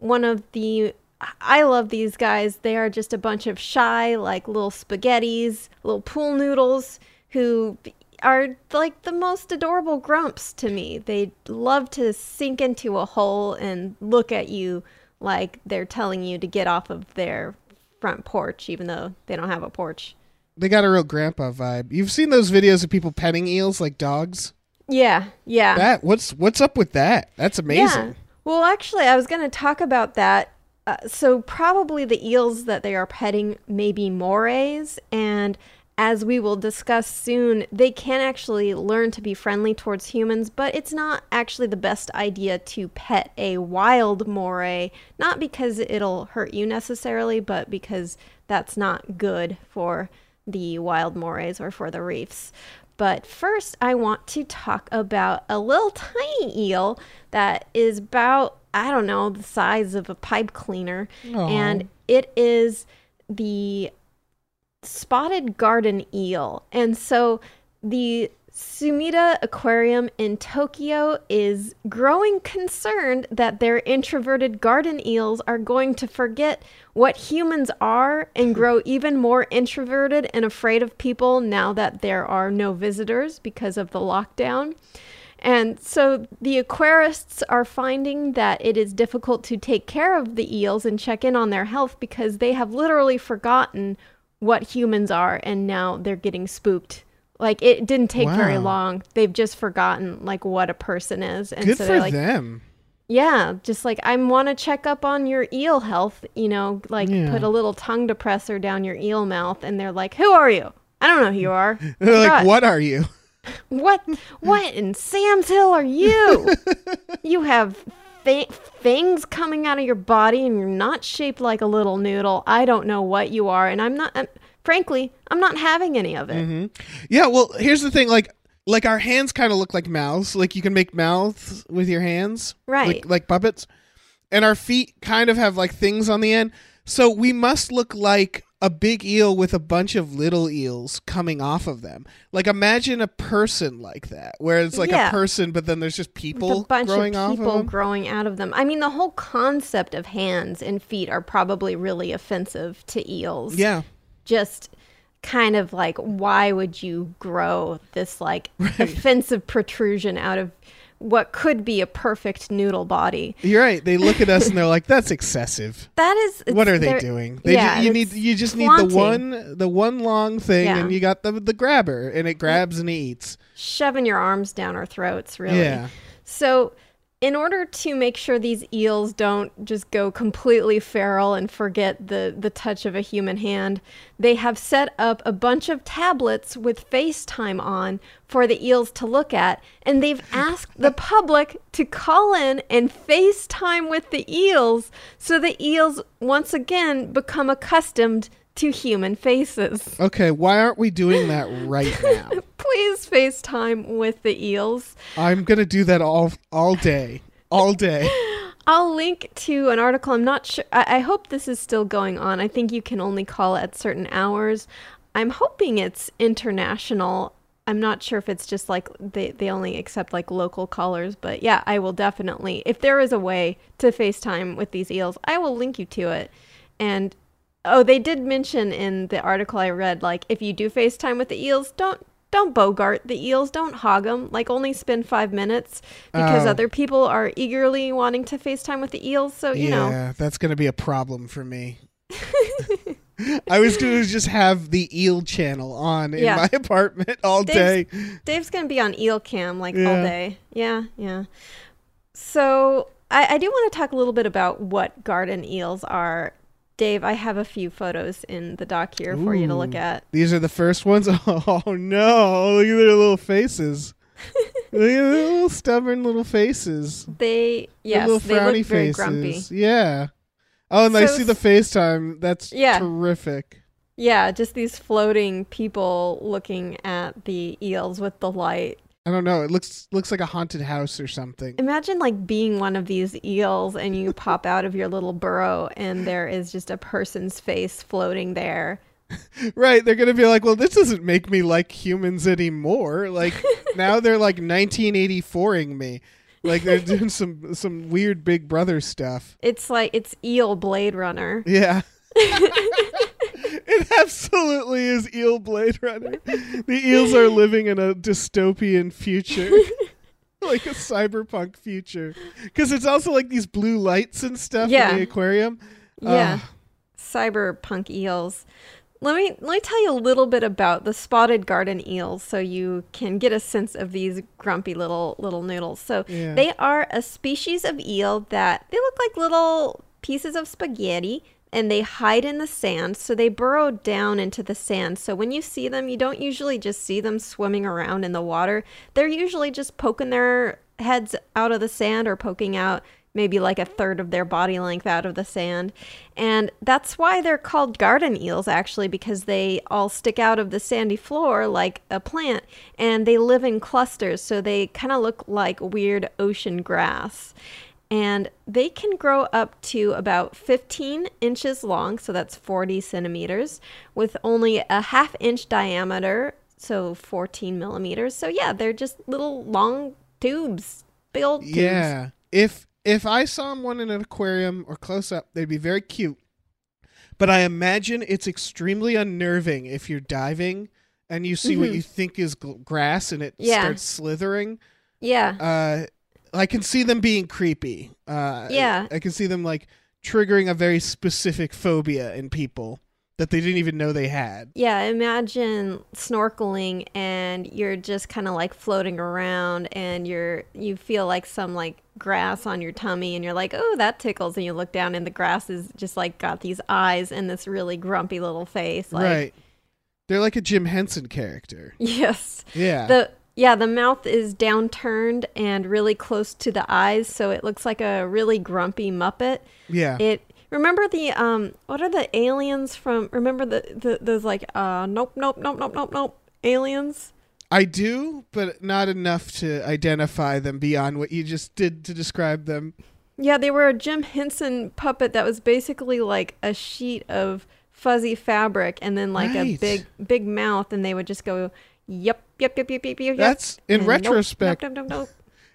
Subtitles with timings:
[0.00, 0.92] one of the
[1.40, 2.56] I love these guys.
[2.58, 7.78] They are just a bunch of shy like little spaghettis, little pool noodles who
[8.22, 10.98] are like the most adorable grumps to me.
[10.98, 14.82] They love to sink into a hole and look at you
[15.20, 17.54] like they're telling you to get off of their
[18.00, 20.14] front porch, even though they don't have a porch.
[20.56, 21.92] They got a real grandpa vibe.
[21.92, 24.54] You've seen those videos of people petting eels like dogs?
[24.88, 25.76] Yeah, yeah.
[25.76, 27.30] That what's what's up with that?
[27.36, 28.06] That's amazing.
[28.06, 28.12] Yeah.
[28.44, 30.52] Well, actually, I was going to talk about that.
[30.86, 35.58] Uh, so, probably the eels that they are petting may be morays, and
[35.98, 40.74] as we will discuss soon, they can actually learn to be friendly towards humans, but
[40.74, 46.52] it's not actually the best idea to pet a wild moray, not because it'll hurt
[46.52, 50.10] you necessarily, but because that's not good for
[50.46, 52.52] the wild morays or for the reefs.
[52.96, 56.98] But first, I want to talk about a little tiny eel
[57.30, 61.08] that is about, I don't know, the size of a pipe cleaner.
[61.34, 61.48] Aw.
[61.48, 62.86] And it is
[63.28, 63.90] the
[64.82, 66.64] spotted garden eel.
[66.72, 67.40] And so
[67.82, 75.94] the Sumida Aquarium in Tokyo is growing concerned that their introverted garden eels are going
[75.96, 76.62] to forget
[76.94, 82.24] what humans are and grow even more introverted and afraid of people now that there
[82.24, 84.74] are no visitors because of the lockdown.
[85.38, 90.56] And so the aquarists are finding that it is difficult to take care of the
[90.56, 93.98] eels and check in on their health because they have literally forgotten
[94.38, 97.04] what humans are and now they're getting spooked.
[97.38, 99.02] Like it didn't take very long.
[99.14, 101.52] They've just forgotten like what a person is.
[101.52, 102.62] And Good so for they're like them.
[103.08, 107.08] yeah, just like I want to check up on your eel health, you know, like
[107.10, 107.30] Yeah.
[107.30, 110.72] put a little tongue depressor down your eel mouth and they're like, "Who are you?"
[111.00, 111.78] I don't know who you are.
[111.98, 113.04] They're like, what are you?
[113.68, 114.02] What?
[114.40, 116.48] What in Sam's Hill are you?
[117.22, 117.76] you have
[118.24, 118.46] fa-
[118.80, 122.42] fangs coming out of your body, and you're not shaped like a little noodle.
[122.46, 124.10] I don't know what you are, and I'm not.
[124.16, 124.26] I'm,
[124.66, 126.34] frankly, I'm not having any of it.
[126.34, 126.84] Mm-hmm.
[127.08, 128.08] Yeah, well, here's the thing.
[128.08, 128.30] Like,
[128.66, 130.36] like our hands kind of look like mouths.
[130.36, 132.88] Like you can make mouths with your hands, Right.
[132.88, 133.66] Like, like puppets.
[134.30, 136.50] And our feet kind of have like things on the end.
[136.84, 141.40] So we must look like a big eel with a bunch of little eels coming
[141.40, 142.06] off of them.
[142.32, 145.08] Like imagine a person like that, where it's like Yeah.
[145.08, 147.66] a person, but then there's just people a bunch growing of off people of them.
[147.66, 148.52] growing out of them.
[148.54, 153.54] I mean, the whole concept of hands and feet are probably really offensive to eels.
[153.56, 153.82] yeah,
[154.26, 154.70] just
[155.22, 160.52] kind of like why would you grow this like offensive protrusion out of
[160.98, 163.84] what could be a perfect noodle body you're right.
[163.84, 167.38] They look at us and they're like, "That's excessive." that is what are they doing?
[167.44, 170.64] They yeah, ju- you need you just need flaunting, the one the one long thing,
[170.66, 170.78] Yeah.
[170.78, 173.36] and you got the the grabber, and it grabs and eats.
[173.54, 175.88] shoving your arms down our throats really Yeah.
[176.24, 176.72] so
[177.22, 182.34] in order to make sure these eels don't just go completely feral and forget the,
[182.38, 183.80] the touch of a human hand,
[184.18, 189.06] they have set up a bunch of tablets with FaceTime on for the eels to
[189.06, 194.90] look at, and they've asked the public to call in and FaceTime with the eels
[195.16, 199.96] so the eels once again become accustomed to human faces.
[200.00, 202.30] Okay, why aren't we doing that right now?
[202.58, 204.96] Please FaceTime with the eels.
[205.16, 208.10] I'm gonna do that all all day, all day.
[208.66, 210.12] I'll link to an article.
[210.12, 210.64] I'm not sure.
[210.72, 212.40] I, I hope this is still going on.
[212.40, 214.66] I think you can only call at certain hours.
[215.14, 217.32] I'm hoping it's international.
[217.68, 221.42] I'm not sure if it's just like they, they only accept like local callers, but
[221.42, 222.62] yeah, I will definitely.
[222.66, 226.10] If there is a way to FaceTime with these eels, I will link you to
[226.10, 226.30] it.
[226.78, 227.14] And
[227.66, 231.28] oh, they did mention in the article I read, like if you do FaceTime with
[231.28, 234.28] the eels, don't don't bogart the eels, don't hog them.
[234.32, 235.80] Like only spend five minutes
[236.12, 236.50] because Oh.
[236.50, 239.32] other people are eagerly wanting to FaceTime with the eels.
[239.34, 241.78] So you yeah, know, that's gonna be a problem for me.
[243.50, 246.36] I was gonna just have the eel channel on in Yeah.
[246.36, 247.84] my apartment all day.
[247.84, 250.38] Dave's- Dave's gonna be on eel cam like all day.
[250.52, 251.24] Yeah, yeah.
[252.12, 256.34] So I, I do want to talk a little bit about what garden eels are.
[256.76, 260.04] Dave, I have a few photos in the doc here for you to look at.
[260.12, 261.08] These are the first ones.
[261.26, 262.52] Oh no!
[262.56, 263.94] Look at their little faces.
[264.34, 267.06] look at their little stubborn little faces.
[267.18, 268.96] They Their yes, little they frowny look very faces.
[268.96, 269.42] grumpy.
[269.54, 270.06] Yeah.
[270.70, 272.20] Oh, and I see the FaceTime.
[272.20, 272.78] That's Yeah.
[272.78, 273.62] terrific.
[273.96, 278.78] Yeah, just these floating people looking at the eels with the light.
[279.06, 279.42] I don't know.
[279.42, 281.54] It looks looks like a haunted house or something.
[281.58, 285.68] Imagine like being one of these eels and you pop out of your little burrow
[285.76, 288.80] and there is just a person's face floating there.
[289.54, 293.08] Right, they're gonna be like, well, this doesn't make me like humans anymore.
[293.08, 293.34] Like
[293.76, 296.00] now they're like 1984ing me,
[296.42, 299.36] like they're doing some some weird Big Brother stuff.
[299.42, 301.44] It's like it's eel Blade Runner.
[301.46, 301.82] Yeah,
[303.66, 306.16] it absolutely is Eel Blade Runner.
[306.24, 309.50] The eels are living in a dystopian future.
[310.42, 314.90] Like a cyberpunk future, because it's also like these blue lights and stuff Yeah.
[314.90, 315.58] in the aquarium.
[316.00, 316.38] Yeah.
[316.40, 316.50] Ah,
[316.96, 318.44] Cyberpunk eels.
[319.00, 322.38] Let me let me tell you a little bit about the spotted garden eels so
[322.38, 325.80] you can get a sense of these grumpy little little noodles.
[325.80, 326.34] So Yeah.
[326.34, 331.70] they are a species of eel that they look like little pieces of spaghetti and
[331.70, 334.98] they hide in the sand so they burrow down into the sand.
[334.98, 338.22] So when you see them you don't usually just see them swimming around in the
[338.22, 338.64] water.
[338.94, 342.82] They're usually just poking their heads out of the sand or poking out
[343.16, 345.72] maybe like a third of their body length out of the sand.
[346.16, 350.60] And that's why they're called garden eels actually because they all stick out of the
[350.60, 352.44] sandy floor like a plant
[352.78, 357.34] and they live in clusters so they kind of look like weird ocean grass
[357.90, 363.60] and they can grow up to about 15 inches long, so that's 40 centimeters,
[363.94, 368.14] with only a half inch diameter, so 14 millimeters.
[368.14, 371.56] So, yeah, they're just little long tubes, big old tubes.
[371.56, 372.10] Yeah.
[372.32, 376.18] If if I saw one in an aquarium or close up, they'd be very cute.
[377.18, 380.68] But I imagine it's extremely unnerving if you're diving
[381.10, 381.74] and you see what Mhm.
[381.74, 383.60] you think is gl- grass and it Yeah.
[383.62, 384.58] starts slithering.
[385.00, 385.34] Yeah.
[385.40, 385.86] Uh,
[386.36, 387.90] I can see them being creepy.
[388.06, 388.86] Uh, Yeah.
[388.90, 389.66] I can see them like
[390.04, 392.78] triggering a very specific phobia in people
[393.18, 394.50] that they didn't even know they had.
[394.54, 401.06] Yeah, imagine snorkeling and you're just kind of like floating around and you're you feel
[401.06, 404.52] like some like grass on your tummy and you're like, "Oh, that tickles." And you
[404.52, 408.20] look down and the grass is just like got these eyes and this really grumpy
[408.20, 409.34] little face like right.
[410.08, 411.74] They're like a Jim Henson character.
[411.78, 412.44] Yes.
[412.54, 412.86] Yeah.
[412.86, 417.66] The yeah, the mouth is downturned and really close to the eyes, so it looks
[417.66, 419.40] like a really grumpy muppet.
[419.68, 419.98] yeah.
[420.00, 424.86] It remember the um what are the aliens from remember the, the those like uh
[424.86, 427.12] nope nope nope nope nope nope aliens?
[427.50, 432.46] I do, but not enough to identify them beyond what you just did to describe
[432.46, 432.74] them.
[433.18, 438.14] Yeah, they were a Jim Henson puppet that was basically like a sheet of fuzzy
[438.14, 441.50] fabric and then like a big big mouth and they would just go
[441.86, 443.16] yep yep yep yep yep yep.
[443.16, 444.62] That's in mm, and retrospect.
[444.62, 445.08] Nope, nope, nope, nope.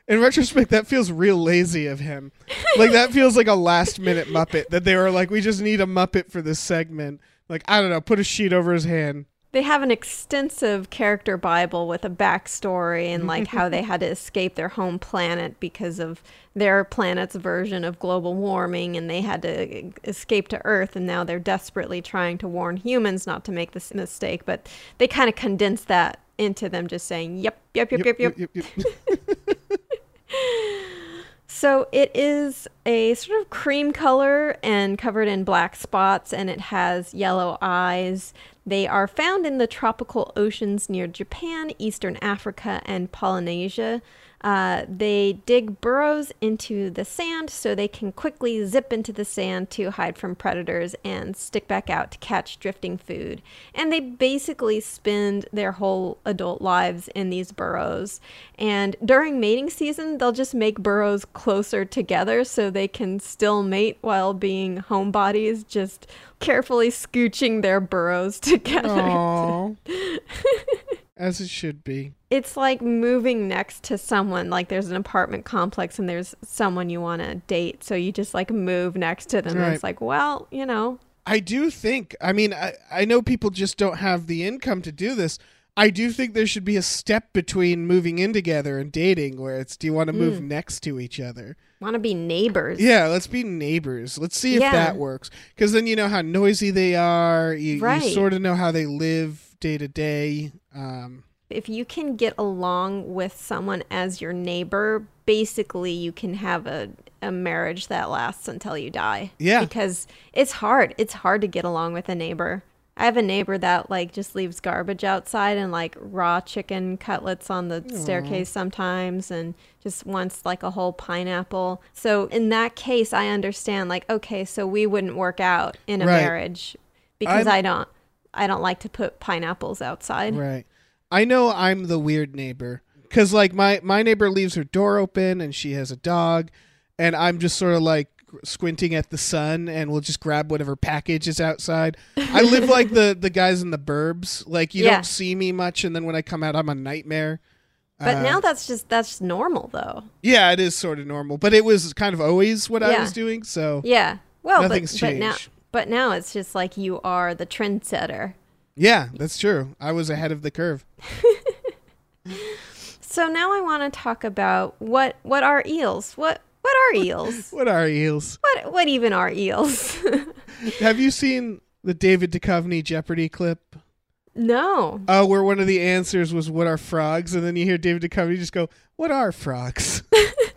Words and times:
In 0.08 0.20
retrospect, 0.20 0.72
that 0.72 0.88
feels 0.88 1.12
real 1.12 1.38
lazy 1.38 1.88
of 1.88 2.00
him. 2.00 2.32
like 2.78 2.92
that 2.92 3.12
feels 3.12 3.38
like 3.38 3.48
a 3.48 3.56
last 3.56 4.00
minute 4.00 4.28
Muppet 4.28 4.68
that 4.68 4.84
they 4.84 4.96
were 4.96 5.12
like, 5.12 5.30
we 5.30 5.42
just 5.42 5.62
need 5.62 5.80
a 5.80 5.86
Muppet 5.86 6.32
for 6.32 6.42
this 6.42 6.60
segment. 6.60 7.22
Like 7.48 7.64
I 7.68 7.82
don't 7.82 7.90
know, 7.90 8.02
put 8.02 8.20
a 8.20 8.24
sheet 8.24 8.54
over 8.54 8.74
his 8.74 8.86
hand. 8.86 9.26
They 9.54 9.64
have 9.64 9.82
an 9.82 9.92
extensive 9.92 10.90
character 10.90 11.36
Bible 11.36 11.86
with 11.86 12.06
a 12.06 12.10
backstory 12.10 13.08
and 13.08 13.28
like 13.28 13.48
how 13.48 13.68
they 13.68 13.82
had 13.82 14.00
to 14.00 14.06
escape 14.06 14.56
their 14.56 14.70
home 14.70 14.98
planet 14.98 15.60
because 15.60 16.00
of 16.00 16.24
their 16.56 16.86
planet's 16.86 17.36
version 17.36 17.84
of 17.84 18.00
global 18.00 18.34
warming 18.34 18.96
and 18.96 19.10
they 19.10 19.20
had 19.20 19.42
to 19.42 19.92
escape 20.06 20.48
to 20.50 20.62
Earth 20.64 20.96
and 20.96 21.06
now 21.06 21.26
they're 21.26 21.38
desperately 21.38 22.02
trying 22.02 22.38
to 22.38 22.48
warn 22.48 22.78
humans 22.78 23.28
not 23.28 23.44
to 23.44 23.52
make 23.52 23.72
this 23.72 23.94
mistake. 23.94 24.46
But 24.46 24.70
they 25.00 25.08
kind 25.08 25.28
of 25.28 25.36
condense 25.36 25.84
that 25.84 26.22
into 26.42 26.68
them 26.70 26.88
just 26.88 27.08
saying, 27.08 27.38
yep, 27.38 27.60
yep, 27.74 27.92
yep, 27.92 28.06
yep, 28.06 28.20
yep. 28.20 28.38
yep, 28.38 28.50
yep. 28.54 28.66
So 31.62 31.88
it 31.92 32.10
is 32.16 32.68
a 32.88 33.14
sort 33.14 33.40
of 33.40 33.52
cream 33.52 33.92
color 33.92 34.58
and 34.64 34.98
covered 34.98 35.28
in 35.28 35.44
black 35.44 35.76
spots, 35.76 36.34
and 36.34 36.50
it 36.50 36.60
has 36.60 37.14
yellow 37.14 37.60
eyes. 37.62 38.34
They 38.66 38.88
are 38.88 39.08
found 39.08 39.46
in 39.46 39.60
the 39.60 39.68
tropical 39.68 40.34
oceans 40.36 40.90
near 40.90 41.06
Japan, 41.06 41.72
Eastern 41.78 42.18
Africa, 42.18 42.82
and 42.86 43.12
Polynesia. 43.12 44.02
Uh, 44.44 44.86
they 44.90 45.34
dig 45.46 45.80
burrows 45.82 46.32
into 46.42 46.90
the 46.90 47.06
sand 47.06 47.50
so 47.50 47.76
they 47.76 47.88
can 47.88 48.12
quickly 48.12 48.66
zip 48.66 48.92
into 48.92 49.14
the 49.14 49.26
sand 49.26 49.70
to 49.70 49.92
hide 49.92 50.18
from 50.18 50.36
predators 50.36 50.96
and 51.04 51.36
stick 51.38 51.68
back 51.68 51.90
out 51.90 52.12
to 52.12 52.18
catch 52.18 52.60
drifting 52.60 52.98
food. 52.98 53.42
And 53.76 53.92
they 53.92 54.00
basically 54.00 54.80
spend 54.80 55.46
their 55.54 55.74
whole 55.74 56.18
adult 56.26 56.62
lives 56.62 57.08
in 57.10 57.30
these 57.30 57.52
burrows. 57.52 58.20
And 58.58 58.96
during 59.04 59.40
mating 59.40 59.70
season, 59.70 60.18
they'll 60.18 60.32
just 60.32 60.56
make 60.56 60.80
burrows 60.80 61.26
closer 61.26 61.86
together 61.86 62.44
so 62.44 62.70
they 62.70 62.88
can 62.88 63.20
still 63.20 63.64
mate 63.64 63.98
while 64.02 64.34
being 64.34 64.78
homebodies, 64.78 65.68
just 65.68 66.08
carefully 66.40 66.90
scooching 66.90 67.62
their 67.62 67.80
burrows 67.80 68.40
together. 68.42 69.76
As 71.22 71.40
it 71.40 71.50
should 71.50 71.84
be. 71.84 72.14
It's 72.32 72.58
like 72.58 72.82
moving 72.82 73.48
next 73.48 73.84
to 73.84 73.98
someone. 74.00 74.50
Like 74.50 74.70
there's 74.70 74.90
an 74.90 74.96
apartment 74.96 75.46
complex 75.46 76.00
and 76.00 76.10
there's 76.10 76.34
someone 76.44 76.90
you 76.90 77.00
want 77.00 77.22
to 77.22 77.36
date. 77.36 77.84
So 77.84 77.94
you 77.94 78.12
just 78.12 78.34
like 78.34 78.50
move 78.50 78.96
next 78.96 79.28
to 79.30 79.42
them. 79.44 79.56
And 79.62 79.72
it's 79.72 79.84
like, 79.84 80.02
well, 80.02 80.48
you 80.50 80.66
know, 80.66 80.98
I 81.28 81.40
do 81.40 81.70
think, 81.70 82.16
I 82.20 82.34
mean, 82.34 82.56
I, 82.56 82.74
I 82.92 83.06
know 83.06 83.22
people 83.22 83.52
just 83.52 83.78
don't 83.78 83.98
have 83.98 84.26
the 84.26 84.44
income 84.44 84.82
to 84.82 84.92
do 84.92 85.14
this. 85.14 85.38
I 85.78 85.92
do 85.92 86.10
think 86.12 86.34
there 86.34 86.48
should 86.48 86.66
be 86.66 86.76
a 86.76 86.82
step 86.82 87.32
between 87.34 87.86
moving 87.86 88.18
in 88.18 88.34
together 88.34 88.80
and 88.80 88.92
dating 88.92 89.40
where 89.40 89.60
it's 89.60 89.78
do 89.78 89.86
you 89.86 89.94
want 89.94 90.08
to 90.08 90.14
move 90.14 90.40
Mm. 90.40 90.48
next 90.48 90.80
to 90.82 91.00
each 91.00 91.20
other? 91.20 91.56
want 91.80 91.94
to 91.94 92.00
be 92.00 92.14
neighbors. 92.14 92.80
Yeah, 92.80 93.08
let's 93.08 93.26
be 93.28 93.44
neighbors. 93.44 94.18
Let's 94.18 94.38
see 94.38 94.56
if 94.56 94.62
Yeah. 94.62 94.72
that 94.72 94.98
works. 94.98 95.30
Because 95.56 95.72
then 95.72 95.86
you 95.88 95.96
know 95.96 96.08
how 96.08 96.22
noisy 96.22 96.70
they 96.72 96.96
are. 96.96 97.54
You, 97.54 97.80
Right. 97.80 98.04
you 98.04 98.10
sort 98.14 98.34
of 98.34 98.42
know 98.42 98.56
how 98.56 98.72
they 98.72 98.86
live 98.86 99.56
day 99.60 99.78
to 99.78 99.88
day. 99.88 100.52
Um, 100.76 101.24
If 101.50 101.68
you 101.68 101.84
can 101.86 102.16
get 102.16 102.34
along 102.38 103.14
with 103.14 103.36
someone 103.36 103.84
as 103.92 104.22
your 104.22 104.34
neighbor, 104.34 105.06
basically 105.26 105.92
you 105.92 106.12
can 106.12 106.36
have 106.36 106.66
a, 106.68 106.90
a 107.22 107.32
marriage 107.32 107.88
that 107.88 108.10
lasts 108.10 108.48
until 108.48 108.78
you 108.78 108.90
die. 108.90 109.32
Yeah. 109.38 109.60
Because 109.62 110.08
it's 110.34 110.54
hard. 110.54 110.96
It's 110.98 111.14
hard 111.14 111.42
to 111.42 111.48
get 111.48 111.66
along 111.66 111.94
with 111.94 112.08
a 112.10 112.16
neighbor. 112.16 112.64
I 112.98 113.06
have 113.06 113.18
a 113.18 113.22
neighbor 113.22 113.58
that 113.58 113.90
like 113.90 114.12
just 114.12 114.36
leaves 114.36 114.60
garbage 114.60 115.04
outside 115.04 115.58
and 115.58 115.72
like 115.72 115.96
raw 116.00 116.40
chicken 116.42 116.98
cutlets 116.98 117.50
on 117.50 117.68
the 117.70 117.84
staircase 117.96 118.50
sometimes 118.50 119.32
and 119.32 119.56
just 119.82 120.06
wants 120.06 120.46
like 120.46 120.62
a 120.62 120.72
whole 120.72 120.94
pineapple. 120.94 121.82
So 121.94 122.26
in 122.28 122.50
that 122.50 122.76
case 122.76 123.12
I 123.14 123.30
understand 123.30 123.90
like 123.90 124.08
okay, 124.10 124.46
so 124.46 124.68
we 124.68 124.86
wouldn't 124.86 125.16
work 125.16 125.40
out 125.40 125.78
in 125.88 126.02
a 126.02 126.06
Right. 126.06 126.22
marriage 126.22 126.78
because 127.18 127.48
I'm- 127.48 127.58
I 127.58 127.62
don't 127.62 127.88
I 128.34 128.48
don't 128.48 128.62
like 128.62 128.80
to 128.82 128.90
put 128.90 129.20
pineapples 129.20 129.82
outside. 129.82 130.36
Right. 130.36 130.66
I 131.12 131.26
know 131.26 131.52
I'm 131.52 131.86
the 131.86 132.00
weird 132.00 132.36
neighbor 132.36 132.82
because 133.04 133.34
like 133.34 133.54
my 133.54 133.80
my 133.84 134.02
neighbor 134.04 134.30
leaves 134.30 134.56
her 134.56 134.64
door 134.64 134.98
open 134.98 135.42
and 135.42 135.54
she 135.54 135.74
has 135.74 135.92
a 135.92 135.98
dog, 135.98 136.50
and 136.98 137.16
I'm 137.16 137.40
just 137.40 137.58
sort 137.58 137.74
of 137.74 137.82
like 137.82 138.08
squinting 138.46 138.96
at 138.96 139.10
the 139.10 139.18
sun 139.18 139.68
and 139.68 139.92
we'll 139.92 140.00
just 140.00 140.22
grab 140.22 140.50
whatever 140.50 140.78
package 140.78 141.28
is 141.28 141.42
outside. 141.42 141.98
I 142.16 142.42
live 142.44 142.70
like 142.70 142.92
the 142.92 143.16
the 143.20 143.30
guys 143.30 143.62
in 143.62 143.72
the 143.72 143.78
burbs. 143.78 144.46
Like 144.48 144.74
you 144.74 144.86
Yeah. 144.86 144.92
don't 144.96 145.06
see 145.06 145.36
me 145.36 145.52
much, 145.52 145.84
and 145.84 145.94
then 145.94 146.06
when 146.06 146.16
I 146.16 146.22
come 146.22 146.42
out, 146.44 146.56
I'm 146.56 146.70
a 146.70 146.76
nightmare. 146.76 147.42
But 148.00 148.16
Uh, 148.18 148.22
now 148.24 148.40
that's 148.40 148.66
just 148.66 148.88
that's 148.88 149.10
just 149.10 149.22
normal 149.22 149.68
though. 149.74 150.06
yeah, 150.24 150.50
it 150.52 150.60
is 150.62 150.76
sort 150.78 150.98
of 151.00 151.06
normal, 151.08 151.38
but 151.38 151.54
it 151.54 151.66
was 151.66 151.92
kind 151.94 152.14
of 152.14 152.22
always 152.22 152.70
what 152.70 152.82
I 152.82 152.98
was 153.02 153.12
doing. 153.12 153.44
So 153.44 153.82
Yeah. 153.84 154.20
Well, 154.44 154.62
Nothing's 154.64 154.94
but, 154.94 155.02
but 155.12 155.16
now 155.18 155.32
changed. 155.34 155.50
But 155.72 155.88
now 155.90 156.12
it's 156.12 156.34
just 156.34 156.54
like 156.56 156.78
you 156.78 157.00
are 157.02 157.34
the 157.34 157.46
trendsetter. 157.46 158.34
yeah, 158.76 159.10
that's 159.14 159.38
true. 159.38 159.76
I 159.80 159.92
was 159.92 160.10
ahead 160.10 160.32
of 160.32 160.42
the 160.42 160.52
curve. 160.52 160.86
So 163.02 163.28
now 163.28 163.52
I 163.52 163.60
want 163.60 163.84
to 163.94 164.00
talk 164.00 164.24
about 164.24 164.76
what 164.80 165.18
what 165.24 165.44
are 165.44 165.64
eels? 165.66 166.14
What 166.14 166.42
what 166.62 166.76
are 166.78 166.96
eels? 166.96 167.50
What 167.52 167.68
are 167.68 167.86
eels? 167.86 168.40
what 168.42 168.72
what 168.72 168.88
even 168.88 169.12
are 169.12 169.30
eels? 169.30 169.98
Have 170.80 170.98
you 170.98 171.12
seen 171.12 171.60
the 171.84 171.94
David 171.94 172.32
Duchovny 172.32 172.82
Jeopardy 172.82 173.28
clip? 173.28 173.76
no. 174.34 175.02
Oh, 175.10 175.26
where 175.26 175.44
one 175.44 175.60
of 175.60 175.68
the 175.68 175.82
answers 175.82 176.34
was 176.34 176.50
"What 176.50 176.68
are 176.68 176.78
frogs?" 176.78 177.36
and 177.36 177.44
then 177.46 177.58
you 177.58 177.66
hear 177.66 177.78
David 177.78 178.02
Duchovny 178.10 178.38
just 178.38 178.54
go, 178.54 178.70
"What 178.96 179.12
are 179.12 179.34
frogs?" 179.34 180.04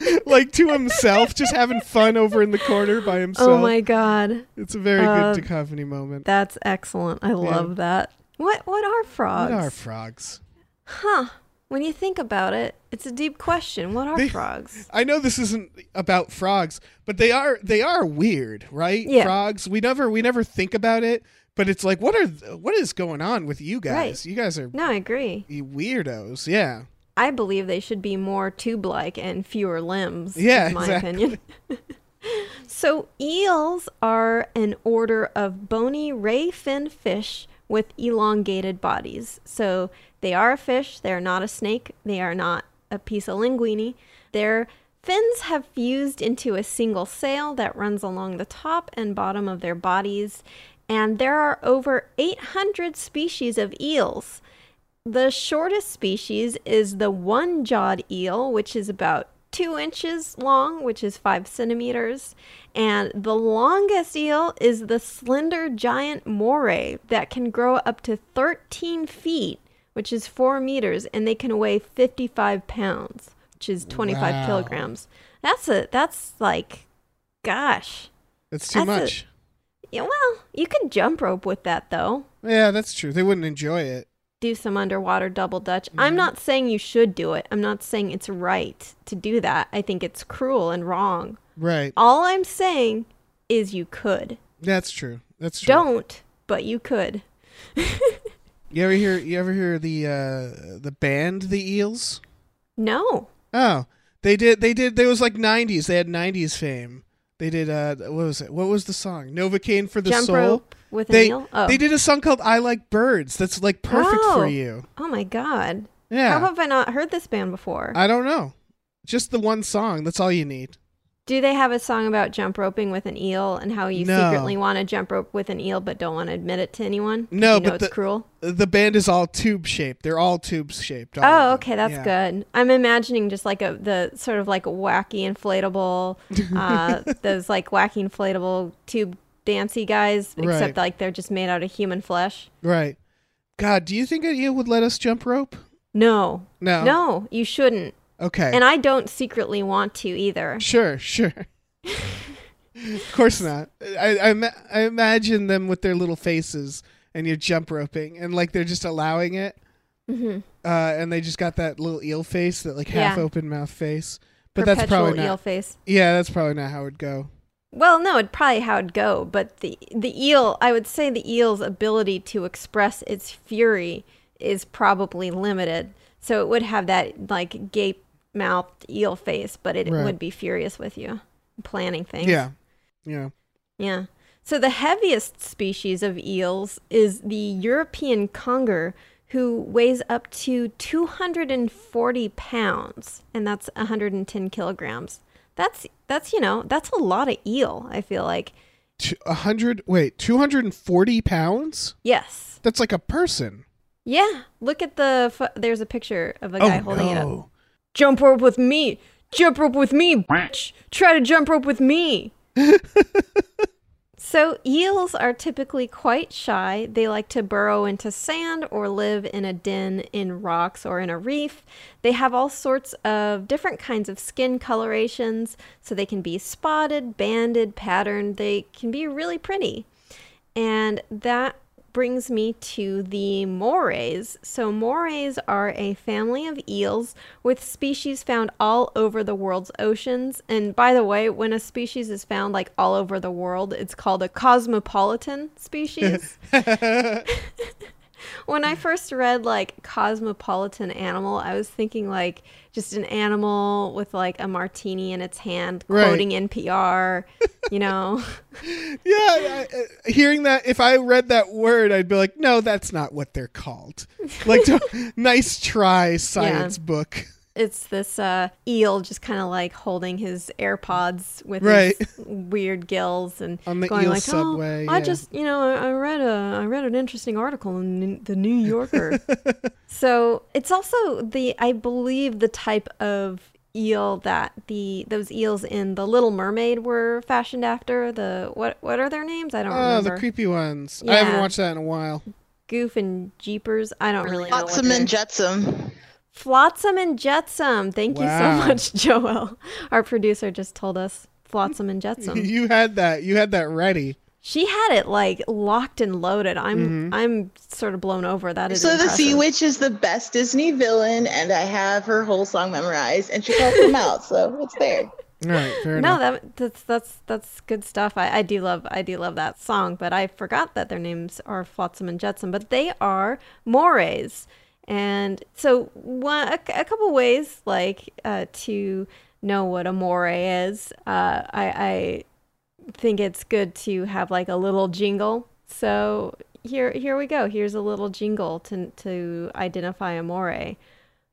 like 0.27 0.53
to 0.53 0.69
himself, 0.69 1.35
just 1.35 1.55
having 1.55 1.81
fun 1.81 2.17
over 2.17 2.43
in 2.43 2.51
the 2.51 2.59
corner 2.59 3.01
by 3.01 3.19
himself. 3.21 3.49
Oh 3.51 3.59
my 3.59 3.81
god. 3.81 4.47
It's 4.57 4.75
a 4.75 4.79
very 4.79 5.05
Uh, 5.05 5.35
good 5.35 5.45
Duchovny 5.45 5.87
moment. 5.87 6.25
That's 6.25 6.59
excellent. 6.63 7.21
I 7.23 7.33
love 7.33 7.77
that. 7.77 8.13
What 8.37 8.67
what 8.67 8.85
are 8.85 9.05
frogs? 9.05 9.53
What 9.53 9.65
are 9.65 9.71
frogs? 9.71 10.41
huh. 10.87 11.27
When 11.69 11.83
you 11.83 11.93
think 11.93 12.19
about 12.19 12.53
it, 12.53 12.75
it's 12.93 13.07
a 13.07 13.11
deep 13.11 13.39
question. 13.39 13.95
What 13.95 14.07
are 14.07 14.17
They- 14.17 14.29
frogs? 14.29 14.87
I 14.93 15.03
know 15.03 15.19
this 15.19 15.39
isn't 15.39 15.71
about 15.95 16.31
frogs, 16.31 16.81
but 17.07 17.17
they 17.17 17.33
are 17.33 17.59
they 17.63 17.81
are 17.83 18.05
weird, 18.05 18.67
right? 18.71 19.05
Yeah. 19.09 19.25
Frogs. 19.25 19.69
We 19.69 19.81
never 19.81 20.09
we 20.11 20.21
never 20.23 20.45
think 20.45 20.75
about 20.75 21.03
it, 21.03 21.23
but 21.57 21.69
it's 21.69 21.83
like, 21.83 22.01
what 22.01 22.15
are 22.15 22.27
what 22.57 22.75
is 22.75 22.93
going 22.93 23.21
on 23.23 23.47
with 23.47 23.61
you 23.61 23.81
guys? 23.81 23.95
Right. 23.95 24.25
You 24.27 24.35
guys 24.37 24.59
are 24.59 24.71
No, 24.73 24.91
I 24.91 24.95
agree. 24.95 25.47
weirdos. 25.51 26.47
Yeah. 26.47 26.83
I 27.17 27.31
believe 27.31 27.67
they 27.67 27.81
should 27.81 28.03
be 28.03 28.17
more 28.17 28.51
tube-like 28.51 29.19
and 29.19 29.47
fewer 29.47 29.81
limbs. 29.81 30.37
Yeah, 30.37 30.71
my 30.71 30.83
exactly. 30.83 31.11
opinion. 31.11 31.39
so 32.67 33.09
eels 33.21 33.89
are 34.03 34.49
an 34.55 34.75
order 34.83 35.31
of 35.35 35.69
bony 35.69 36.13
ray 36.13 36.51
fin 36.51 36.89
fish 36.89 37.47
with 37.69 37.87
elongated 37.97 38.81
bodies. 38.81 39.41
So 39.45 39.91
they 40.21 40.35
are 40.35 40.53
a 40.53 40.57
fish. 40.57 41.01
They 41.01 41.13
are 41.13 41.21
not 41.21 41.43
a 41.43 41.49
snake. 41.49 41.93
They 42.05 42.21
are 42.21 42.35
not 42.35 42.65
a 42.91 42.99
piece 42.99 43.29
of 43.29 43.39
linguine. 43.39 43.95
Their 44.33 44.67
fins 45.03 45.43
have 45.43 45.67
fused 45.67 46.23
into 46.23 46.55
a 46.55 46.63
single 46.63 47.07
sail 47.07 47.55
that 47.55 47.77
runs 47.77 48.03
along 48.03 48.37
the 48.37 48.45
top 48.45 48.91
and 48.95 49.15
bottom 49.15 49.49
of 49.49 49.61
their 49.61 49.75
bodies. 49.75 50.43
And 50.89 51.19
there 51.19 51.39
are 51.39 51.59
over 51.63 52.09
800 52.19 52.97
species 52.97 53.59
of 53.59 53.75
eels. 53.81 54.43
The 55.07 55.31
shortest 55.31 55.91
species 55.91 56.57
is 56.65 56.97
the 56.97 57.11
one 57.11 57.65
jawed 57.67 58.03
eel, 58.11 58.51
which 58.51 58.75
is 58.75 58.89
about 58.89 59.29
two 59.51 59.77
inches 59.77 60.37
long, 60.39 60.83
which 60.83 61.05
is 61.05 61.19
five 61.19 61.47
centimeters. 61.47 62.35
And 62.75 63.13
the 63.15 63.35
longest 63.35 64.17
eel 64.17 64.55
is 64.63 64.87
the 64.87 64.99
slender 64.99 65.69
giant 65.69 66.27
moray 66.27 66.99
that 67.09 67.29
can 67.29 67.51
grow 67.51 67.77
up 67.77 68.01
to 68.03 68.17
13 68.35 69.07
feet, 69.07 69.61
which 69.93 70.11
is 70.11 70.27
four 70.27 70.59
meters, 70.59 71.05
and 71.13 71.29
they 71.29 71.35
can 71.35 71.59
weigh 71.59 71.81
55 71.81 72.67
pounds, 72.67 73.31
which 73.53 73.69
is 73.69 73.85
25 73.85 74.23
Wow. 74.23 74.47
kilograms. 74.47 75.07
That's 75.43 75.69
a, 75.69 75.87
that's 75.91 76.33
like, 76.39 76.87
gosh. 77.45 78.09
That's 78.51 78.69
too 78.69 78.85
That's 78.87 78.89
a- 78.89 79.01
much. 79.03 79.27
Yeah, 79.93 80.01
well, 80.03 80.39
you 80.55 80.67
could 80.67 80.91
jump 80.91 81.21
rope 81.21 81.45
with 81.45 81.63
that 81.65 81.91
though. 81.91 82.25
Yeah, 82.43 82.71
that's 82.71 82.95
true. 82.95 83.13
They 83.13 83.23
wouldn't 83.23 83.45
enjoy 83.47 83.83
it. 83.83 84.09
Do 84.45 84.55
some 84.55 84.77
underwater 84.77 85.29
double 85.29 85.61
dutch. 85.61 85.89
Mm-hmm. 85.91 86.01
I'm 86.01 86.17
not 86.17 86.39
saying 86.39 86.69
you 86.69 86.79
should 86.79 87.15
do 87.15 87.33
it. 87.33 87.47
I'm 87.51 87.61
not 87.61 87.83
saying 87.83 88.11
it's 88.11 88.29
right 88.29 88.95
to 89.07 89.17
do 89.17 89.41
that. 89.41 89.69
I 89.73 89.81
think 89.81 90.03
it's 90.03 90.23
cruel 90.23 90.71
and 90.71 90.87
wrong. 90.87 91.39
Right. 91.57 91.93
All 91.97 92.25
I'm 92.25 92.45
saying 92.45 93.07
is 93.49 93.75
you 93.75 93.87
could. 93.87 94.37
That's 94.61 94.91
true. 94.91 95.21
That's 95.39 95.61
true. 95.61 95.75
Don't, 95.75 96.23
but 96.47 96.65
you 96.65 96.79
could. 96.79 97.23
You 98.71 98.83
ever 98.83 98.93
hear 98.95 99.17
you 99.19 99.39
ever 99.39 99.53
hear 99.53 99.79
the 99.79 100.05
uh 100.09 100.81
the 100.81 100.93
band 100.99 101.43
the 101.43 101.75
Eels? 101.75 102.21
No. 102.77 103.29
Oh, 103.53 103.87
they 104.23 104.37
did 104.37 104.61
they 104.61 104.75
did 104.75 104.97
there 104.97 105.07
was 105.07 105.21
like 105.21 105.35
90s. 105.35 105.87
They 105.87 105.95
had 105.95 106.09
90s 106.09 106.57
fame. 106.57 107.05
They 107.39 107.51
did 107.51 107.71
uh 107.71 107.95
what 107.95 108.13
was 108.13 108.41
it? 108.41 108.51
What 108.53 108.67
was 108.67 108.87
the 108.87 108.93
song? 108.93 109.29
Novocaine 109.29 109.89
for 109.89 110.01
the 110.01 110.11
Jump 110.11 110.27
soul. 110.27 110.35
rope 110.35 110.75
with 110.91 111.09
They 111.09 111.27
an 111.31 111.41
eel. 111.43 111.49
Oh. 111.53 111.67
they 111.67 111.77
did 111.77 111.93
a 111.93 111.99
song 111.99 112.21
called 112.21 112.41
I 112.41 112.59
Like 112.59 112.91
Birds. 112.91 113.37
That's 113.37 113.63
like 113.63 113.83
perfect 113.83 114.21
Oh. 114.25 114.35
for 114.35 114.47
you. 114.47 114.85
oh 114.99 115.09
my 115.09 115.25
god. 115.25 115.87
Yeah. 116.11 116.39
How 116.39 116.47
have 116.47 116.59
I 116.59 116.67
not 116.67 116.91
heard 116.93 117.11
this 117.11 117.27
band 117.27 117.51
before? 117.51 117.93
I 117.97 118.07
don't 118.07 118.25
know. 118.25 118.53
Just 119.07 119.31
the 119.31 119.41
one 119.41 119.63
song. 119.63 120.05
That's 120.05 120.21
all 120.21 120.31
you 120.33 120.45
need. 120.45 120.77
do 121.27 121.41
they 121.41 121.55
have 121.55 121.73
a 121.73 121.79
song 121.79 122.07
about 122.07 122.33
jump 122.33 122.59
roping 122.59 122.91
with 122.91 123.07
an 123.07 123.17
eel 123.17 123.57
and 123.57 123.73
how 123.73 123.87
you 123.89 124.05
No. 124.05 124.31
secretly 124.31 124.59
want 124.59 124.77
to 124.77 124.85
jump 124.85 125.11
rope 125.11 125.33
with 125.33 125.49
an 125.49 125.59
eel 125.59 125.81
but 125.81 125.97
don't 125.97 126.15
want 126.15 126.29
to 126.29 126.35
admit 126.35 126.59
it 126.59 126.75
to 126.75 126.85
anyone? 126.85 127.29
No, 127.31 127.55
you 127.55 127.61
know 127.61 127.65
but 127.71 127.75
it's 127.77 127.85
the- 127.85 127.91
cruel. 127.91 128.27
The 128.43 128.67
band 128.67 128.95
is 128.95 129.09
all 129.09 129.27
tube 129.27 129.67
shaped. 129.67 130.03
They're 130.03 130.19
all 130.19 130.39
tube 130.39 130.71
shaped. 130.71 131.17
all 131.17 131.25
Oh, 131.25 131.55
okay, 131.55 131.77
that's 131.77 131.95
Yeah. 131.95 132.05
good. 132.31 132.45
I'm 132.53 132.71
imagining 132.71 133.31
just 133.31 133.47
like 133.47 133.63
a 133.63 133.73
the 133.81 134.11
sort 134.17 134.39
of 134.39 134.47
like 134.47 134.65
wacky 134.65 135.25
inflatable, 135.27 136.19
uh, 136.55 137.15
those 137.23 137.49
like 137.49 137.71
wacky 137.71 138.07
inflatable 138.07 138.73
tube 138.85 139.17
dancy 139.45 139.85
guys, 139.85 140.35
Right. 140.37 140.51
except 140.55 140.77
like 140.77 140.99
they're 140.99 141.11
just 141.11 141.31
made 141.31 141.49
out 141.49 141.63
of 141.63 141.73
human 141.73 142.01
flesh. 142.01 142.51
Right. 142.63 142.97
God, 143.57 143.85
do 143.85 143.95
you 143.95 144.07
think 144.07 144.25
an 144.25 144.35
eel 144.35 144.53
would 144.55 144.69
let 144.69 144.83
us 144.83 144.99
jump 144.99 145.25
rope? 145.27 145.55
No, 145.93 146.47
No. 146.61 146.83
no, 146.85 147.29
you 147.31 147.45
shouldn't. 147.45 147.95
Okay. 148.21 148.51
And 148.53 148.65
I 148.65 148.77
don't 148.77 149.09
secretly 149.09 149.63
want 149.63 149.95
to 149.97 150.09
either. 150.09 150.59
Sure, 150.61 150.99
sure. 150.99 151.33
of 151.85 153.13
course 153.13 153.41
not. 153.41 153.71
I, 153.99 154.19
I, 154.33 154.51
I 154.73 154.81
imagine 154.83 155.47
them 155.47 155.69
with 155.69 155.83
their 155.83 155.95
little 155.95 156.17
faces 156.17 156.83
and 157.15 157.27
you're 157.27 157.37
jump 157.37 157.71
roping 157.71 158.19
and 158.19 158.35
like 158.35 158.53
they're 158.53 158.65
just 158.65 158.85
allowing 158.85 159.35
it. 159.35 159.57
Mm-hmm. 160.11 160.39
Uh, 160.65 160.69
and 160.69 161.13
they 161.13 161.21
just 161.21 161.39
got 161.39 161.57
that 161.57 161.79
little 161.81 162.03
eel 162.03 162.25
face, 162.25 162.63
that 162.63 162.77
like 162.77 162.89
half 162.89 163.17
Yeah. 163.17 163.23
open 163.23 163.49
mouth 163.49 163.71
face. 163.71 164.19
But 164.55 164.63
Perpetual 164.63 164.77
that's 164.77 164.89
probably 164.91 165.17
not. 165.19 165.25
eel 165.27 165.37
face. 165.37 165.77
Yeah, 165.87 166.15
that's 166.15 166.31
probably 166.31 166.55
not 166.55 166.71
how 166.71 166.83
it'd 166.83 166.99
go. 166.99 167.29
Well, 167.77 167.99
no, 167.99 168.19
it'd 168.19 168.31
probably 168.31 168.61
how 168.61 168.79
it'd 168.79 168.95
go, 168.95 169.25
but 169.25 169.59
the 169.59 169.77
the 169.95 170.15
eel, 170.27 170.57
I 170.61 170.71
would 170.73 170.87
say 170.87 171.11
the 171.11 171.29
eel's 171.31 171.61
ability 171.61 172.21
to 172.21 172.45
express 172.45 173.03
its 173.07 173.31
fury 173.33 174.05
is 174.39 174.65
probably 174.65 175.31
limited. 175.33 175.93
So 176.21 176.41
it 176.41 176.49
would 176.49 176.63
have 176.63 176.87
that 176.87 177.29
like 177.29 177.73
gape 177.73 178.05
mouthed 178.33 178.87
eel 178.89 179.17
face, 179.17 179.59
but 179.61 179.77
it 179.77 179.89
Right. 179.91 180.05
would 180.05 180.19
be 180.19 180.31
furious 180.31 180.79
with 180.79 180.97
you, 180.97 181.21
planning 181.65 182.05
things. 182.05 182.29
Yeah. 182.29 182.51
Yeah. 183.05 183.31
Yeah. 183.79 184.05
So 184.45 184.59
the 184.59 184.71
heaviest 184.71 185.41
species 185.41 186.03
of 186.03 186.17
eels 186.19 186.81
is 186.91 187.21
the 187.23 187.35
European 187.35 188.29
conger, 188.29 188.95
who 189.29 189.61
weighs 189.61 190.01
up 190.09 190.31
to 190.31 190.69
240 190.69 192.29
pounds, 192.31 193.23
and 193.33 193.47
that's 193.47 193.69
110 193.75 194.49
kilograms. 194.51 195.21
That's 195.57 195.87
that's 196.07 196.33
you 196.33 196.41
know 196.41 196.63
that's 196.67 196.91
a 196.91 196.97
lot 196.99 197.29
of 197.29 197.37
eel. 197.47 197.87
I 197.91 198.01
feel 198.01 198.25
like 198.25 198.53
A 199.27 199.35
hundred. 199.35 199.83
Wait, 199.87 200.19
two 200.19 200.39
hundred 200.39 200.65
and 200.65 200.75
forty 200.75 201.21
pounds. 201.21 201.95
yes, 202.03 202.61
That's 202.63 202.81
like 202.81 202.93
a 202.93 202.99
person. 202.99 203.65
yeah. 204.05 204.43
Look 204.61 204.83
at 204.83 204.97
the 204.97 205.31
pho- 205.35 205.49
there's 205.57 205.81
a 205.81 205.87
picture 205.87 206.35
of 206.41 206.55
a 206.55 206.59
guy 206.59 206.79
oh 206.79 206.83
holding 206.83 207.09
it 207.09 207.19
up. 207.19 207.51
Jump 207.95 208.21
rope 208.21 208.41
with 208.41 208.59
me. 208.59 208.99
Jump 209.31 209.59
rope 209.59 209.75
with 209.75 209.93
me. 209.93 210.17
bitch. 210.25 210.73
Try 210.91 211.13
to 211.15 211.21
jump 211.21 211.49
rope 211.49 211.65
with 211.67 211.81
me. 211.81 212.33
so, 214.27 214.57
eels 214.65 215.15
are 215.15 215.35
typically 215.35 215.87
quite 215.87 216.33
shy. 216.33 216.89
They 216.91 217.07
like 217.07 217.29
to 217.29 217.43
burrow 217.43 217.85
into 217.85 218.11
sand 218.11 218.67
or 218.71 218.89
live 218.89 219.27
in 219.27 219.45
a 219.45 219.53
den 219.53 220.01
in 220.15 220.41
rocks 220.41 220.87
or 220.87 220.99
in 220.99 221.11
a 221.11 221.19
reef. 221.19 221.63
They 222.01 222.13
have 222.13 222.33
all 222.33 222.49
sorts 222.49 222.95
of 223.05 223.47
different 223.47 223.79
kinds 223.79 224.09
of 224.09 224.19
skin 224.19 224.59
colorations, 224.59 225.59
so 225.83 225.95
they 225.95 226.07
can 226.07 226.23
be 226.23 226.39
spotted, 226.39 227.19
banded, 227.19 227.77
patterned. 227.77 228.39
They 228.39 228.65
can 228.73 228.91
be 228.91 229.07
really 229.07 229.37
pretty. 229.37 229.85
And 230.57 231.03
that 231.11 231.57
brings 231.95 232.31
me 232.31 232.53
to 232.53 233.03
the 233.05 233.47
morays. 233.47 234.37
So, 234.43 234.71
morays 234.71 235.39
are 235.49 235.73
a 235.77 235.95
family 235.95 236.47
of 236.47 236.61
eels 236.69 237.15
with 237.43 237.65
species 237.65 238.23
found 238.23 238.51
all 238.61 238.93
over 238.95 239.25
the 239.25 239.35
world's 239.35 239.71
oceans. 239.79 240.43
And 240.47 240.77
by 240.77 240.93
the 240.93 241.05
way, 241.05 241.31
when 241.31 241.55
a 241.55 241.61
species 241.61 242.11
is 242.11 242.25
found 242.25 242.53
like 242.53 242.73
all 242.77 242.93
over 242.95 243.19
the 243.19 243.31
world, 243.31 243.73
it's 243.73 243.95
called 243.95 244.23
a 244.23 244.29
cosmopolitan 244.29 245.49
species. 245.57 246.37
when 248.47 248.65
I 248.65 248.75
first 248.75 249.13
read 249.13 249.45
like 249.45 249.83
cosmopolitan 249.83 250.91
animal, 250.91 251.39
I 251.39 251.55
was 251.55 251.69
thinking 251.69 252.09
like 252.09 252.43
just 252.73 252.93
an 252.95 253.05
animal 253.05 253.95
with 253.95 254.13
like 254.15 254.37
a 254.41 254.49
martini 254.49 255.13
in 255.13 255.21
its 255.23 255.39
hand, 255.39 255.85
Right. 255.89 256.07
quoting 256.07 256.31
NPR, 256.31 257.25
you 257.71 257.79
know. 257.79 258.23
Yeah, 258.63 259.03
I, 259.05 259.67
I- 260.07 260.11
hearing 260.11 260.45
that, 260.45 260.67
if 260.67 260.79
I 260.81 260.97
read 260.97 261.29
that 261.29 261.51
word, 261.51 261.91
I'd 261.93 262.09
be 262.09 262.15
like, 262.15 262.37
no, 262.39 262.61
that's 262.61 262.93
not 262.93 263.13
what 263.13 263.35
they're 263.35 263.49
called. 263.49 264.07
Like, 264.47 264.63
nice 265.17 265.59
try, 265.61 266.17
science 266.17 266.79
book. 266.79 267.27
It's 267.57 267.87
this 267.87 268.19
uh, 268.19 268.49
eel 268.67 269.01
just 269.01 269.23
kind 269.23 269.39
of 269.41 269.49
like 269.49 269.73
holding 269.73 270.19
his 270.19 270.51
AirPods 270.59 271.45
with 271.47 271.63
Right. 271.63 271.97
his 271.99 272.09
weird 272.27 272.87
gills 272.87 273.41
and 273.41 273.59
On 273.67 273.81
the 273.81 273.89
going 273.89 274.05
eel 274.05 274.11
like, 274.11 274.23
subway, 274.23 274.87
"Oh, 274.89 274.93
I 274.93 274.99
yeah. 274.99 275.05
just 275.05 275.33
you 275.33 275.45
know 275.45 275.61
I, 275.63 275.89
I 275.89 275.93
read 275.93 276.21
a 276.21 276.59
I 276.61 276.65
read 276.67 276.85
an 276.85 276.95
interesting 276.95 277.37
article 277.37 277.79
in 277.79 278.23
the 278.25 278.35
New 278.37 278.55
Yorker." 278.57 279.19
so 279.87 280.43
it's 280.55 280.71
also 280.71 281.23
the 281.23 281.55
I 281.59 281.73
believe 281.73 282.41
the 282.41 282.49
type 282.49 282.89
of 283.01 283.41
eel 283.77 284.19
that 284.19 284.53
the 284.69 285.05
those 285.09 285.31
eels 285.33 285.65
in 285.65 285.95
the 285.97 286.07
Little 286.07 286.31
Mermaid 286.31 286.81
were 286.81 287.23
fashioned 287.27 287.65
after. 287.65 288.11
The 288.13 288.51
what 288.55 288.79
what 288.81 288.99
are 289.01 289.09
their 289.11 289.25
names? 289.25 289.55
I 289.55 289.63
don't 289.63 289.73
Oh, 289.73 289.77
remember. 289.77 290.11
the 290.11 290.19
creepy 290.19 290.47
ones. 290.47 291.03
I 291.09 291.15
haven't 291.17 291.41
watched 291.41 291.57
that 291.59 291.73
in 291.73 291.79
a 291.79 291.83
while. 291.83 292.23
Goof 292.69 292.97
and 292.97 293.31
Jeepers. 293.39 293.93
I 294.01 294.11
don't 294.13 294.25
really 294.29 294.45
know. 294.51 294.59
Flotsam 294.59 294.91
and 294.91 295.01
they're- 295.01 295.07
Jetsam. 295.07 295.91
Flotsam 296.35 296.99
and 296.99 297.19
Jetsam. 297.19 297.93
Thank 297.93 298.19
you 298.19 298.27
so 298.27 298.53
much, 298.67 298.93
Joel. 298.95 299.57
Our 299.93 300.03
producer 300.03 300.51
just 300.51 300.75
told 300.75 300.99
us 300.99 301.27
Flotsam 301.45 301.89
and 301.89 302.03
Jetsam. 302.03 302.37
You 302.45 302.67
had 302.69 302.97
that. 302.97 303.23
You 303.23 303.37
had 303.37 303.53
that 303.53 303.69
ready. 303.69 304.17
she 304.41 304.67
had 304.67 304.89
it 304.99 305.07
like 305.07 305.41
locked 305.47 306.01
and 306.01 306.21
loaded. 306.21 306.57
I'm 306.59 306.79
mm-hmm. 306.79 307.15
I'm 307.15 307.51
sort 307.69 307.95
of 307.95 308.01
blown 308.01 308.25
over 308.25 308.53
that. 308.53 308.73
Is 308.73 308.85
It 308.85 308.89
is 308.89 308.99
So 309.01 309.05
the 309.05 309.11
Sea. 309.11 309.35
Witch 309.35 309.63
is 309.63 309.79
the 309.79 309.91
best 309.91 310.33
Disney 310.33 310.73
villain, 310.73 311.29
and 311.29 311.53
I 311.53 311.61
have 311.61 312.05
her 312.07 312.25
whole 312.25 312.45
song 312.45 312.73
memorized, 312.73 313.31
and 313.31 313.45
she 313.45 313.57
calls 313.57 313.75
them 313.75 313.95
out, 313.95 314.25
so 314.25 314.59
it's 314.61 314.75
there. 314.75 315.05
All 315.47 315.51
right, 315.53 315.75
fair 315.83 316.01
No, 316.01 316.17
enough. 316.17 316.41
that 316.43 316.57
that's 316.57 316.83
that's 316.83 317.19
that's 317.27 317.61
good 317.63 317.85
stuff. 317.85 318.15
I, 318.17 318.39
I 318.39 318.43
do 318.43 318.61
love 318.61 318.87
I 318.91 319.03
do 319.03 319.19
love 319.19 319.37
that 319.37 319.61
song, 319.61 319.95
but 319.95 320.13
I 320.13 320.27
forgot 320.27 320.75
that 320.75 320.89
their 320.89 320.99
names 320.99 321.41
are 321.47 321.65
Flotsam 321.65 322.09
and 322.09 322.19
Jetsam, 322.19 322.51
but 322.51 322.71
they 322.71 322.93
are 323.01 323.39
morays. 323.65 324.49
And 324.87 325.43
so 325.55 325.85
one 325.95 326.49
a, 326.49 326.59
a 326.75 326.85
couple 326.85 327.13
ways 327.13 327.63
like 327.65 328.11
uh, 328.25 328.47
to 328.53 329.07
know 329.43 329.65
what 329.65 329.87
a 329.87 329.93
moray 329.93 330.67
is. 330.67 330.93
Uh, 331.07 331.43
I 331.53 331.73
I 331.77 332.25
think 332.93 333.21
it's 333.21 333.45
good 333.45 333.75
to 333.77 334.05
have 334.05 334.31
like 334.31 334.49
a 334.49 334.57
little 334.57 334.89
jingle. 334.89 335.49
So 335.67 336.37
here 336.63 336.93
here 336.93 337.17
we 337.17 337.27
go. 337.27 337.49
Here's 337.49 337.75
a 337.75 337.81
little 337.81 338.09
jingle 338.09 338.61
to 338.61 338.91
to 338.97 339.51
identify 339.55 340.13
a 340.13 340.23
moray. 340.23 340.77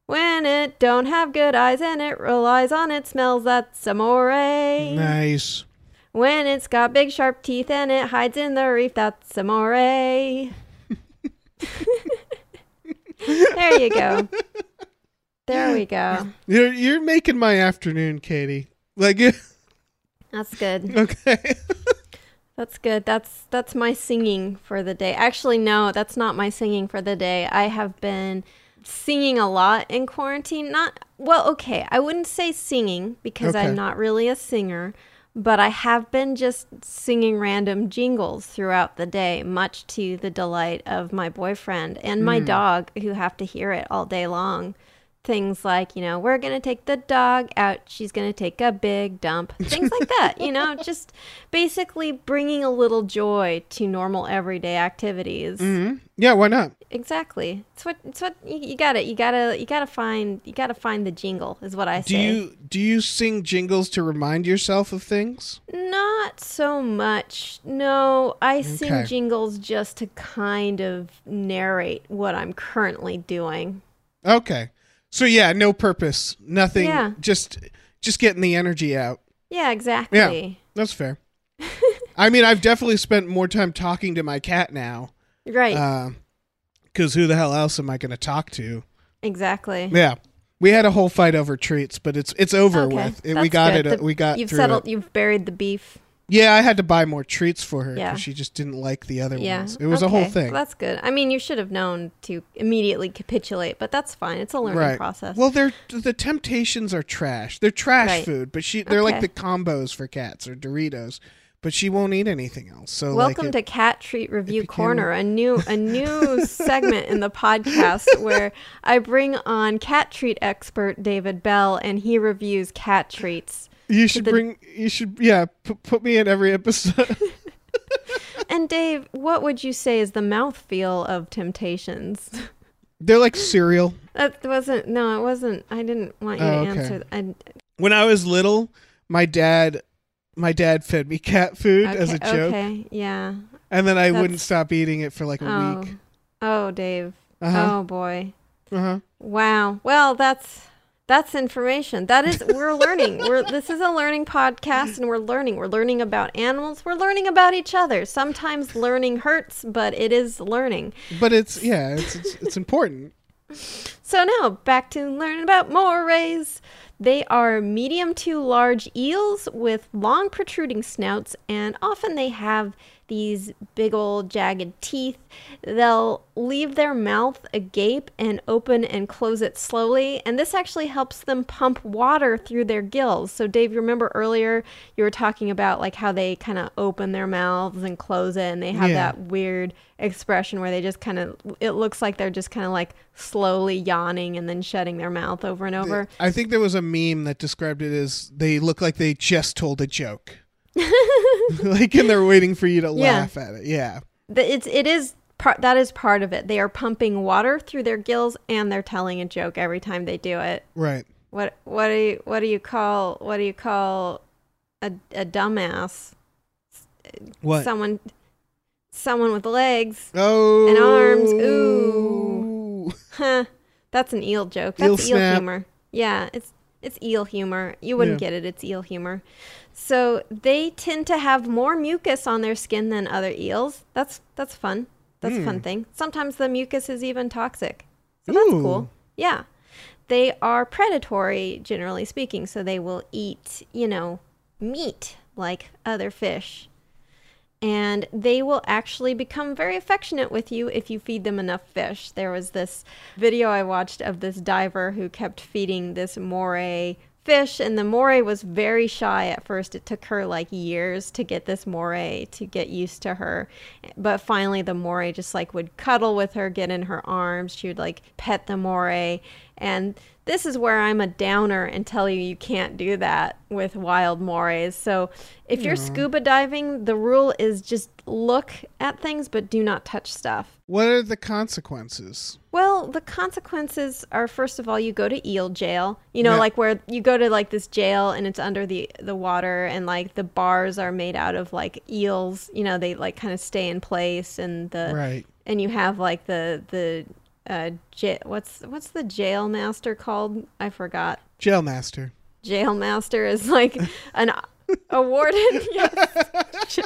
When 0.05 0.45
it 0.45 0.77
don't 0.77 1.05
have 1.05 1.31
good 1.31 1.55
eyes 1.55 1.79
and 1.81 2.01
it 2.01 2.19
relies 2.19 2.71
on 2.71 2.91
its 2.91 3.11
smells, 3.11 3.45
that's 3.45 3.87
a 3.87 3.93
moray. 3.93 4.93
Nice. 4.93 5.63
When 6.11 6.47
it's 6.47 6.67
got 6.67 6.91
big 6.91 7.11
sharp 7.11 7.41
teeth 7.41 7.69
and 7.69 7.89
it 7.89 8.09
hides 8.09 8.35
in 8.35 8.55
the 8.55 8.65
reef, 8.67 8.93
that's 8.93 9.37
a 9.37 9.43
moray. 9.43 10.51
there 13.25 13.73
you 13.79 13.89
go. 13.89 14.27
There 15.47 15.73
we 15.73 15.85
go. 15.85 16.27
You're 16.47 16.71
you're 16.71 17.01
making 17.01 17.37
my 17.37 17.59
afternoon, 17.59 18.19
Katie. 18.19 18.67
Like, 18.95 19.17
That's 20.31 20.53
good. 20.55 20.95
okay. 20.97 21.55
That's 22.55 22.77
good. 22.77 23.05
That's 23.05 23.43
that's 23.49 23.73
my 23.75 23.93
singing 23.93 24.57
for 24.57 24.83
the 24.83 24.93
day. 24.93 25.13
Actually, 25.13 25.57
no, 25.57 25.91
that's 25.91 26.15
not 26.15 26.35
my 26.35 26.49
singing 26.49 26.87
for 26.87 27.01
the 27.01 27.15
day. 27.15 27.47
I 27.47 27.63
have 27.63 27.99
been 28.01 28.43
singing 28.83 29.39
a 29.39 29.49
lot 29.49 29.85
in 29.89 30.05
quarantine. 30.05 30.71
Not 30.71 31.03
well, 31.17 31.49
okay. 31.51 31.87
I 31.89 31.99
wouldn't 31.99 32.27
say 32.27 32.51
singing 32.51 33.15
because 33.23 33.55
Okay. 33.55 33.65
I'm 33.67 33.75
not 33.75 33.97
really 33.97 34.27
a 34.27 34.35
singer, 34.35 34.93
but 35.35 35.59
I 35.59 35.69
have 35.69 36.11
been 36.11 36.35
just 36.35 36.67
singing 36.83 37.37
random 37.37 37.89
jingles 37.89 38.45
throughout 38.45 38.97
the 38.97 39.05
day, 39.05 39.43
much 39.43 39.87
to 39.87 40.17
the 40.17 40.29
delight 40.29 40.81
of 40.85 41.13
my 41.13 41.29
boyfriend 41.29 41.97
and 41.99 42.25
my 42.25 42.39
hmm. 42.39 42.45
dog 42.45 42.91
who 43.01 43.11
have 43.11 43.37
to 43.37 43.45
hear 43.45 43.71
it 43.71 43.87
all 43.89 44.05
day 44.05 44.27
long. 44.27 44.75
Things 45.23 45.63
like, 45.63 45.95
you 45.95 46.01
know, 46.01 46.17
we're 46.17 46.39
going 46.39 46.53
to 46.53 46.59
take 46.59 46.85
the 46.85 46.97
dog 46.97 47.49
out. 47.55 47.81
She's 47.87 48.11
going 48.11 48.27
to 48.27 48.33
take 48.33 48.59
a 48.59 48.71
big 48.71 49.21
dump. 49.21 49.53
Things 49.61 49.91
like 49.91 50.09
that, 50.17 50.35
you 50.39 50.51
know, 50.51 50.73
just 50.83 51.13
basically 51.51 52.11
bringing 52.11 52.63
a 52.63 52.71
little 52.71 53.03
joy 53.03 53.63
to 53.69 53.87
normal 53.87 54.25
everyday 54.25 54.77
activities. 54.77 55.59
hmm 55.59 55.95
Yeah, 56.17 56.33
why 56.33 56.47
not? 56.47 56.71
Exactly. 56.89 57.63
It's 57.73 57.85
what 57.85 57.97
it's 58.03 58.19
what 58.19 58.35
you, 58.45 58.57
you 58.57 58.75
got 58.75 58.95
it. 58.95 59.05
You 59.05 59.15
got 59.15 59.31
to 59.31 59.55
you 59.59 59.65
got 59.67 59.81
to 59.81 59.87
find 59.87 60.41
you 60.43 60.53
got 60.53 60.67
to 60.67 60.73
find 60.73 61.05
the 61.05 61.11
jingle 61.11 61.57
is 61.61 61.75
what 61.75 61.87
I 61.87 62.01
Do 62.01 62.15
say. 62.15 62.25
you 62.25 62.57
do 62.67 62.79
you 62.79 62.99
sing 62.99 63.43
jingles 63.43 63.89
to 63.89 64.01
remind 64.03 64.47
yourself 64.47 64.91
of 64.91 65.03
things? 65.03 65.61
Not 65.71 66.39
so 66.39 66.81
much. 66.81 67.59
No, 67.63 68.37
I 68.41 68.61
sing 68.61 69.05
jingles 69.05 69.59
just 69.59 69.97
to 69.97 70.07
kind 70.15 70.81
of 70.81 71.09
narrate 71.27 72.05
what 72.07 72.33
I'm 72.33 72.53
currently 72.53 73.17
doing. 73.17 73.83
Okay. 74.25 74.71
So 75.11 75.25
yeah, 75.25 75.51
no 75.53 75.73
purpose, 75.73 76.37
nothing. 76.39 76.85
Yeah. 76.85 77.11
Just 77.19 77.59
just 78.01 78.19
getting 78.19 78.41
the 78.41 78.55
energy 78.55 78.95
out. 78.97 79.19
Yeah, 79.49 79.71
exactly. 79.71 80.17
Yeah, 80.17 80.53
That's 80.75 80.93
fair. 80.93 81.19
I 82.17 82.29
mean, 82.29 82.45
I've 82.45 82.61
definitely 82.61 82.97
spent 82.97 83.27
more 83.27 83.47
time 83.47 83.73
talking 83.73 84.15
to 84.15 84.23
my 84.23 84.39
cat 84.39 84.71
now. 84.73 85.09
Right. 85.45 86.13
Because 86.85 87.13
who 87.13 87.27
the 87.27 87.35
hell 87.35 87.53
else 87.53 87.77
am 87.79 87.89
I 87.89 87.97
going 87.97 88.11
to 88.11 88.17
talk 88.17 88.49
to? 88.51 88.83
exactly. 89.23 89.89
Yeah, 89.93 90.15
we 90.59 90.71
had 90.71 90.85
a 90.85 90.91
whole 90.91 91.09
fight 91.09 91.35
over 91.35 91.57
treats, 91.57 91.99
but 91.99 92.15
it's 92.17 92.33
it's 92.37 92.53
over 92.53 92.81
Okay, 92.83 92.95
with. 92.95 93.25
It- 93.25 93.37
we 93.37 93.49
got 93.49 93.73
good. 93.73 93.85
it. 93.85 93.91
uh, 93.93 93.95
The- 93.97 94.03
we 94.03 94.15
got 94.15 94.39
You've 94.39 94.49
settled. 94.49 94.87
it. 94.87 94.91
You've 94.91 95.11
buried 95.13 95.45
the 95.45 95.51
beef. 95.51 95.97
Yeah, 96.31 96.53
I 96.53 96.61
had 96.61 96.77
to 96.77 96.83
buy 96.83 97.03
more 97.03 97.25
treats 97.25 97.61
for 97.61 97.83
her 97.83 97.91
because 97.93 97.99
Yeah. 97.99 98.15
she 98.15 98.33
just 98.33 98.53
didn't 98.53 98.73
like 98.79 99.07
the 99.07 99.19
other 99.21 99.37
Yeah. 99.37 99.57
ones. 99.59 99.75
It 99.81 99.87
was 99.87 100.01
a 100.01 100.07
whole 100.07 100.23
thing. 100.25 100.45
Well, 100.53 100.61
that's 100.61 100.73
good. 100.73 100.97
I 101.03 101.11
mean, 101.11 101.29
you 101.29 101.39
should 101.39 101.57
have 101.57 101.71
known 101.71 102.11
to 102.23 102.41
immediately 102.55 103.09
capitulate, 103.09 103.77
but 103.79 103.91
that's 103.91 104.15
fine. 104.15 104.37
It's 104.37 104.53
a 104.53 104.59
learning 104.61 104.77
right. 104.79 104.97
process. 104.97 105.35
Well, 105.35 105.49
they're 105.49 105.73
the 105.89 106.13
temptations 106.13 106.93
are 106.93 107.03
trash. 107.03 107.59
They're 107.59 107.69
trash 107.69 108.07
Right. 108.09 108.25
food, 108.25 108.51
but 108.53 108.63
she 108.63 108.81
they're 108.83 109.03
like 109.03 109.19
the 109.19 109.27
combos 109.27 109.93
for 109.93 110.07
cats 110.07 110.47
or 110.47 110.55
Doritos, 110.55 111.19
but 111.61 111.73
she 111.73 111.89
won't 111.89 112.13
eat 112.13 112.29
anything 112.29 112.69
else. 112.69 112.91
So 112.91 113.13
Welcome 113.13 113.47
like 113.47 113.55
it- 113.55 113.65
to 113.65 113.71
Cat 113.71 113.99
Treat 113.99 114.31
Review 114.31 114.65
Corner, 114.65 115.11
a 115.11 115.23
new 115.23 115.61
a 115.67 115.75
new 115.75 116.45
segment 116.45 117.07
in 117.07 117.19
the 117.19 117.29
podcast 117.29 118.05
where 118.21 118.53
I 118.85 118.99
bring 118.99 119.35
on 119.45 119.79
cat 119.79 120.11
treat 120.11 120.37
expert 120.41 121.03
David 121.03 121.43
Bell 121.43 121.77
and 121.83 121.99
he 121.99 122.17
reviews 122.17 122.71
cat 122.71 123.09
treats. 123.09 123.67
You 123.91 124.07
should 124.07 124.25
the- 124.25 124.31
bring 124.31 124.57
you 124.75 124.89
should 124.89 125.17
yeah 125.19 125.45
put, 125.63 125.81
put 125.83 126.03
me 126.03 126.17
in 126.17 126.27
every 126.27 126.51
episode. 126.53 127.17
And 128.49 128.67
Dave, 128.67 129.07
what 129.11 129.41
would 129.43 129.63
you 129.63 129.71
say 129.71 130.01
is 130.01 130.11
the 130.11 130.19
mouthfeel 130.19 131.05
of 131.07 131.29
Temptations? 131.29 132.29
they're 132.99 133.17
like 133.17 133.35
cereal. 133.37 133.93
That 134.13 134.43
wasn't 134.43 134.87
no, 134.89 135.17
it 135.17 135.23
wasn't. 135.23 135.65
I 135.71 135.83
didn't 135.83 136.19
want 136.21 136.41
you 136.41 136.45
Oh, 136.45 136.65
to 136.65 136.69
okay. 136.71 136.79
answer. 136.81 137.03
I, 137.13 137.35
When 137.77 137.93
I 137.93 138.03
was 138.03 138.25
little, 138.25 138.69
my 139.07 139.25
dad 139.25 139.81
my 140.35 140.51
dad 140.51 140.83
fed 140.83 141.07
me 141.07 141.17
cat 141.17 141.57
food 141.57 141.85
as 141.85 142.11
a 142.11 142.19
joke, 142.19 142.53
Okay, 142.53 142.85
yeah. 142.91 143.35
and 143.69 143.87
then 143.87 143.97
I 143.97 144.11
wouldn't 144.11 144.39
stop 144.41 144.71
eating 144.73 144.99
it 145.01 145.13
for 145.13 145.25
like 145.25 145.41
a 145.41 145.47
Oh, 145.49 145.79
week. 145.79 145.95
oh, 146.41 146.71
Dave. 146.71 147.13
Uh-huh. 147.41 147.67
Oh 147.79 147.83
boy. 147.83 148.33
Uh-huh. 148.71 148.99
Wow. 149.19 149.79
Well, 149.83 150.13
that's 150.15 150.67
that's 151.11 151.35
information. 151.35 152.05
That 152.05 152.25
is 152.25 152.41
we're 152.47 152.73
learning. 152.73 153.17
We're 153.17 153.43
this 153.43 153.69
is 153.69 153.81
a 153.81 153.89
learning 153.89 154.25
podcast 154.25 154.97
and 154.97 155.07
we're 155.07 155.17
learning. 155.17 155.57
We're 155.57 155.67
learning 155.67 156.01
about 156.01 156.35
animals. 156.37 156.85
We're 156.85 156.95
learning 156.95 157.27
about 157.27 157.53
each 157.53 157.75
other. 157.75 158.05
Sometimes 158.05 158.75
learning 158.75 159.17
hurts, 159.17 159.65
but 159.67 159.93
it 159.93 160.13
is 160.13 160.39
learning. 160.39 160.93
But 161.19 161.33
it's 161.33 161.61
yeah, 161.61 161.95
it's 161.95 162.15
it's, 162.15 162.35
it's 162.35 162.57
important. 162.57 163.13
So 163.51 164.23
now 164.23 164.51
back 164.63 164.89
to 164.91 165.09
learning 165.09 165.43
about 165.43 165.69
morays. 165.69 166.61
They 166.97 167.25
are 167.25 167.59
medium 167.59 168.13
to 168.15 168.41
large 168.41 168.87
eels 168.95 169.49
with 169.53 169.89
long 169.91 170.29
protruding 170.29 170.83
snouts, 170.83 171.35
and 171.49 171.75
often 171.81 172.15
they 172.15 172.29
have 172.29 172.77
these 173.11 173.51
big 173.75 173.93
old 173.93 174.29
jagged 174.29 174.71
teeth. 174.81 175.17
They'll 175.63 176.23
leave 176.37 176.75
their 176.75 176.93
mouth 176.93 177.45
agape 177.53 178.09
and 178.17 178.39
open 178.47 178.85
and 178.85 179.09
close 179.09 179.41
it 179.41 179.57
slowly, 179.57 180.21
and 180.25 180.39
this 180.39 180.53
actually 180.53 180.87
helps 180.87 181.19
them 181.19 181.43
pump 181.43 181.83
water 181.83 182.37
through 182.37 182.65
their 182.65 182.81
gills. 182.81 183.29
So, 183.29 183.47
Dave, 183.47 183.73
you 183.73 183.81
remember 183.81 184.13
earlier 184.15 184.63
you 184.95 185.03
were 185.03 185.11
talking 185.11 185.49
about 185.51 185.81
like 185.81 185.95
how 185.95 186.13
they 186.13 186.37
kind 186.37 186.57
of 186.57 186.69
open 186.77 187.11
their 187.11 187.27
mouths 187.27 187.83
and 187.83 187.99
close 187.99 188.37
it, 188.37 188.43
and 188.43 188.63
they 188.63 188.71
have 188.71 188.89
Yeah. 188.89 188.95
that 188.95 189.19
weird 189.19 189.73
expression 189.99 190.61
where 190.61 190.71
they 190.71 190.81
just 190.81 191.01
kind 191.01 191.19
of 191.19 191.35
it 191.59 191.71
looks 191.71 192.01
like 192.01 192.15
they're 192.15 192.29
just 192.29 192.49
kind 192.49 192.65
of 192.65 192.71
like 192.71 192.91
slowly 193.13 193.75
yawning 193.75 194.37
and 194.37 194.47
then 194.47 194.61
shutting 194.61 194.97
their 194.97 195.09
mouth 195.09 195.43
over 195.43 195.65
and 195.65 195.75
over. 195.75 196.07
I 196.17 196.31
think 196.31 196.49
there 196.49 196.61
was 196.61 196.75
a 196.75 196.81
meme 196.81 197.25
that 197.25 197.39
described 197.39 197.81
it 197.81 197.91
as 197.91 198.31
they 198.35 198.57
look 198.57 198.79
like 198.79 198.95
they 198.95 199.13
just 199.15 199.57
told 199.57 199.81
a 199.81 199.85
joke. 199.87 200.37
like 201.63 201.93
and 201.95 202.09
they're 202.09 202.25
waiting 202.25 202.55
for 202.55 202.67
you 202.67 202.81
to 202.81 202.91
Yeah. 202.91 203.19
laugh 203.19 203.37
at 203.37 203.53
it. 203.55 203.65
Yeah. 203.65 203.99
It's 204.33 204.67
it 204.67 204.87
is 204.87 205.15
part 205.37 205.61
that 205.61 205.77
is 205.77 205.91
part 205.91 206.21
of 206.21 206.31
it. 206.33 206.47
They 206.47 206.59
are 206.59 206.69
pumping 206.69 207.23
water 207.23 207.59
through 207.59 207.83
their 207.83 207.97
gills 207.97 208.37
and 208.47 208.71
they're 208.71 208.81
telling 208.81 209.19
a 209.21 209.25
joke 209.25 209.57
every 209.57 209.79
time 209.79 210.05
they 210.05 210.17
do 210.17 210.39
it. 210.39 210.63
Right. 210.75 211.05
What 211.31 211.55
what 211.65 211.87
do 211.87 211.93
you 211.95 212.21
what 212.25 212.39
do 212.39 212.45
you 212.47 212.59
call 212.59 213.15
what 213.19 213.37
do 213.37 213.43
you 213.43 213.53
call 213.53 214.21
a 214.81 214.91
a 215.13 215.25
dumbass? 215.25 216.11
What? 217.41 217.63
Someone 217.63 217.99
someone 218.93 219.31
with 219.33 219.45
legs. 219.45 220.11
oh. 220.15 220.67
and 220.67 220.77
arms. 220.77 221.31
Ooh. 221.33 222.91
Huh. 223.11 223.45
That's 223.91 224.13
an 224.13 224.23
eel 224.23 224.45
joke. 224.45 224.77
That's 224.77 225.07
Eel 225.07 225.17
eel, 225.17 225.33
humor. 225.33 225.65
Yeah, 225.91 226.29
it's 226.33 226.53
it's 226.81 226.97
eel 227.03 227.25
humor. 227.25 227.75
You 227.81 227.95
wouldn't 227.97 228.19
Yeah. 228.21 228.29
get 228.29 228.33
it. 228.33 228.45
It's 228.45 228.63
eel 228.63 228.81
humor. 228.81 229.21
So 229.73 230.23
they 230.29 230.71
tend 230.71 231.07
to 231.07 231.17
have 231.17 231.47
more 231.47 231.75
mucus 231.75 232.27
on 232.27 232.41
their 232.41 232.55
skin 232.55 232.89
than 232.89 233.07
other 233.07 233.33
eels. 233.35 233.85
That's 233.93 234.21
that's 234.35 234.55
fun. 234.55 234.87
That's 235.21 235.37
a 235.37 235.43
fun 235.45 235.59
thing. 235.61 235.85
Sometimes 235.93 236.37
the 236.37 236.49
mucus 236.49 236.89
is 236.89 237.03
even 237.03 237.29
toxic. 237.29 237.85
So 238.25 238.33
that's 238.33 238.49
Hmm. 238.49 238.55
Ooh. 238.57 238.61
cool. 238.63 238.89
Yeah. 239.15 239.43
They 240.07 240.33
are 240.41 240.65
predatory, 240.65 241.59
generally 241.63 242.05
speaking, 242.05 242.45
so 242.47 242.63
they 242.63 242.79
will 242.79 243.03
eat, 243.11 243.65
you 243.71 243.87
know, 243.87 244.19
meat 244.59 245.15
like 245.35 245.69
other 245.85 246.11
fish 246.11 246.67
and 247.61 248.07
they 248.11 248.41
will 248.41 248.61
actually 248.65 249.13
become 249.13 249.55
very 249.55 249.75
affectionate 249.75 250.31
with 250.31 250.51
you 250.51 250.67
if 250.69 250.89
you 250.89 250.99
feed 250.99 251.23
them 251.23 251.37
enough 251.39 251.61
fish. 251.67 252.11
There 252.11 252.31
was 252.31 252.49
this 252.51 252.83
video 253.17 253.49
I 253.49 253.61
watched 253.63 254.01
of 254.01 254.19
this 254.19 254.37
diver 254.37 254.91
who 254.91 255.09
kept 255.09 255.39
feeding 255.39 255.93
this 255.93 256.17
moray 256.17 256.97
fish, 257.23 257.59
and 257.59 257.77
the 257.77 257.83
moray 257.83 258.21
was 258.21 258.41
very 258.41 258.87
shy 258.87 259.27
at 259.27 259.45
first. 259.45 259.75
It 259.75 259.85
took 259.85 260.05
her 260.05 260.25
like 260.25 260.47
years 260.49 261.11
to 261.11 261.23
get 261.23 261.45
this 261.45 261.67
moray 261.67 262.25
to 262.31 262.45
get 262.45 262.69
used 262.69 263.01
to 263.03 263.15
her, 263.15 263.47
but 263.97 264.19
finally 264.19 264.61
the 264.61 264.73
moray 264.73 265.11
just 265.11 265.33
like 265.33 265.53
would 265.53 265.75
cuddle 265.77 266.15
with 266.15 266.33
her, 266.33 266.49
get 266.49 266.71
in 266.71 266.83
her 266.83 267.07
arms. 267.07 267.55
She 267.55 267.67
would 267.67 267.79
like 267.79 268.01
pet 268.17 268.47
the 268.47 268.57
moray, 268.57 269.21
and 269.57 269.99
this 270.31 270.45
is 270.45 270.57
where 270.57 270.79
I'm 270.79 271.01
a 271.01 271.07
downer 271.07 271.65
and 271.65 271.85
tell 271.85 272.09
you 272.09 272.21
you 272.21 272.37
can't 272.37 272.77
do 272.77 272.95
that 272.95 273.37
with 273.49 273.75
wild 273.75 274.21
morays. 274.21 274.75
So 274.75 275.09
if 275.45 275.61
you're 275.61 275.75
scuba 275.75 276.21
diving, 276.21 276.85
the 276.85 276.95
rule 276.95 277.33
is 277.37 277.61
just 277.61 277.89
look 278.05 278.53
at 278.79 278.97
things 279.01 279.27
but 279.27 279.49
do 279.49 279.61
not 279.61 279.83
touch 279.83 280.09
stuff. 280.13 280.57
What 280.67 280.87
are 280.87 281.03
the 281.03 281.17
consequences? 281.17 282.39
Well, 282.53 282.87
the 282.87 283.01
consequences 283.01 284.05
are 284.13 284.25
first 284.29 284.57
of 284.57 284.69
all 284.69 284.79
you 284.79 284.93
go 284.93 285.09
to 285.09 285.27
eel 285.27 285.49
jail. 285.49 285.99
You 286.13 286.23
know, 286.23 286.35
Yeah. 286.35 286.39
like 286.39 286.57
where 286.57 286.79
you 286.87 287.01
go 287.01 287.17
to 287.17 287.29
like 287.29 287.49
this 287.49 287.67
jail 287.67 288.11
and 288.11 288.25
it's 288.25 288.39
under 288.39 288.65
the 288.65 288.89
the 289.01 289.15
water 289.15 289.65
and 289.65 289.85
like 289.85 290.13
the 290.15 290.23
bars 290.23 290.79
are 290.79 290.93
made 290.93 291.17
out 291.17 291.35
of 291.35 291.51
like 291.51 291.83
eels. 291.89 292.49
You 292.53 292.63
know, 292.63 292.77
they 292.77 292.95
like 292.95 293.17
kind 293.17 293.33
of 293.33 293.41
stay 293.41 293.67
in 293.67 293.81
place 293.81 294.39
and 294.39 294.71
the 294.71 294.93
Right. 294.95 295.25
and 295.45 295.61
you 295.61 295.67
have 295.67 295.99
like 295.99 296.25
the 296.25 296.63
the 296.69 297.05
uh 297.51 297.71
j- 297.91 298.17
what's 298.25 298.61
what's 298.61 298.87
the 298.87 299.03
jail 299.03 299.47
master 299.49 299.93
called? 299.93 300.47
I 300.59 300.69
forgot. 300.71 301.19
Jail 301.37 301.61
master. 301.61 302.13
Jail 302.43 302.73
master 302.73 303.25
is 303.27 303.47
like 303.49 303.77
an 304.15 304.31
a 304.89 305.01
warden. 305.01 305.39
yes. 305.71 306.79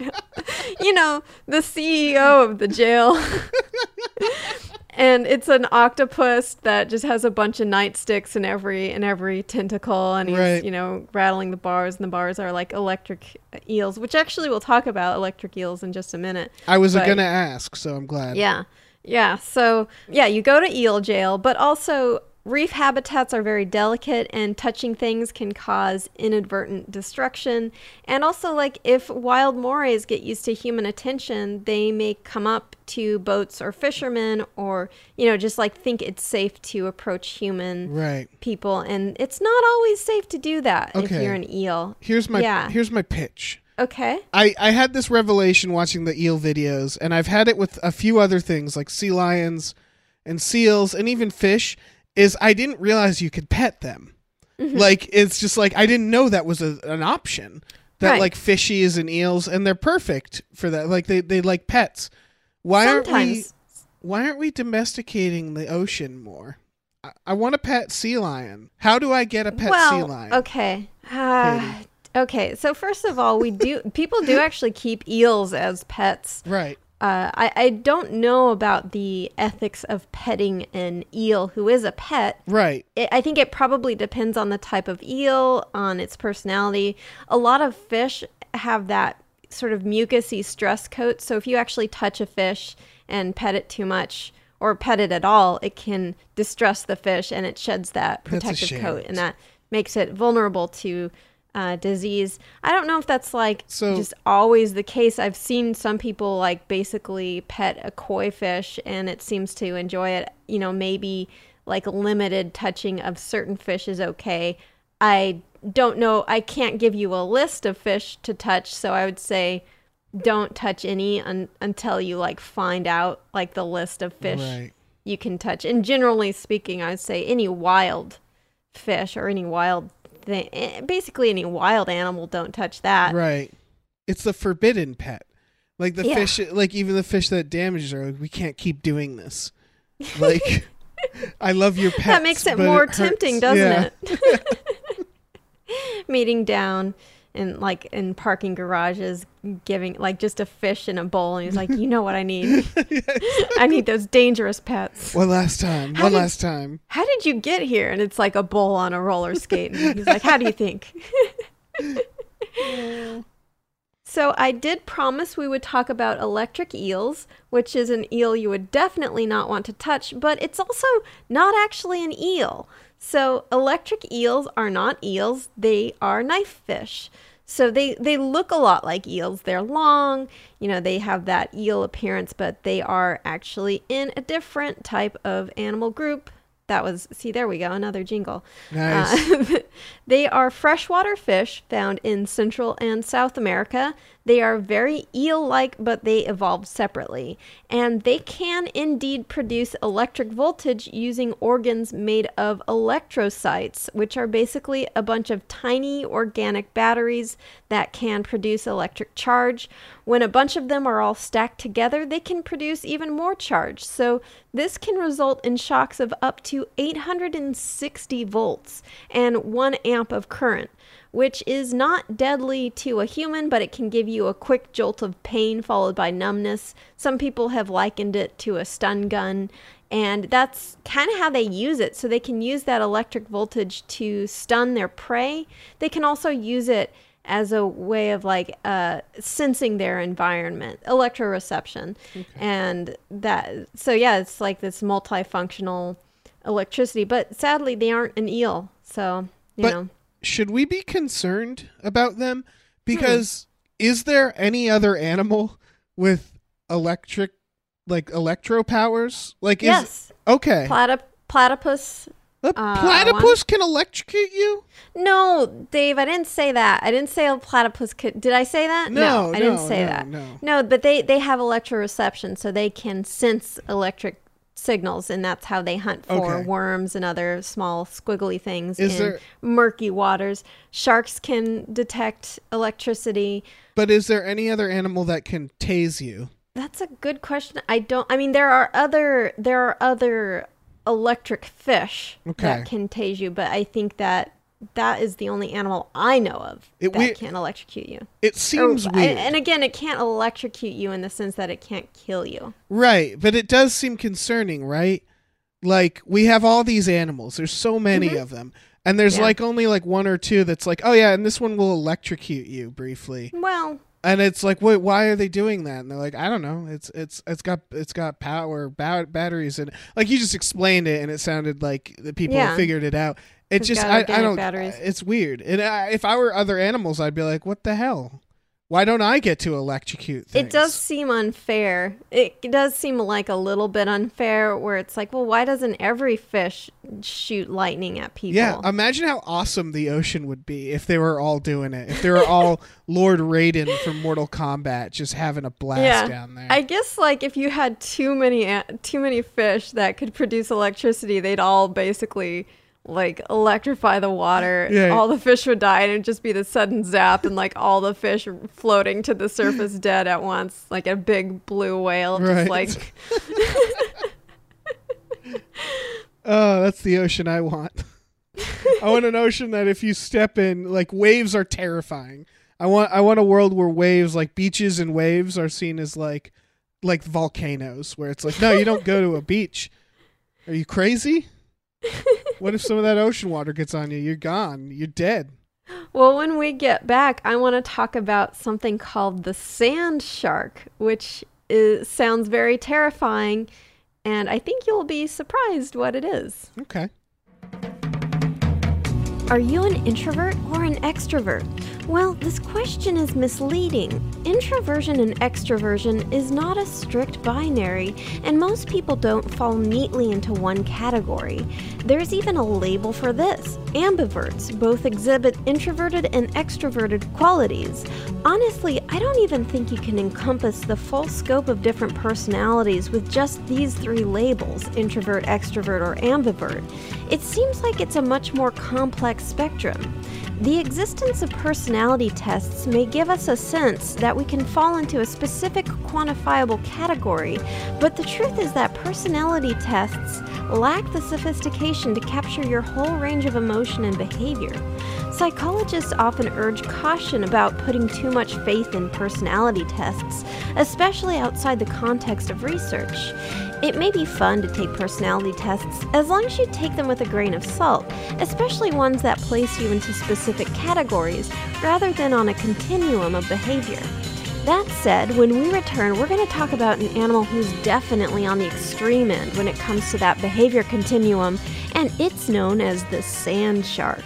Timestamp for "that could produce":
349.73-350.49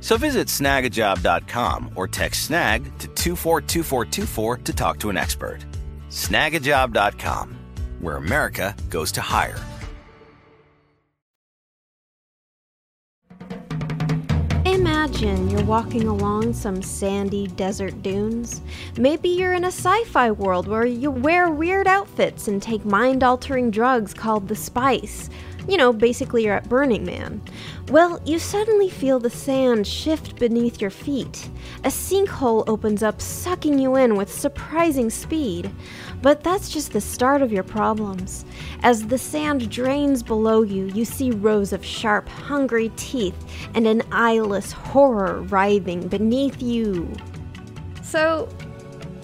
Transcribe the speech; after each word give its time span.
So 0.00 0.16
visit 0.16 0.48
snagajob.com 0.48 1.92
or 1.94 2.08
text 2.08 2.44
snag 2.44 2.84
to 2.98 3.08
242424 3.08 4.56
to 4.58 4.72
talk 4.72 4.98
to 5.00 5.10
an 5.10 5.16
expert. 5.16 5.64
Snagajob.com, 6.08 7.58
where 8.00 8.16
America 8.16 8.74
goes 8.88 9.12
to 9.12 9.20
hire. 9.20 9.58
Imagine 14.64 15.50
you're 15.50 15.64
walking 15.64 16.08
along 16.08 16.52
some 16.54 16.82
sandy 16.82 17.48
desert 17.48 18.02
dunes. 18.02 18.60
Maybe 18.96 19.28
you're 19.28 19.52
in 19.52 19.64
a 19.64 19.68
sci 19.68 20.04
fi 20.04 20.30
world 20.30 20.68
where 20.68 20.86
you 20.86 21.10
wear 21.10 21.50
weird 21.50 21.86
outfits 21.86 22.48
and 22.48 22.62
take 22.62 22.84
mind 22.84 23.22
altering 23.22 23.70
drugs 23.70 24.14
called 24.14 24.48
the 24.48 24.56
spice. 24.56 25.28
You 25.70 25.76
know, 25.76 25.92
basically, 25.92 26.42
you're 26.42 26.56
at 26.56 26.68
Burning 26.68 27.04
Man. 27.04 27.40
Well, 27.90 28.20
you 28.24 28.40
suddenly 28.40 28.90
feel 28.90 29.20
the 29.20 29.30
sand 29.30 29.86
shift 29.86 30.34
beneath 30.34 30.80
your 30.80 30.90
feet. 30.90 31.48
A 31.84 31.90
sinkhole 31.90 32.64
opens 32.66 33.04
up, 33.04 33.20
sucking 33.20 33.78
you 33.78 33.94
in 33.94 34.16
with 34.16 34.32
surprising 34.32 35.10
speed. 35.10 35.70
But 36.22 36.42
that's 36.42 36.70
just 36.70 36.92
the 36.92 37.00
start 37.00 37.40
of 37.40 37.52
your 37.52 37.62
problems. 37.62 38.44
As 38.82 39.06
the 39.06 39.16
sand 39.16 39.70
drains 39.70 40.24
below 40.24 40.62
you, 40.62 40.86
you 40.86 41.04
see 41.04 41.30
rows 41.30 41.72
of 41.72 41.84
sharp, 41.84 42.28
hungry 42.28 42.90
teeth 42.96 43.36
and 43.76 43.86
an 43.86 44.02
eyeless 44.10 44.72
horror 44.72 45.42
writhing 45.42 46.08
beneath 46.08 46.60
you. 46.60 47.08
So, 48.02 48.48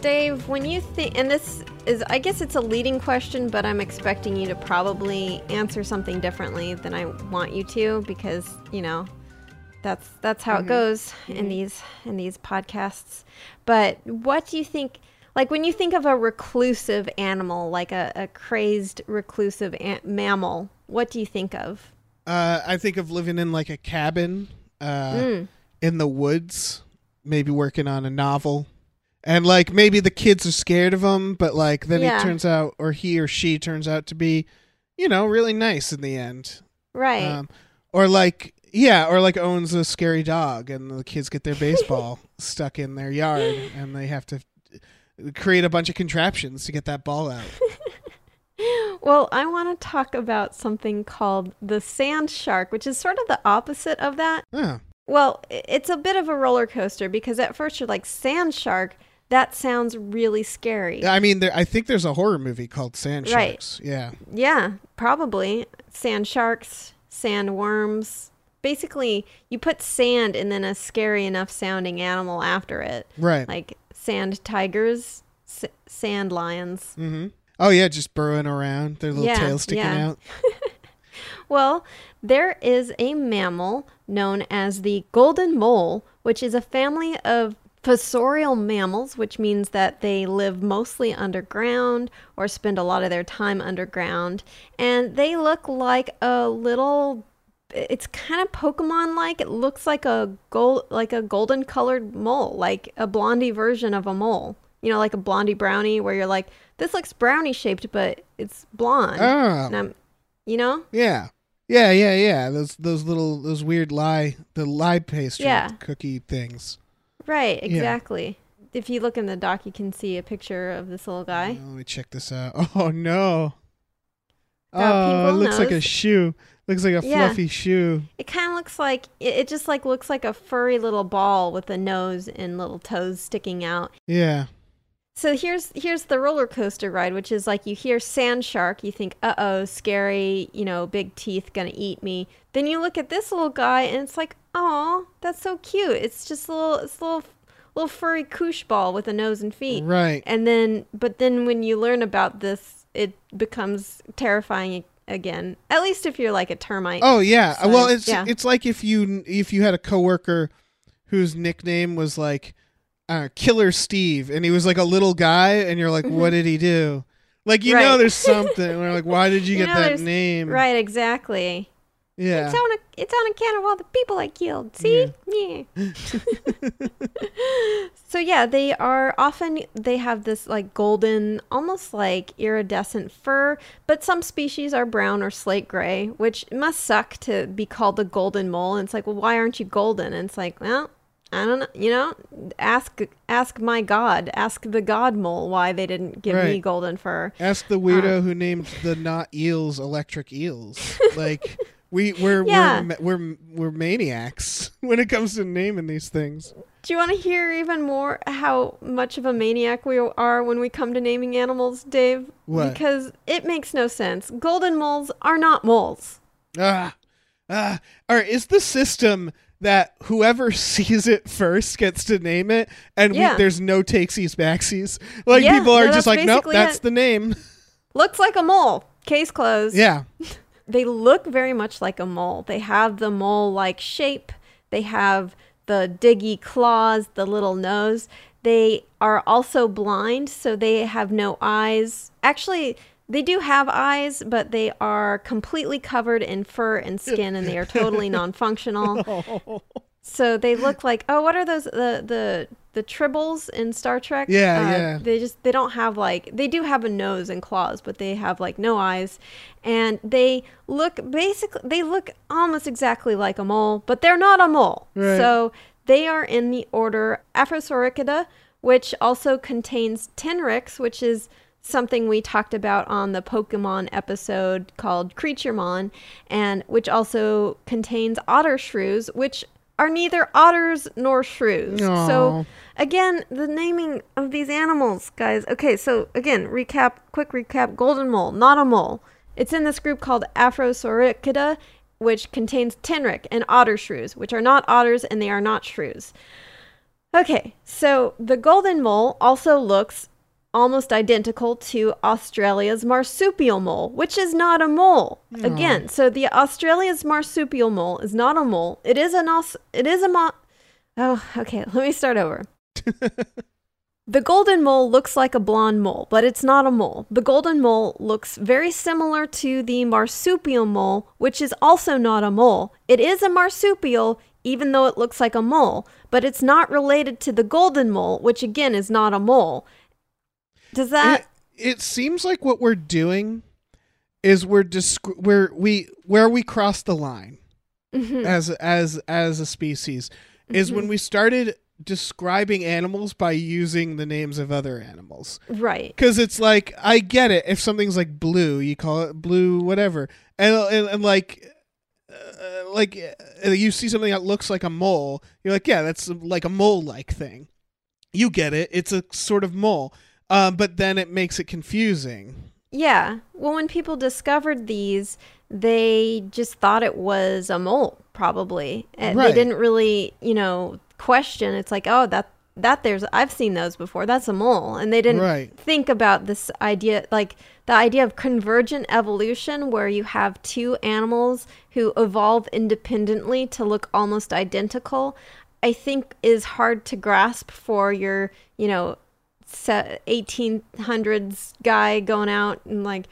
Dave, 0.00 0.46
when 0.46 0.64
you 0.64 0.80
think, 0.80 1.18
and 1.18 1.28
this 1.28 1.64
is, 1.86 2.02
I 2.08 2.18
guess 2.18 2.40
it's 2.40 2.54
a 2.56 2.60
leading 2.60 2.98
question, 3.00 3.48
but 3.48 3.64
I'm 3.64 3.80
expecting 3.80 4.36
you 4.36 4.46
to 4.48 4.54
probably 4.54 5.42
answer 5.48 5.84
something 5.84 6.20
differently 6.20 6.74
than 6.74 6.94
I 6.94 7.06
want 7.30 7.52
you 7.54 7.64
to 7.64 8.02
because, 8.06 8.48
you 8.72 8.82
know, 8.82 9.06
that's 9.82 10.08
that's 10.20 10.42
how 10.42 10.56
Mm-hmm. 10.56 10.64
it 10.66 10.68
goes 10.68 11.12
in 11.28 11.48
these 11.48 11.80
in 12.04 12.16
these 12.16 12.38
podcasts. 12.38 13.22
But 13.66 13.98
what 14.04 14.46
do 14.48 14.58
you 14.58 14.64
think 14.64 14.98
like 15.36 15.50
when 15.50 15.62
you 15.64 15.72
think 15.72 15.94
of 15.94 16.06
a 16.06 16.16
reclusive 16.16 17.08
animal, 17.18 17.70
like 17.70 17.92
a, 17.92 18.10
a 18.16 18.26
crazed 18.26 19.02
reclusive 19.06 19.74
an- 19.80 20.00
mammal, 20.02 20.68
what 20.86 21.10
do 21.10 21.20
you 21.20 21.26
think 21.26 21.54
of? 21.54 21.92
Uh, 22.26 22.60
I 22.66 22.76
think 22.78 22.96
of 22.96 23.10
living 23.12 23.38
in 23.38 23.52
like 23.52 23.68
a 23.70 23.76
cabin 23.76 24.48
uh, 24.80 25.12
Mm. 25.14 25.48
in 25.80 25.98
the 25.98 26.08
woods, 26.08 26.82
maybe 27.24 27.52
working 27.52 27.86
on 27.86 28.04
a 28.04 28.10
novel. 28.10 28.66
And 29.26 29.44
like 29.44 29.72
maybe 29.72 29.98
the 30.00 30.10
kids 30.10 30.46
are 30.46 30.52
scared 30.52 30.94
of 30.94 31.02
him, 31.02 31.34
but 31.34 31.54
like 31.54 31.86
then 31.86 32.00
Yeah. 32.00 32.18
he 32.18 32.24
turns 32.24 32.44
out, 32.44 32.74
or 32.78 32.92
he 32.92 33.18
or 33.18 33.26
she 33.26 33.58
turns 33.58 33.86
out 33.88 34.06
to 34.06 34.14
be, 34.14 34.46
you 34.96 35.08
know, 35.08 35.26
really 35.26 35.52
nice 35.52 35.92
in 35.92 36.00
the 36.00 36.16
end. 36.16 36.62
Right. 36.94 37.24
Um, 37.24 37.48
or 37.92 38.06
like, 38.08 38.54
yeah, 38.72 39.06
or 39.06 39.20
like 39.20 39.36
owns 39.36 39.74
a 39.74 39.84
scary 39.84 40.22
dog, 40.22 40.70
and 40.70 40.90
the 40.90 41.02
kids 41.04 41.28
get 41.28 41.42
their 41.44 41.54
baseball 41.56 42.20
stuck 42.38 42.78
in 42.78 42.94
their 42.94 43.10
yard, 43.10 43.56
and 43.76 43.94
they 43.96 44.06
have 44.06 44.24
to 44.26 44.38
create 45.34 45.64
a 45.64 45.68
bunch 45.70 45.88
of 45.88 45.94
contraptions 45.96 46.64
to 46.66 46.72
get 46.72 46.84
that 46.86 47.04
ball 47.04 47.30
out. 47.30 47.44
Well, 49.02 49.28
I 49.30 49.44
want 49.46 49.78
to 49.78 49.86
talk 49.86 50.14
about 50.14 50.54
something 50.54 51.04
called 51.04 51.54
the 51.62 51.80
sand 51.80 52.30
shark, 52.30 52.72
which 52.72 52.86
is 52.86 52.96
sort 52.96 53.18
of 53.18 53.28
the 53.28 53.38
opposite 53.44 53.98
of 54.00 54.16
that. 54.16 54.44
Yeah. 54.50 54.78
Well, 55.06 55.44
it's 55.50 55.90
a 55.90 55.96
bit 55.96 56.16
of 56.16 56.28
a 56.28 56.34
roller 56.34 56.66
coaster 56.66 57.08
because 57.08 57.38
at 57.38 57.54
first 57.54 57.78
you're 57.78 57.86
like, 57.86 58.04
sand 58.06 58.54
shark, 58.54 58.96
that 59.28 59.54
sounds 59.54 59.96
really 59.96 60.42
scary. 60.42 61.04
I 61.04 61.18
mean, 61.20 61.40
there, 61.40 61.50
I 61.54 61.64
think 61.64 61.86
there's 61.86 62.04
a 62.04 62.14
horror 62.14 62.38
movie 62.38 62.66
called 62.68 62.96
Sand 62.96 63.28
Right. 63.30 63.52
Sharks. 63.62 63.80
Yeah. 63.82 64.12
Yeah, 64.32 64.72
probably. 64.96 65.66
Sand 65.90 66.26
sharks, 66.28 66.94
sand 67.08 67.56
worms. 67.56 68.30
Basically, 68.62 69.24
you 69.48 69.58
put 69.58 69.80
sand 69.82 70.34
and 70.36 70.50
then 70.50 70.64
a 70.64 70.74
scary 70.74 71.24
enough 71.26 71.50
sounding 71.50 72.00
animal 72.00 72.42
after 72.42 72.82
it. 72.82 73.06
Right. 73.18 73.46
Like 73.48 73.78
sand 73.92 74.44
tigers, 74.44 75.22
s- 75.48 75.64
sand 75.86 76.32
lions. 76.32 76.94
mm-hmm. 76.98 77.28
Oh 77.58 77.70
yeah, 77.70 77.88
just 77.88 78.12
burrowing 78.14 78.46
around, 78.46 78.98
their 78.98 79.12
little 79.12 79.24
Yeah, 79.26 79.36
tail 79.38 79.58
sticking 79.58 79.82
yeah. 79.84 80.08
out. 80.08 80.18
Well, 81.48 81.84
there 82.22 82.58
is 82.60 82.92
a 82.98 83.14
mammal 83.14 83.88
known 84.08 84.42
as 84.50 84.82
the 84.82 85.04
golden 85.12 85.56
mole, 85.56 86.04
which 86.22 86.42
is 86.42 86.54
a 86.54 86.60
family 86.60 87.16
of 87.20 87.54
fossorial 87.86 88.58
mammals, 88.58 89.16
which 89.16 89.38
means 89.38 89.68
that 89.68 90.00
they 90.00 90.26
live 90.26 90.60
mostly 90.60 91.14
underground 91.14 92.10
or 92.36 92.48
spend 92.48 92.78
a 92.78 92.82
lot 92.82 93.04
of 93.04 93.10
their 93.10 93.22
time 93.22 93.60
underground. 93.60 94.42
And 94.76 95.14
they 95.14 95.36
look 95.36 95.68
like 95.68 96.10
a 96.20 96.48
little 96.48 97.24
it's 97.70 98.06
kind 98.08 98.40
of 98.40 98.50
Pokemon 98.52 99.16
like. 99.16 99.40
It 99.40 99.48
looks 99.48 99.86
like 99.86 100.04
a 100.04 100.32
gold 100.50 100.86
like 100.90 101.12
a 101.12 101.22
golden 101.22 101.64
colored 101.64 102.14
mole, 102.14 102.56
like 102.56 102.92
a 102.96 103.06
blondie 103.06 103.52
version 103.52 103.94
of 103.94 104.06
a 104.06 104.14
mole. 104.14 104.56
You 104.82 104.90
know, 104.92 104.98
like 104.98 105.14
a 105.14 105.18
blondie 105.18 105.54
brownie 105.54 106.00
where 106.00 106.14
you're 106.14 106.26
like, 106.26 106.48
this 106.78 106.92
looks 106.92 107.12
brownie 107.12 107.52
shaped, 107.52 107.90
but 107.92 108.24
it's 108.36 108.66
blonde. 108.72 109.20
Oh. 109.20 109.66
And 109.66 109.76
I'm, 109.76 109.94
you 110.44 110.56
know? 110.56 110.82
Yeah. 110.90 111.28
Yeah, 111.68 111.90
yeah, 111.92 112.14
yeah. 112.14 112.50
Those 112.50 112.74
those 112.76 113.04
little 113.04 113.40
those 113.40 113.62
weird 113.62 113.92
lie 113.92 114.36
the 114.54 114.66
lie 114.66 114.98
pastry 114.98 115.46
Yeah. 115.46 115.68
cookie 115.78 116.18
things. 116.18 116.78
Right, 117.24 117.62
Yeah. 117.62 117.68
exactly. 117.76 118.38
If 118.72 118.90
you 118.90 119.00
look 119.00 119.16
in 119.16 119.26
the 119.26 119.36
doc, 119.36 119.64
you 119.64 119.72
can 119.72 119.92
see 119.92 120.18
a 120.18 120.22
picture 120.22 120.70
of 120.70 120.88
this 120.88 121.06
little 121.06 121.24
guy. 121.24 121.56
Oh, 121.60 121.66
let 121.68 121.76
me 121.76 121.84
check 121.84 122.10
this 122.10 122.30
out. 122.32 122.54
Oh 122.74 122.90
no. 122.90 123.54
Oh, 124.72 125.28
it 125.28 125.32
looks 125.32 125.58
like 125.58 125.70
a 125.70 125.80
shoe. 125.80 126.34
Looks 126.68 126.84
like 126.84 127.02
a 127.02 127.06
Yeah. 127.06 127.28
fluffy 127.28 127.46
shoe. 127.48 128.02
It 128.18 128.26
kind 128.26 128.50
of 128.50 128.56
looks 128.56 128.78
like 128.78 129.06
it, 129.20 129.34
it 129.34 129.48
just 129.48 129.68
like 129.68 129.84
looks 129.84 130.10
like 130.10 130.24
a 130.24 130.34
furry 130.34 130.78
little 130.78 131.04
ball 131.04 131.52
with 131.52 131.70
a 131.70 131.78
nose 131.78 132.28
and 132.28 132.58
little 132.58 132.78
toes 132.78 133.20
sticking 133.20 133.64
out. 133.64 133.92
Yeah. 134.06 134.46
So 135.14 135.34
here's 135.34 135.72
here's 135.74 136.04
the 136.04 136.18
roller 136.18 136.46
coaster 136.46 136.90
ride, 136.90 137.14
which 137.14 137.32
is 137.32 137.46
like 137.46 137.64
you 137.64 137.74
hear 137.74 137.98
sand 137.98 138.44
shark, 138.44 138.84
you 138.84 138.92
think, 138.92 139.14
uh 139.22 139.34
oh, 139.38 139.64
scary, 139.64 140.50
you 140.52 140.64
know, 140.64 140.86
big 140.86 141.14
teeth 141.14 141.52
gonna 141.54 141.70
eat 141.72 142.02
me. 142.02 142.26
Then 142.52 142.66
you 142.66 142.80
look 142.80 142.98
at 142.98 143.08
this 143.08 143.32
little 143.32 143.48
guy 143.48 143.82
and 143.82 144.02
it's 144.02 144.16
like, 144.18 144.36
oh, 144.56 145.06
that's 145.20 145.40
so 145.40 145.58
cute. 145.58 145.98
It's 145.98 146.24
just 146.24 146.48
a 146.48 146.52
little, 146.52 146.74
it's 146.78 147.00
a 147.00 147.04
little, 147.04 147.22
little 147.76 147.88
furry 147.88 148.24
koosh 148.24 148.64
ball 148.64 148.92
with 148.92 149.06
a 149.06 149.12
nose 149.12 149.42
and 149.42 149.54
feet. 149.54 149.84
Right. 149.84 150.22
And 150.26 150.46
then, 150.46 150.86
but 150.92 151.18
then 151.18 151.46
when 151.46 151.62
you 151.62 151.76
learn 151.78 152.02
about 152.02 152.40
this, 152.40 152.86
it 152.94 153.12
becomes 153.36 154.02
terrifying 154.16 154.82
again. 155.06 155.56
At 155.70 155.82
least 155.82 156.06
if 156.06 156.18
you're 156.18 156.32
like 156.32 156.50
a 156.50 156.56
termite. 156.56 157.02
Oh 157.04 157.20
yeah. 157.20 157.52
So, 157.54 157.68
well, 157.68 157.86
it's 157.88 158.08
yeah. 158.08 158.24
it's 158.26 158.44
like 158.44 158.66
if 158.66 158.82
you 158.82 159.22
if 159.26 159.52
you 159.52 159.62
had 159.62 159.74
a 159.74 159.78
coworker 159.78 160.50
whose 161.06 161.36
nickname 161.36 161.94
was 161.94 162.18
like 162.18 162.54
uh, 163.08 163.28
Killer 163.34 163.70
Steve, 163.70 164.30
and 164.30 164.44
he 164.44 164.50
was 164.50 164.66
like 164.66 164.78
a 164.78 164.84
little 164.84 165.14
guy, 165.14 165.50
and 165.54 165.78
you're 165.78 165.90
like, 165.90 166.06
what 166.06 166.30
did 166.30 166.46
he 166.46 166.58
do? 166.58 167.04
Like 167.44 167.64
you 167.64 167.74
know, 167.74 167.80
Mm-hmm. 167.80 167.98
There's 167.98 168.14
something. 168.14 168.78
We're 168.78 168.92
like, 168.92 169.04
why 169.04 169.28
did 169.30 169.46
you, 169.46 169.58
You 169.58 169.66
get 169.66 169.74
know, 169.74 169.80
that 169.80 170.00
name? 170.00 170.48
Right, 170.48 170.76
exactly. 170.76 171.70
Yeah. 172.16 172.46
It's 172.46 172.54
on 172.54 172.72
a, 172.72 172.76
it's 172.96 173.14
on 173.14 173.30
account 173.30 173.58
of 173.58 173.64
all 173.64 173.76
the 173.76 173.84
people 173.84 174.18
I 174.18 174.28
killed. 174.28 174.76
See? 174.76 175.12
Yeah. 175.26 175.62
so 178.08 178.18
yeah, 178.18 178.46
they 178.46 178.72
are 178.74 179.14
often 179.18 179.60
they 179.74 179.98
have 179.98 180.24
this 180.24 180.46
like 180.46 180.72
golden, 180.72 181.42
almost 181.50 181.92
like 181.92 182.32
iridescent 182.38 183.12
fur, 183.12 183.58
but 183.86 184.02
some 184.02 184.22
species 184.22 184.72
are 184.72 184.86
brown 184.86 185.22
or 185.22 185.30
slate 185.30 185.68
gray, 185.68 186.06
which 186.06 186.46
must 186.50 186.80
suck 186.80 187.18
to 187.18 187.46
be 187.46 187.66
called 187.66 187.96
the 187.96 188.04
golden 188.04 188.50
mole. 188.50 188.76
And 188.76 188.86
it's 188.86 188.94
like, 188.94 189.06
well, 189.06 189.16
why 189.16 189.36
aren't 189.36 189.60
you 189.60 189.66
golden? 189.66 190.14
And 190.14 190.28
it's 190.28 190.38
like, 190.38 190.58
well, 190.60 190.90
I 191.32 191.44
don't 191.44 191.58
know. 191.58 191.66
You 191.74 191.90
know, 191.90 192.14
ask 192.58 193.02
ask 193.28 193.58
my 193.58 193.82
god, 193.82 194.30
ask 194.32 194.62
the 194.62 194.80
god 194.80 195.16
mole 195.16 195.50
why 195.50 195.72
they 195.72 195.86
didn't 195.86 196.22
give 196.22 196.42
me 196.42 196.60
golden 196.60 196.96
fur. 196.96 197.32
Ask 197.40 197.68
the 197.68 197.80
weirdo 197.80 198.18
uh. 198.18 198.20
who 198.22 198.34
named 198.34 198.68
the 198.82 198.94
not 198.94 199.28
eels 199.34 199.78
electric 199.78 200.32
eels. 200.32 200.98
like 201.16 201.58
we 201.96 202.12
we're 202.12 202.44
Yeah. 202.46 202.82
we're 203.00 203.16
we're 203.18 203.36
we're 203.54 203.70
maniacs 203.70 204.70
when 204.80 204.98
it 204.98 205.08
comes 205.08 205.34
to 205.36 205.44
naming 205.44 205.86
these 205.86 206.08
things. 206.10 206.52
Do 206.82 206.92
you 206.92 206.98
want 206.98 207.10
to 207.12 207.16
hear 207.16 207.50
even 207.52 207.82
more 207.82 208.20
how 208.26 208.76
much 208.80 209.16
of 209.18 209.24
a 209.24 209.32
maniac 209.32 209.86
we 209.86 209.98
are 209.98 210.42
when 210.44 210.60
we 210.60 210.68
come 210.68 210.92
to 210.94 211.00
naming 211.00 211.36
animals, 211.36 211.82
Dave? 211.84 212.30
What? 212.44 212.72
Because 212.74 213.10
it 213.26 213.44
makes 213.44 213.72
no 213.74 213.88
sense. 213.88 214.30
Golden 214.38 214.76
moles 214.76 215.10
are 215.22 215.38
not 215.38 215.64
moles. 215.64 216.20
Ah, 216.58 216.94
ah. 217.50 217.80
All 218.08 218.16
right, 218.16 218.28
is 218.28 218.46
the 218.46 218.60
system 218.60 219.32
that 219.60 219.94
whoever 220.04 220.52
sees 220.70 221.08
it 221.08 221.28
first 221.28 221.78
gets 221.78 222.04
to 222.04 222.18
name 222.18 222.50
it, 222.50 222.68
and 222.96 223.14
we, 223.14 223.18
there's 223.18 223.60
no 223.60 223.82
takesies 223.82 224.36
backsies? 224.36 225.00
Like 225.26 225.42
Yeah, 225.42 225.58
people 225.58 225.72
are 225.72 225.86
no, 225.86 225.92
just 225.92 226.06
like, 226.06 226.24
nope, 226.26 226.44
that's 226.52 226.76
it. 226.76 226.82
the 226.82 226.90
name. 226.90 227.34
Looks 227.94 228.18
like 228.18 228.36
a 228.36 228.42
mole. 228.42 228.84
Case 229.06 229.30
closed. 229.30 229.74
yeah, 229.76 230.02
They 230.68 230.84
look 230.84 231.26
very 231.26 231.52
much 231.52 231.80
like 231.80 232.00
a 232.00 232.06
mole. 232.06 232.42
They 232.42 232.58
have 232.58 232.98
the 232.98 233.10
mole 233.10 233.52
like 233.52 233.80
shape, 233.80 234.32
they 234.70 234.82
have 234.82 235.36
the 235.66 235.96
diggy 236.00 236.40
claws, 236.40 237.08
the 237.14 237.26
little 237.26 237.54
nose. 237.54 238.08
They 238.42 238.84
are 239.00 239.22
also 239.26 239.66
blind, 239.66 240.28
so 240.28 240.54
they 240.54 240.86
have 240.86 241.10
no 241.10 241.36
eyes. 241.40 242.12
Actually, 242.22 242.76
they 243.08 243.22
do 243.22 243.40
have 243.40 243.68
eyes, 243.68 244.22
but 244.26 244.50
they 244.50 244.72
are 244.80 245.18
completely 245.18 245.78
covered 245.78 246.22
in 246.22 246.44
fur 246.44 246.76
and 246.76 247.00
skin 247.00 247.36
and 247.36 247.46
they 247.46 247.58
are 247.58 247.66
totally 247.66 248.08
non-functional. 248.18 249.62
So 250.02 250.36
they 250.36 250.54
look 250.54 250.84
like 250.84 251.04
oh, 251.08 251.20
what 251.20 251.34
are 251.34 251.44
those 251.44 251.64
the 251.64 252.02
the 252.04 252.48
the 252.76 252.82
tribbles 252.84 253.48
in 253.50 253.72
Star 253.72 253.98
Trek? 253.98 254.28
Yeah, 254.30 254.60
Uh, 254.60 254.70
yeah. 254.70 254.98
They 255.02 255.18
just 255.18 255.42
they 255.42 255.50
don't 255.50 255.72
have 255.72 255.96
like 255.96 256.28
they 256.32 256.46
do 256.46 256.62
have 256.62 256.84
a 256.84 256.88
nose 256.88 257.28
and 257.28 257.40
claws, 257.42 257.80
but 257.80 257.98
they 257.98 258.14
have 258.14 258.38
like 258.38 258.58
no 258.58 258.76
eyes, 258.76 259.18
and 259.64 259.98
they 260.04 260.44
look 260.68 261.00
basically 261.10 261.62
they 261.64 261.82
look 261.82 262.10
almost 262.30 262.66
exactly 262.68 263.16
like 263.16 263.38
a 263.40 263.44
mole, 263.44 263.82
but 263.86 264.00
they're 264.02 264.18
not 264.18 264.40
a 264.40 264.46
mole. 264.46 264.86
Right. 264.94 265.16
So 265.16 265.52
they 265.86 266.06
are 266.06 266.24
in 266.24 266.50
the 266.50 266.68
order 266.70 267.22
Afrosoricida, 267.34 268.26
which 268.60 268.94
also 269.00 269.38
contains 269.38 270.10
Tenrecs, 270.16 270.78
which 270.78 271.02
is 271.02 271.28
something 271.62 272.06
we 272.08 272.20
talked 272.20 272.54
about 272.54 272.86
on 272.86 273.12
the 273.12 273.22
Pokemon 273.22 273.88
episode 273.90 274.70
called 274.76 275.16
Creaturemon, 275.16 275.90
and 276.28 276.62
which 276.68 276.88
also 276.88 277.56
contains 277.66 278.18
otter 278.28 278.56
shrews, 278.58 279.08
which 279.14 279.44
are 279.78 279.90
neither 279.90 280.28
otters 280.34 280.88
nor 280.96 281.22
shrews. 281.22 281.82
Aw. 281.82 282.06
So 282.06 282.46
again, 282.76 283.24
the 283.30 283.46
naming 283.46 284.02
of 284.16 284.30
these 284.30 284.48
animals, 284.48 285.10
guys. 285.16 285.44
Okay, 285.48 285.76
so 285.76 286.08
again, 286.14 286.46
recap, 286.46 286.92
quick 287.12 287.32
recap. 287.32 287.76
Golden 287.76 288.10
mole, 288.10 288.32
not 288.32 288.58
a 288.58 288.64
mole. 288.64 289.02
It's 289.36 289.52
in 289.52 289.64
this 289.64 289.78
group 289.78 290.00
called 290.00 290.24
Afrosoricida, 290.34 291.58
which 291.98 292.32
contains 292.32 292.76
Tenrec 292.76 293.26
and 293.30 293.44
otter 293.48 293.76
shrews, 293.76 294.16
which 294.16 294.32
are 294.32 294.40
not 294.40 294.64
otters 294.66 295.04
and 295.04 295.20
they 295.20 295.30
are 295.30 295.40
not 295.40 295.64
shrews. 295.64 296.12
Okay, 297.14 297.54
so 297.64 298.14
the 298.18 298.36
golden 298.36 298.82
mole 298.82 299.16
also 299.20 299.58
looks 299.58 300.08
almost 300.60 300.92
identical 300.92 301.54
to 301.72 301.80
Australia's 302.02 302.84
marsupial 302.84 303.60
mole, 303.60 303.90
which 303.90 304.16
is 304.24 304.32
not 304.34 304.62
a 304.62 304.68
mole. 304.68 305.10
Again, 305.44 305.88
so 305.88 306.08
the 306.10 306.26
Australia's 306.42 307.04
marsupial 307.04 307.70
mole 307.70 307.98
is 308.06 308.14
not 308.14 308.36
a 308.36 308.44
mole. 308.44 308.80
It 308.82 308.96
is 308.98 309.12
an 309.14 309.28
os- 309.28 309.56
it 309.72 309.86
is 309.86 310.02
a 310.02 310.08
mo- 310.08 310.32
Oh, 310.96 311.22
okay, 311.36 311.62
let 311.74 311.82
me 311.86 311.92
start 311.92 312.16
over. 312.16 312.38
The 314.08 314.20
golden 314.20 314.62
mole 314.62 314.88
looks 314.88 315.16
like 315.16 315.34
a 315.34 315.40
blonde 315.40 315.82
mole, 315.82 316.06
but 316.10 316.22
it's 316.22 316.44
not 316.44 316.64
a 316.64 316.70
mole. 316.70 317.06
The 317.10 317.20
golden 317.20 317.60
mole 317.60 317.96
looks 317.98 318.36
very 318.36 318.70
similar 318.70 319.26
to 319.42 319.64
the 319.64 319.84
marsupial 319.84 320.64
mole, 320.64 321.08
which 321.18 321.42
is 321.42 321.52
also 321.60 321.96
not 321.96 322.22
a 322.22 322.30
mole. 322.30 322.72
It 322.86 323.00
is 323.00 323.20
a 323.20 323.28
marsupial, 323.28 324.20
even 324.44 324.70
though 324.70 324.86
it 324.86 324.96
looks 324.96 325.20
like 325.20 325.34
a 325.34 325.42
mole, 325.42 325.88
but 326.12 326.24
it's 326.24 326.40
not 326.40 326.70
related 326.70 327.18
to 327.22 327.32
the 327.32 327.42
golden 327.42 327.90
mole, 327.90 328.20
which 328.20 328.44
again 328.44 328.76
is 328.76 328.88
not 328.88 329.12
a 329.12 329.18
mole. 329.18 329.66
Does 330.76 330.90
that. 330.90 331.26
it, 331.56 331.68
it 331.70 331.80
seems 331.80 332.24
like 332.24 332.44
what 332.44 332.60
we're 332.60 332.74
doing 332.76 333.42
is 334.22 334.46
we're 334.46 334.62
disc- 334.64 335.06
we're 335.16 335.50
we 335.54 335.88
where 336.04 336.28
we 336.28 336.42
cross 336.42 336.82
the 336.82 336.94
line 336.96 337.38
Mhm. 337.94 338.24
as 338.24 338.50
as 338.50 338.98
as 339.08 339.40
a 339.40 339.46
species 339.46 340.10
is 340.48 340.68
Mm-hmm. 340.68 340.76
when 340.76 340.88
we 340.88 340.96
started 340.96 341.56
describing 341.82 342.64
animals 342.64 343.12
by 343.12 343.32
using 343.32 343.96
the 343.96 344.06
names 344.06 344.38
of 344.38 344.50
other 344.50 344.80
animals. 344.80 345.38
Right. 345.48 345.94
Because 345.94 346.18
it's 346.18 346.40
like 346.40 346.72
I 346.82 347.00
get 347.00 347.30
it. 347.30 347.44
If 347.46 347.60
something's 347.60 347.96
like 347.96 348.18
blue, 348.18 348.60
you 348.60 348.76
call 348.76 349.02
it 349.02 349.14
blue, 349.14 349.60
whatever, 349.60 350.08
and 350.38 350.54
and, 350.54 350.88
and 350.88 351.02
like. 351.02 351.46
Uh, 352.08 352.70
like 352.70 352.96
uh, 353.44 353.50
you 353.50 353.70
see 353.70 353.88
something 353.88 354.10
that 354.10 354.22
looks 354.22 354.48
like 354.48 354.62
a 354.62 354.70
mole, 354.70 355.22
you're 355.42 355.52
like, 355.52 355.66
yeah, 355.66 355.82
that's 355.82 356.08
like 356.08 356.44
a 356.44 356.48
mole-like 356.48 357.12
thing. 357.12 357.48
You 358.12 358.30
get 358.30 358.54
it; 358.54 358.68
it's 358.72 358.92
a 358.92 359.04
sort 359.12 359.44
of 359.44 359.54
mole, 359.54 359.92
um, 360.30 360.56
but 360.56 360.76
then 360.76 360.98
it 360.98 361.10
makes 361.10 361.38
it 361.38 361.44
confusing. 361.44 362.50
Yeah. 362.72 363.20
Well, 363.32 363.54
when 363.54 363.68
people 363.68 363.96
discovered 363.96 364.66
these, 364.66 365.18
they 365.50 366.24
just 366.30 366.54
thought 366.56 366.82
it 366.82 366.96
was 366.96 367.48
a 367.48 367.58
mole, 367.58 367.98
probably. 368.12 368.86
Uh, 368.98 369.14
They 369.14 369.32
didn't 369.32 369.54
really, 369.54 370.12
you 370.20 370.34
know, 370.34 370.80
question. 370.98 371.54
It's 371.54 371.70
like, 371.70 371.86
oh, 371.86 372.06
that 372.06 372.30
that 372.58 372.82
there's 372.82 373.04
I've 373.12 373.30
seen 373.30 373.52
those 373.54 373.76
before. 373.76 374.06
That's 374.06 374.28
a 374.28 374.32
mole, 374.32 374.76
and 374.76 374.90
they 374.92 375.02
didn't 375.02 375.20
Right. 375.20 375.54
think 375.58 375.90
about 375.90 376.24
this 376.26 376.50
idea, 376.62 377.04
like 377.10 377.36
the 377.66 377.74
idea 377.74 378.02
of 378.02 378.16
convergent 378.16 378.86
evolution, 378.88 379.70
where 379.70 379.88
you 379.88 380.04
have 380.04 380.40
two 380.42 380.76
animals 380.82 381.46
who 381.72 381.92
evolve 381.98 382.48
independently 382.54 383.46
to 383.48 383.64
look 383.64 383.90
almost 383.92 384.32
identical. 384.32 385.16
I 385.62 385.72
think 385.74 386.14
is 386.22 386.44
hard 386.44 386.84
to 386.86 386.96
grasp 386.96 387.50
for 387.50 387.92
your, 387.92 388.30
you 388.56 388.68
know, 388.68 388.96
1800s 389.46 391.52
guy 391.62 392.00
going 392.00 392.28
out 392.28 392.60
and 392.64 392.84
like, 392.84 393.06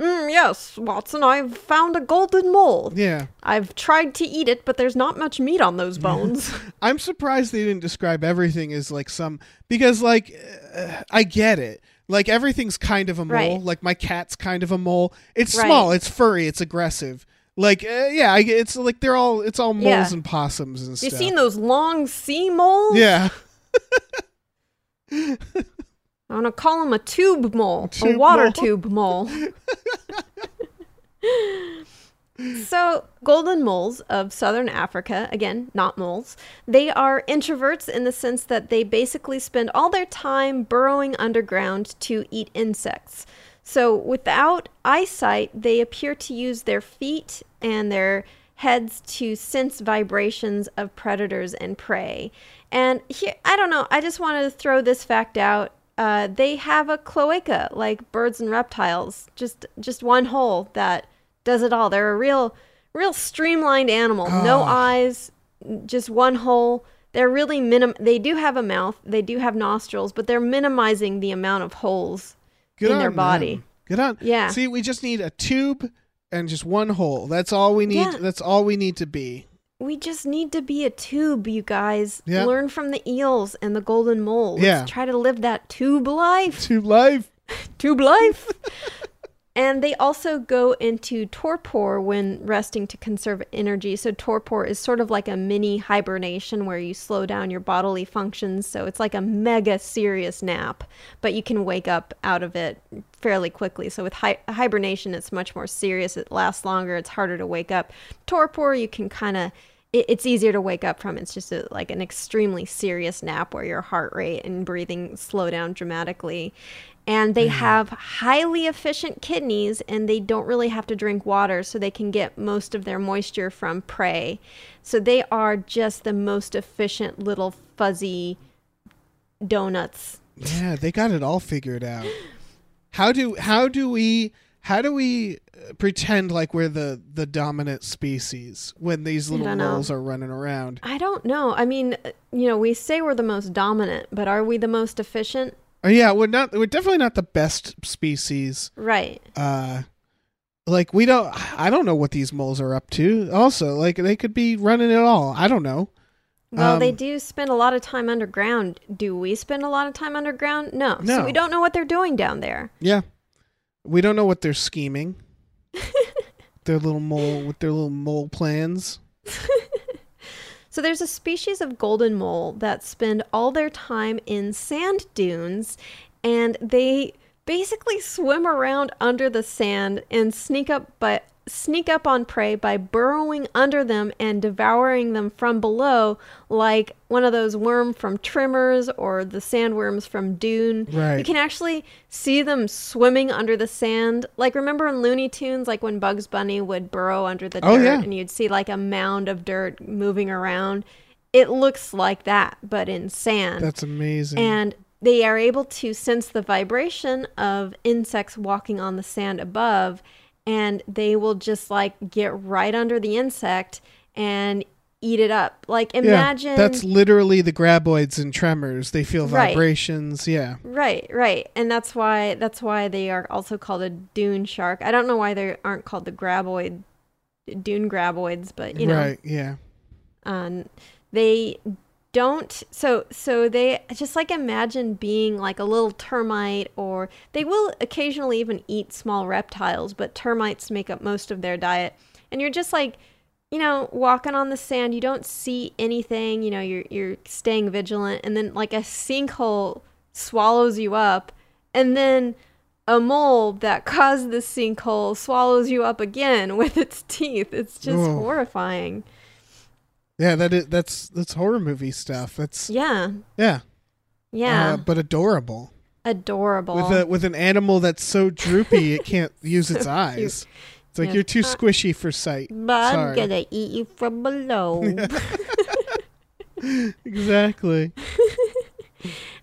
mm, 0.00 0.30
yes, 0.30 0.76
Watson, 0.78 1.22
I've 1.22 1.56
found 1.56 1.96
a 1.96 2.00
golden 2.00 2.52
mole. 2.52 2.92
Yeah. 2.94 3.26
I've 3.42 3.74
tried 3.74 4.14
to 4.16 4.24
eat 4.24 4.48
it, 4.48 4.64
but 4.64 4.76
there's 4.76 4.96
not 4.96 5.18
much 5.18 5.40
meat 5.40 5.60
on 5.60 5.76
those 5.76 5.98
bones. 5.98 6.52
I'm 6.82 6.98
surprised 6.98 7.52
they 7.52 7.64
didn't 7.64 7.80
describe 7.80 8.24
everything 8.24 8.72
as 8.72 8.90
like 8.90 9.10
some 9.10 9.40
because 9.68 10.02
like 10.02 10.32
uh, 10.74 11.02
I 11.10 11.22
get 11.24 11.58
it. 11.58 11.82
Like 12.10 12.28
everything's 12.30 12.78
kind 12.78 13.10
of 13.10 13.18
a 13.18 13.24
mole. 13.24 13.34
Right. 13.56 13.60
Like 13.60 13.82
my 13.82 13.92
cat's 13.94 14.34
kind 14.36 14.62
of 14.62 14.72
a 14.72 14.78
mole. 14.78 15.12
It's 15.34 15.54
Right. 15.56 15.66
small. 15.66 15.90
It's 15.92 16.08
furry. 16.08 16.46
It's 16.46 16.60
aggressive. 16.62 17.26
Like 17.56 17.82
uh, 17.84 18.06
yeah, 18.12 18.32
I, 18.32 18.38
it's 18.40 18.76
like 18.76 19.00
they're 19.00 19.16
all 19.16 19.40
it's 19.40 19.58
all 19.58 19.74
moles 19.74 19.84
Yeah. 19.84 20.12
and 20.12 20.24
possums 20.24 20.86
and 20.86 20.96
stuff. 20.96 21.10
you 21.12 21.18
seen 21.18 21.34
those 21.34 21.56
long 21.56 22.06
sea 22.06 22.50
moles? 22.50 22.96
Yeah. 22.96 23.28
I 26.30 26.34
want 26.34 26.46
to 26.46 26.52
call 26.52 26.80
them 26.84 26.92
a 26.92 26.98
tube 26.98 27.54
mole, 27.54 27.90
a 28.04 28.16
water 28.16 28.44
mole. 28.44 28.52
tube 28.52 28.84
mole. 28.84 29.30
so, 32.64 33.04
golden 33.24 33.64
moles 33.64 34.00
of 34.02 34.32
southern 34.32 34.68
Africa, 34.68 35.28
again, 35.32 35.70
not 35.72 35.96
moles, 35.96 36.36
they 36.66 36.90
are 36.90 37.24
introverts 37.26 37.88
in 37.88 38.04
the 38.04 38.12
sense 38.12 38.44
that 38.44 38.68
they 38.68 38.84
basically 38.84 39.38
spend 39.38 39.70
all 39.74 39.88
their 39.88 40.06
time 40.06 40.64
burrowing 40.64 41.16
underground 41.16 41.94
to 42.00 42.26
eat 42.30 42.50
insects. 42.52 43.24
So, 43.64 43.96
without 43.96 44.68
eyesight, 44.84 45.50
they 45.54 45.80
appear 45.80 46.14
to 46.14 46.34
use 46.34 46.62
their 46.62 46.80
feet 46.80 47.42
and 47.62 47.90
their 47.90 48.24
heads 48.56 49.00
to 49.06 49.36
sense 49.36 49.80
vibrations 49.80 50.68
of 50.76 50.94
predators 50.96 51.54
and 51.54 51.78
prey. 51.78 52.32
And 52.72 53.00
here, 53.08 53.34
I 53.44 53.56
don't 53.56 53.70
know, 53.70 53.86
I 53.90 54.00
just 54.00 54.20
wanted 54.20 54.42
to 54.42 54.50
throw 54.50 54.82
this 54.82 55.04
fact 55.04 55.38
out. 55.38 55.72
Uh, 55.98 56.28
they 56.28 56.56
have 56.56 56.88
a 56.88 56.96
cloaca 56.96 57.68
like 57.72 58.10
birds 58.12 58.40
and 58.40 58.48
reptiles, 58.50 59.28
just 59.34 59.66
just 59.80 60.02
one 60.02 60.26
hole 60.26 60.70
that 60.74 61.06
does 61.44 61.60
it 61.62 61.72
all. 61.72 61.90
They're 61.90 62.12
a 62.12 62.16
real, 62.16 62.54
real 62.94 63.12
streamlined 63.12 63.90
animal. 63.90 64.26
No 64.30 64.60
Oh. 64.60 64.64
eyes, 64.64 65.32
just 65.86 66.08
one 66.08 66.36
hole. 66.36 66.84
They're 67.14 67.28
really 67.28 67.60
minim. 67.60 67.94
They 67.98 68.18
do 68.20 68.36
have 68.36 68.56
a 68.56 68.62
mouth. 68.62 68.96
They 69.04 69.22
do 69.22 69.38
have 69.38 69.56
nostrils, 69.56 70.12
but 70.12 70.26
they're 70.28 70.40
minimizing 70.40 71.18
the 71.20 71.32
amount 71.32 71.64
of 71.64 71.72
holes 71.74 72.36
Good 72.78 72.92
in 72.92 72.98
their 72.98 73.10
body. 73.10 73.56
them. 73.56 73.64
Good 73.86 73.98
on. 73.98 74.18
Yeah. 74.20 74.48
See, 74.50 74.68
we 74.68 74.82
just 74.82 75.02
need 75.02 75.20
a 75.20 75.30
tube 75.30 75.90
and 76.30 76.48
just 76.48 76.64
one 76.64 76.90
hole. 76.90 77.26
That's 77.26 77.52
all 77.52 77.74
we 77.74 77.86
need. 77.86 77.96
Yeah. 77.96 78.16
That's 78.20 78.40
all 78.40 78.64
we 78.64 78.76
need 78.76 78.96
to 78.98 79.06
be. 79.06 79.46
We 79.80 79.96
just 79.96 80.26
need 80.26 80.50
to 80.52 80.60
be 80.62 80.84
a 80.84 80.90
tube, 80.90 81.46
you 81.46 81.62
guys. 81.62 82.20
Yeah. 82.26 82.44
Learn 82.44 82.68
from 82.68 82.90
the 82.90 83.00
eels 83.08 83.54
and 83.62 83.76
the 83.76 83.80
golden 83.80 84.20
mole. 84.22 84.54
Let's 84.54 84.64
Yeah. 84.64 84.84
try 84.86 85.04
to 85.06 85.16
live 85.16 85.40
that 85.42 85.68
tube 85.68 86.08
life. 86.08 86.60
Tube 86.62 86.84
life. 86.84 87.30
Tube 87.78 88.00
life. 88.00 88.48
and 89.58 89.82
they 89.82 89.96
also 89.96 90.38
go 90.38 90.70
into 90.74 91.26
torpor 91.26 92.00
when 92.00 92.38
resting 92.46 92.86
to 92.86 92.96
conserve 92.96 93.42
energy. 93.52 93.96
So 93.96 94.12
torpor 94.12 94.64
is 94.64 94.78
sort 94.78 95.00
of 95.00 95.10
like 95.10 95.26
a 95.26 95.36
mini 95.36 95.78
hibernation 95.78 96.64
where 96.64 96.78
you 96.78 96.94
slow 96.94 97.26
down 97.26 97.50
your 97.50 97.58
bodily 97.58 98.04
functions. 98.04 98.68
So 98.68 98.86
it's 98.86 99.00
like 99.00 99.14
a 99.14 99.20
mega 99.20 99.80
serious 99.80 100.44
nap, 100.44 100.84
but 101.20 101.34
you 101.34 101.42
can 101.42 101.64
wake 101.64 101.88
up 101.88 102.14
out 102.22 102.44
of 102.44 102.54
it 102.54 102.80
fairly 103.10 103.50
quickly. 103.50 103.88
So 103.88 104.04
with 104.04 104.12
hi- 104.12 104.38
hibernation, 104.48 105.12
it's 105.12 105.32
much 105.32 105.56
more 105.56 105.66
serious. 105.66 106.16
It 106.16 106.30
lasts 106.30 106.64
longer. 106.64 106.94
It's 106.94 107.08
harder 107.08 107.36
to 107.36 107.46
wake 107.46 107.72
up. 107.72 107.92
Torpor, 108.26 108.74
you 108.74 108.86
can 108.86 109.08
kind 109.08 109.36
of 109.36 109.50
it, 109.92 110.04
it's 110.08 110.26
easier 110.26 110.52
to 110.52 110.60
wake 110.60 110.84
up 110.84 111.00
from. 111.00 111.18
It's 111.18 111.34
just 111.34 111.50
a, 111.52 111.66
like 111.70 111.90
an 111.90 112.02
extremely 112.02 112.64
serious 112.64 113.22
nap 113.22 113.54
where 113.54 113.64
your 113.64 113.80
heart 113.80 114.12
rate 114.14 114.44
and 114.44 114.64
breathing 114.64 115.16
slow 115.16 115.50
down 115.50 115.72
dramatically. 115.72 116.52
And 117.08 117.34
they 117.34 117.46
have 117.46 117.88
highly 117.88 118.66
efficient 118.66 119.22
kidneys 119.22 119.80
and 119.88 120.06
they 120.06 120.20
don't 120.20 120.44
really 120.46 120.68
have 120.68 120.86
to 120.88 120.94
drink 120.94 121.24
water, 121.24 121.62
so 121.62 121.78
they 121.78 121.90
can 121.90 122.10
get 122.10 122.36
most 122.36 122.74
of 122.74 122.84
their 122.84 122.98
moisture 122.98 123.48
from 123.50 123.80
prey. 123.80 124.38
So 124.82 125.00
they 125.00 125.24
are 125.32 125.56
just 125.56 126.04
the 126.04 126.12
most 126.12 126.54
efficient 126.54 127.18
little 127.18 127.54
fuzzy 127.78 128.36
donuts. 129.44 130.20
Yeah, 130.36 130.76
they 130.76 130.92
got 130.92 131.10
it 131.10 131.22
all 131.22 131.40
figured 131.40 131.82
out. 131.82 132.06
How 132.92 133.12
do 133.12 133.36
how 133.36 133.68
do 133.68 133.88
we 133.88 134.32
how 134.62 134.82
do 134.82 134.92
we 134.92 135.36
uh, 135.36 135.74
pretend 135.74 136.32
like 136.32 136.52
we're 136.52 136.68
the 136.68 137.00
the 137.14 137.26
dominant 137.26 137.84
species 137.84 138.74
when 138.76 139.04
these 139.04 139.30
little 139.30 139.54
moles 139.54 139.90
are 139.90 140.02
running 140.02 140.30
around? 140.30 140.80
I 140.82 140.98
don't 140.98 141.24
know. 141.24 141.54
I 141.54 141.64
mean, 141.64 141.96
uh, 142.04 142.10
you 142.32 142.48
know, 142.48 142.58
we 142.58 142.74
say 142.74 143.00
we're 143.00 143.14
the 143.14 143.22
most 143.22 143.52
dominant, 143.52 144.08
but 144.10 144.26
are 144.26 144.42
we 144.42 144.56
the 144.56 144.68
most 144.68 144.98
efficient? 144.98 145.54
Oh 145.84 145.88
yeah, 145.88 146.12
we're 146.12 146.26
not. 146.26 146.52
We're 146.52 146.66
definitely 146.66 146.98
not 146.98 147.14
the 147.14 147.22
best 147.22 147.74
species. 147.84 148.70
Right. 148.76 149.22
Uh, 149.36 149.82
like 150.66 150.92
we 150.92 151.06
don't. 151.06 151.32
I 151.58 151.70
don't 151.70 151.86
know 151.86 151.94
what 151.94 152.10
these 152.10 152.32
moles 152.32 152.60
are 152.60 152.74
up 152.74 152.90
to. 152.90 153.30
Also, 153.32 153.74
like 153.74 153.96
they 153.96 154.16
could 154.16 154.34
be 154.34 154.56
running 154.56 154.90
it 154.90 154.96
all. 154.98 155.34
I 155.36 155.46
don't 155.48 155.62
know. 155.62 155.88
Well, 156.50 156.78
they 156.78 156.90
Um, 156.90 156.96
do 156.96 157.18
spend 157.18 157.50
a 157.50 157.54
lot 157.54 157.74
of 157.74 157.82
time 157.82 158.08
underground. 158.08 158.80
Do 158.94 159.14
we 159.16 159.34
spend 159.34 159.62
a 159.62 159.68
lot 159.68 159.86
of 159.86 159.92
time 159.94 160.16
underground? 160.16 160.72
No. 160.72 160.98
No. 161.02 161.18
So 161.18 161.24
we 161.24 161.32
don't 161.32 161.50
know 161.50 161.60
what 161.60 161.72
they're 161.74 161.84
doing 161.84 162.16
down 162.16 162.40
there. 162.40 162.70
Yeah, 162.80 163.02
we 163.84 164.00
don't 164.00 164.16
know 164.16 164.24
what 164.24 164.40
they're 164.40 164.54
scheming. 164.54 165.16
their 166.64 166.78
little 166.78 167.00
mole 167.00 167.44
with 167.44 167.58
their 167.60 167.70
little 167.70 167.90
mole 167.90 168.28
plans. 168.28 168.98
So 170.78 170.82
there's 170.82 171.00
a 171.00 171.08
species 171.08 171.60
of 171.60 171.76
golden 171.76 172.14
mole 172.14 172.52
that 172.52 172.84
spend 172.84 173.24
all 173.32 173.50
their 173.50 173.68
time 173.68 174.20
in 174.26 174.52
sand 174.52 175.06
dunes 175.12 175.76
and 176.22 176.56
they 176.60 177.14
basically 177.46 177.98
swim 177.98 178.46
around 178.46 178.92
under 179.00 179.28
the 179.28 179.42
sand 179.42 180.04
and 180.08 180.32
sneak 180.32 180.70
up 180.70 180.96
by 181.00 181.22
sneak 181.48 181.88
up 181.88 182.06
on 182.06 182.24
prey 182.24 182.54
by 182.54 182.76
burrowing 182.76 183.46
under 183.54 183.82
them 183.82 184.12
and 184.20 184.40
devouring 184.42 185.12
them 185.14 185.30
from 185.36 185.60
below 185.60 186.18
like 186.48 186.92
one 187.08 187.24
of 187.24 187.32
those 187.32 187.56
worm 187.56 187.92
from 187.92 188.18
Tremors 188.18 188.88
or 188.90 189.24
the 189.24 189.38
sandworms 189.38 190.06
from 190.06 190.34
dune 190.36 190.86
Right. 190.92 191.18
you 191.18 191.24
can 191.24 191.36
actually 191.36 191.84
see 192.08 192.42
them 192.42 192.68
swimming 192.68 193.30
under 193.32 193.56
the 193.56 193.66
sand 193.66 194.26
like 194.36 194.54
remember 194.54 194.86
in 194.86 195.00
looney 195.02 195.28
tunes 195.28 195.66
like 195.66 195.82
when 195.82 195.98
bugs 195.98 196.26
bunny 196.26 196.60
would 196.60 196.90
burrow 196.90 197.26
under 197.26 197.48
the 197.48 197.60
Oh, 197.64 197.76
dirt 197.78 197.84
yeah. 197.84 198.02
and 198.02 198.14
you'd 198.14 198.30
see 198.30 198.48
like 198.48 198.68
a 198.68 198.76
mound 198.76 199.28
of 199.28 199.44
dirt 199.44 199.80
moving 199.86 200.30
around 200.30 200.84
it 201.32 201.50
looks 201.50 201.92
like 201.92 202.24
that 202.24 202.58
but 202.62 202.88
in 202.88 203.08
sand 203.08 203.64
That's 203.64 203.82
amazing. 203.82 204.38
and 204.38 204.74
they 205.00 205.24
are 205.24 205.38
able 205.38 205.64
to 205.64 205.94
sense 205.94 206.26
the 206.28 206.42
vibration 206.42 207.26
of 207.36 207.72
insects 207.84 208.36
walking 208.36 208.80
on 208.80 208.96
the 208.96 209.02
sand 209.02 209.38
above 209.40 210.02
and 210.48 210.82
they 210.88 211.14
will 211.14 211.34
just 211.34 211.70
like 211.70 211.94
get 212.10 212.32
right 212.42 212.74
under 212.74 212.98
the 212.98 213.16
insect 213.16 213.80
and 214.16 214.64
eat 215.00 215.20
it 215.20 215.30
up 215.30 215.64
like 215.68 215.94
imagine 215.94 216.50
yeah, 216.50 216.56
that's 216.56 216.82
literally 216.82 217.40
the 217.40 217.52
graboids 217.52 218.20
and 218.20 218.34
tremors. 218.34 218.90
They 218.90 219.04
feel 219.04 219.28
Right. 219.28 219.50
vibrations. 219.50 220.26
Yeah. 220.26 220.56
right 220.64 221.06
right 221.12 221.48
and 221.54 221.70
that's 221.70 221.94
why 221.94 222.34
that's 222.34 222.60
why 222.62 222.88
they 222.88 223.08
are 223.10 223.26
also 223.30 223.56
called 223.56 223.82
a 223.82 223.90
dune 223.90 224.44
shark 224.44 224.80
i 224.82 224.90
don't 224.90 225.06
know 225.06 225.16
why 225.16 225.34
they 225.34 225.56
aren't 225.64 225.84
called 225.84 226.04
the 226.04 226.10
graboid 226.12 226.82
dune 227.62 227.88
graboids 227.88 228.50
but 228.56 228.80
you 228.80 228.86
know 228.86 228.96
Right. 228.96 229.20
Yeah. 229.22 229.54
um, 230.24 230.68
they 231.12 231.58
don't 232.12 232.62
so 232.70 233.04
so 233.10 233.48
they 233.48 233.84
just 233.94 234.16
like 234.16 234.30
imagine 234.30 234.94
being 234.94 235.36
like 235.36 235.58
a 235.58 235.64
little 235.64 235.90
termite 235.90 236.70
or 236.74 237.08
they 237.32 237.44
will 237.44 237.72
occasionally 237.80 238.40
even 238.40 238.62
eat 238.66 238.92
small 238.92 239.26
reptiles 239.26 239.92
but 239.92 240.14
termites 240.14 240.70
make 240.70 240.88
up 240.88 241.02
most 241.02 241.30
of 241.30 241.42
their 241.42 241.56
diet 241.56 241.94
and 242.32 242.40
you're 242.40 242.50
just 242.50 242.72
like 242.72 242.96
you 243.50 243.58
know, 243.58 243.88
walking 243.92 244.34
on 244.34 244.50
the 244.50 244.56
sand, 244.56 244.94
you 244.94 245.00
don't 245.00 245.24
see 245.24 245.72
anything, 245.78 246.42
you 246.42 246.50
know, 246.50 246.60
you're 246.60 246.84
you're 246.90 247.16
staying 247.24 247.70
vigilant 247.70 248.20
and 248.24 248.36
then 248.36 248.52
like 248.52 248.72
a 248.72 248.80
sinkhole 248.80 249.82
swallows 250.12 250.78
you 250.78 250.94
up 250.94 251.32
and 251.72 251.96
then 251.96 252.34
a 252.86 253.00
mole 253.00 253.52
that 253.52 253.84
caused 253.84 254.30
the 254.30 254.38
sinkhole 254.38 255.16
swallows 255.16 255.70
you 255.70 255.82
up 255.82 256.00
again 256.00 256.56
with 256.58 256.76
its 256.76 257.04
teeth. 257.08 257.54
It's 257.54 257.78
just 257.78 257.98
horrifying. 258.10 259.04
Yeah, 260.18 260.34
that 260.34 260.52
is 260.52 260.66
that's 260.66 261.08
that's 261.08 261.34
horror 261.34 261.60
movie 261.60 261.90
stuff. 261.92 262.36
That's 262.36 262.68
Yeah. 262.68 263.12
yeah, 263.36 263.60
Yeah. 264.32 264.72
uh, 264.74 264.76
but 264.78 264.98
adorable. 264.98 265.72
Adorable. 266.04 266.74
With 266.76 266.90
a 267.02 267.06
with 267.06 267.24
an 267.24 267.34
animal 267.34 267.80
that's 267.80 268.02
so 268.02 268.28
droopy 268.30 268.94
it 268.94 269.04
can't 269.04 269.32
use 269.42 269.70
its 269.70 269.86
eyes. 269.86 270.16
cute. 270.44 270.54
It's 270.90 270.98
like 270.98 271.08
Yeah. 271.08 271.14
you're 271.14 271.22
too 271.22 271.40
Uh, 271.40 271.42
squishy 271.44 271.94
for 271.94 272.10
sight. 272.10 272.48
but 272.50 272.94
I'm 272.96 273.14
gonna 273.14 273.44
eat 273.50 273.70
you 273.72 273.84
from 273.84 274.22
below. 274.22 274.82
exactly. 277.04 277.92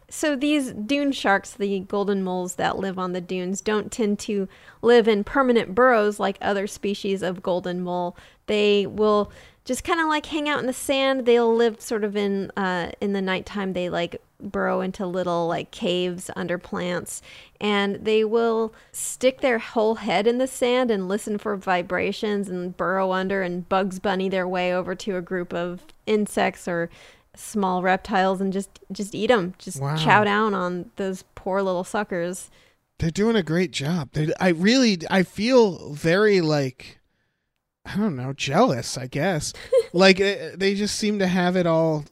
So 0.10 0.36
these 0.36 0.72
dune 0.72 1.12
sharks, 1.12 1.52
the 1.52 1.80
golden 1.82 2.24
moles 2.24 2.56
that 2.56 2.78
live 2.78 2.98
on 2.98 3.12
the 3.14 3.22
dunes, 3.22 3.62
don't 3.62 3.92
tend 3.92 4.18
to 4.20 4.48
live 4.82 5.08
in 5.08 5.24
permanent 5.24 5.76
burrows 5.76 6.20
like 6.20 6.38
other 6.42 6.68
species 6.68 7.22
of 7.22 7.44
golden 7.44 7.82
mole. 7.82 8.16
They 8.48 8.86
will 8.86 9.32
just 9.66 9.84
kind 9.84 10.00
of 10.00 10.08
like 10.08 10.28
hang 10.28 10.48
out 10.48 10.60
in 10.60 10.68
the 10.68 10.74
sand. 10.74 11.26
They'll 11.26 11.54
live 11.54 11.82
sort 11.82 12.04
of 12.04 12.16
in 12.16 12.52
uh, 12.56 12.92
in 13.02 13.14
the 13.14 13.22
nighttime. 13.22 13.74
They 13.74 13.90
like 13.90 14.22
burrow 14.40 14.82
into 14.82 15.06
little 15.08 15.48
like 15.48 15.72
caves 15.72 16.30
under 16.36 16.58
plants, 16.58 17.22
and 17.60 17.96
they 18.06 18.24
will 18.24 18.74
stick 18.92 19.42
their 19.42 19.58
whole 19.60 19.96
head 19.96 20.28
in 20.28 20.38
the 20.38 20.48
sand 20.48 20.92
and 20.92 21.08
listen 21.08 21.38
for 21.38 21.56
vibrations 21.58 22.48
and 22.48 22.78
burrow 22.78 23.12
under 23.12 23.42
and 23.42 23.68
bugs 23.68 24.00
bunny 24.00 24.30
their 24.30 24.48
way 24.48 24.74
over 24.74 24.94
to 24.96 25.18
a 25.18 25.22
group 25.22 25.54
of 25.54 25.82
insects 26.06 26.68
or 26.68 26.90
small 27.36 27.82
reptiles 27.82 28.40
and 28.40 28.54
just 28.54 28.80
just 28.94 29.14
eat 29.14 29.28
them 29.28 29.54
just 29.58 29.82
Wow. 29.82 29.98
chow 29.98 30.24
down 30.24 30.54
on 30.54 30.90
those 30.96 31.26
poor 31.36 31.62
little 31.62 31.84
suckers 31.84 32.50
They're 33.00 33.12
doing 33.12 33.36
a 33.36 33.44
great 33.44 33.72
job. 33.72 34.10
They 34.14 34.32
I 34.40 34.50
really 34.50 35.00
I 35.10 35.24
feel 35.24 35.92
very 35.92 36.40
like 36.40 37.00
I 37.86 37.98
don't 37.98 38.16
know, 38.16 38.34
jealous, 38.34 38.98
I 38.98 39.08
guess. 39.08 39.54
like 39.94 40.20
eh, 40.20 40.52
they 40.56 40.74
just 40.76 40.96
seem 40.96 41.20
to 41.20 41.28
have 41.28 41.56
it 41.56 41.68
all 41.68 42.06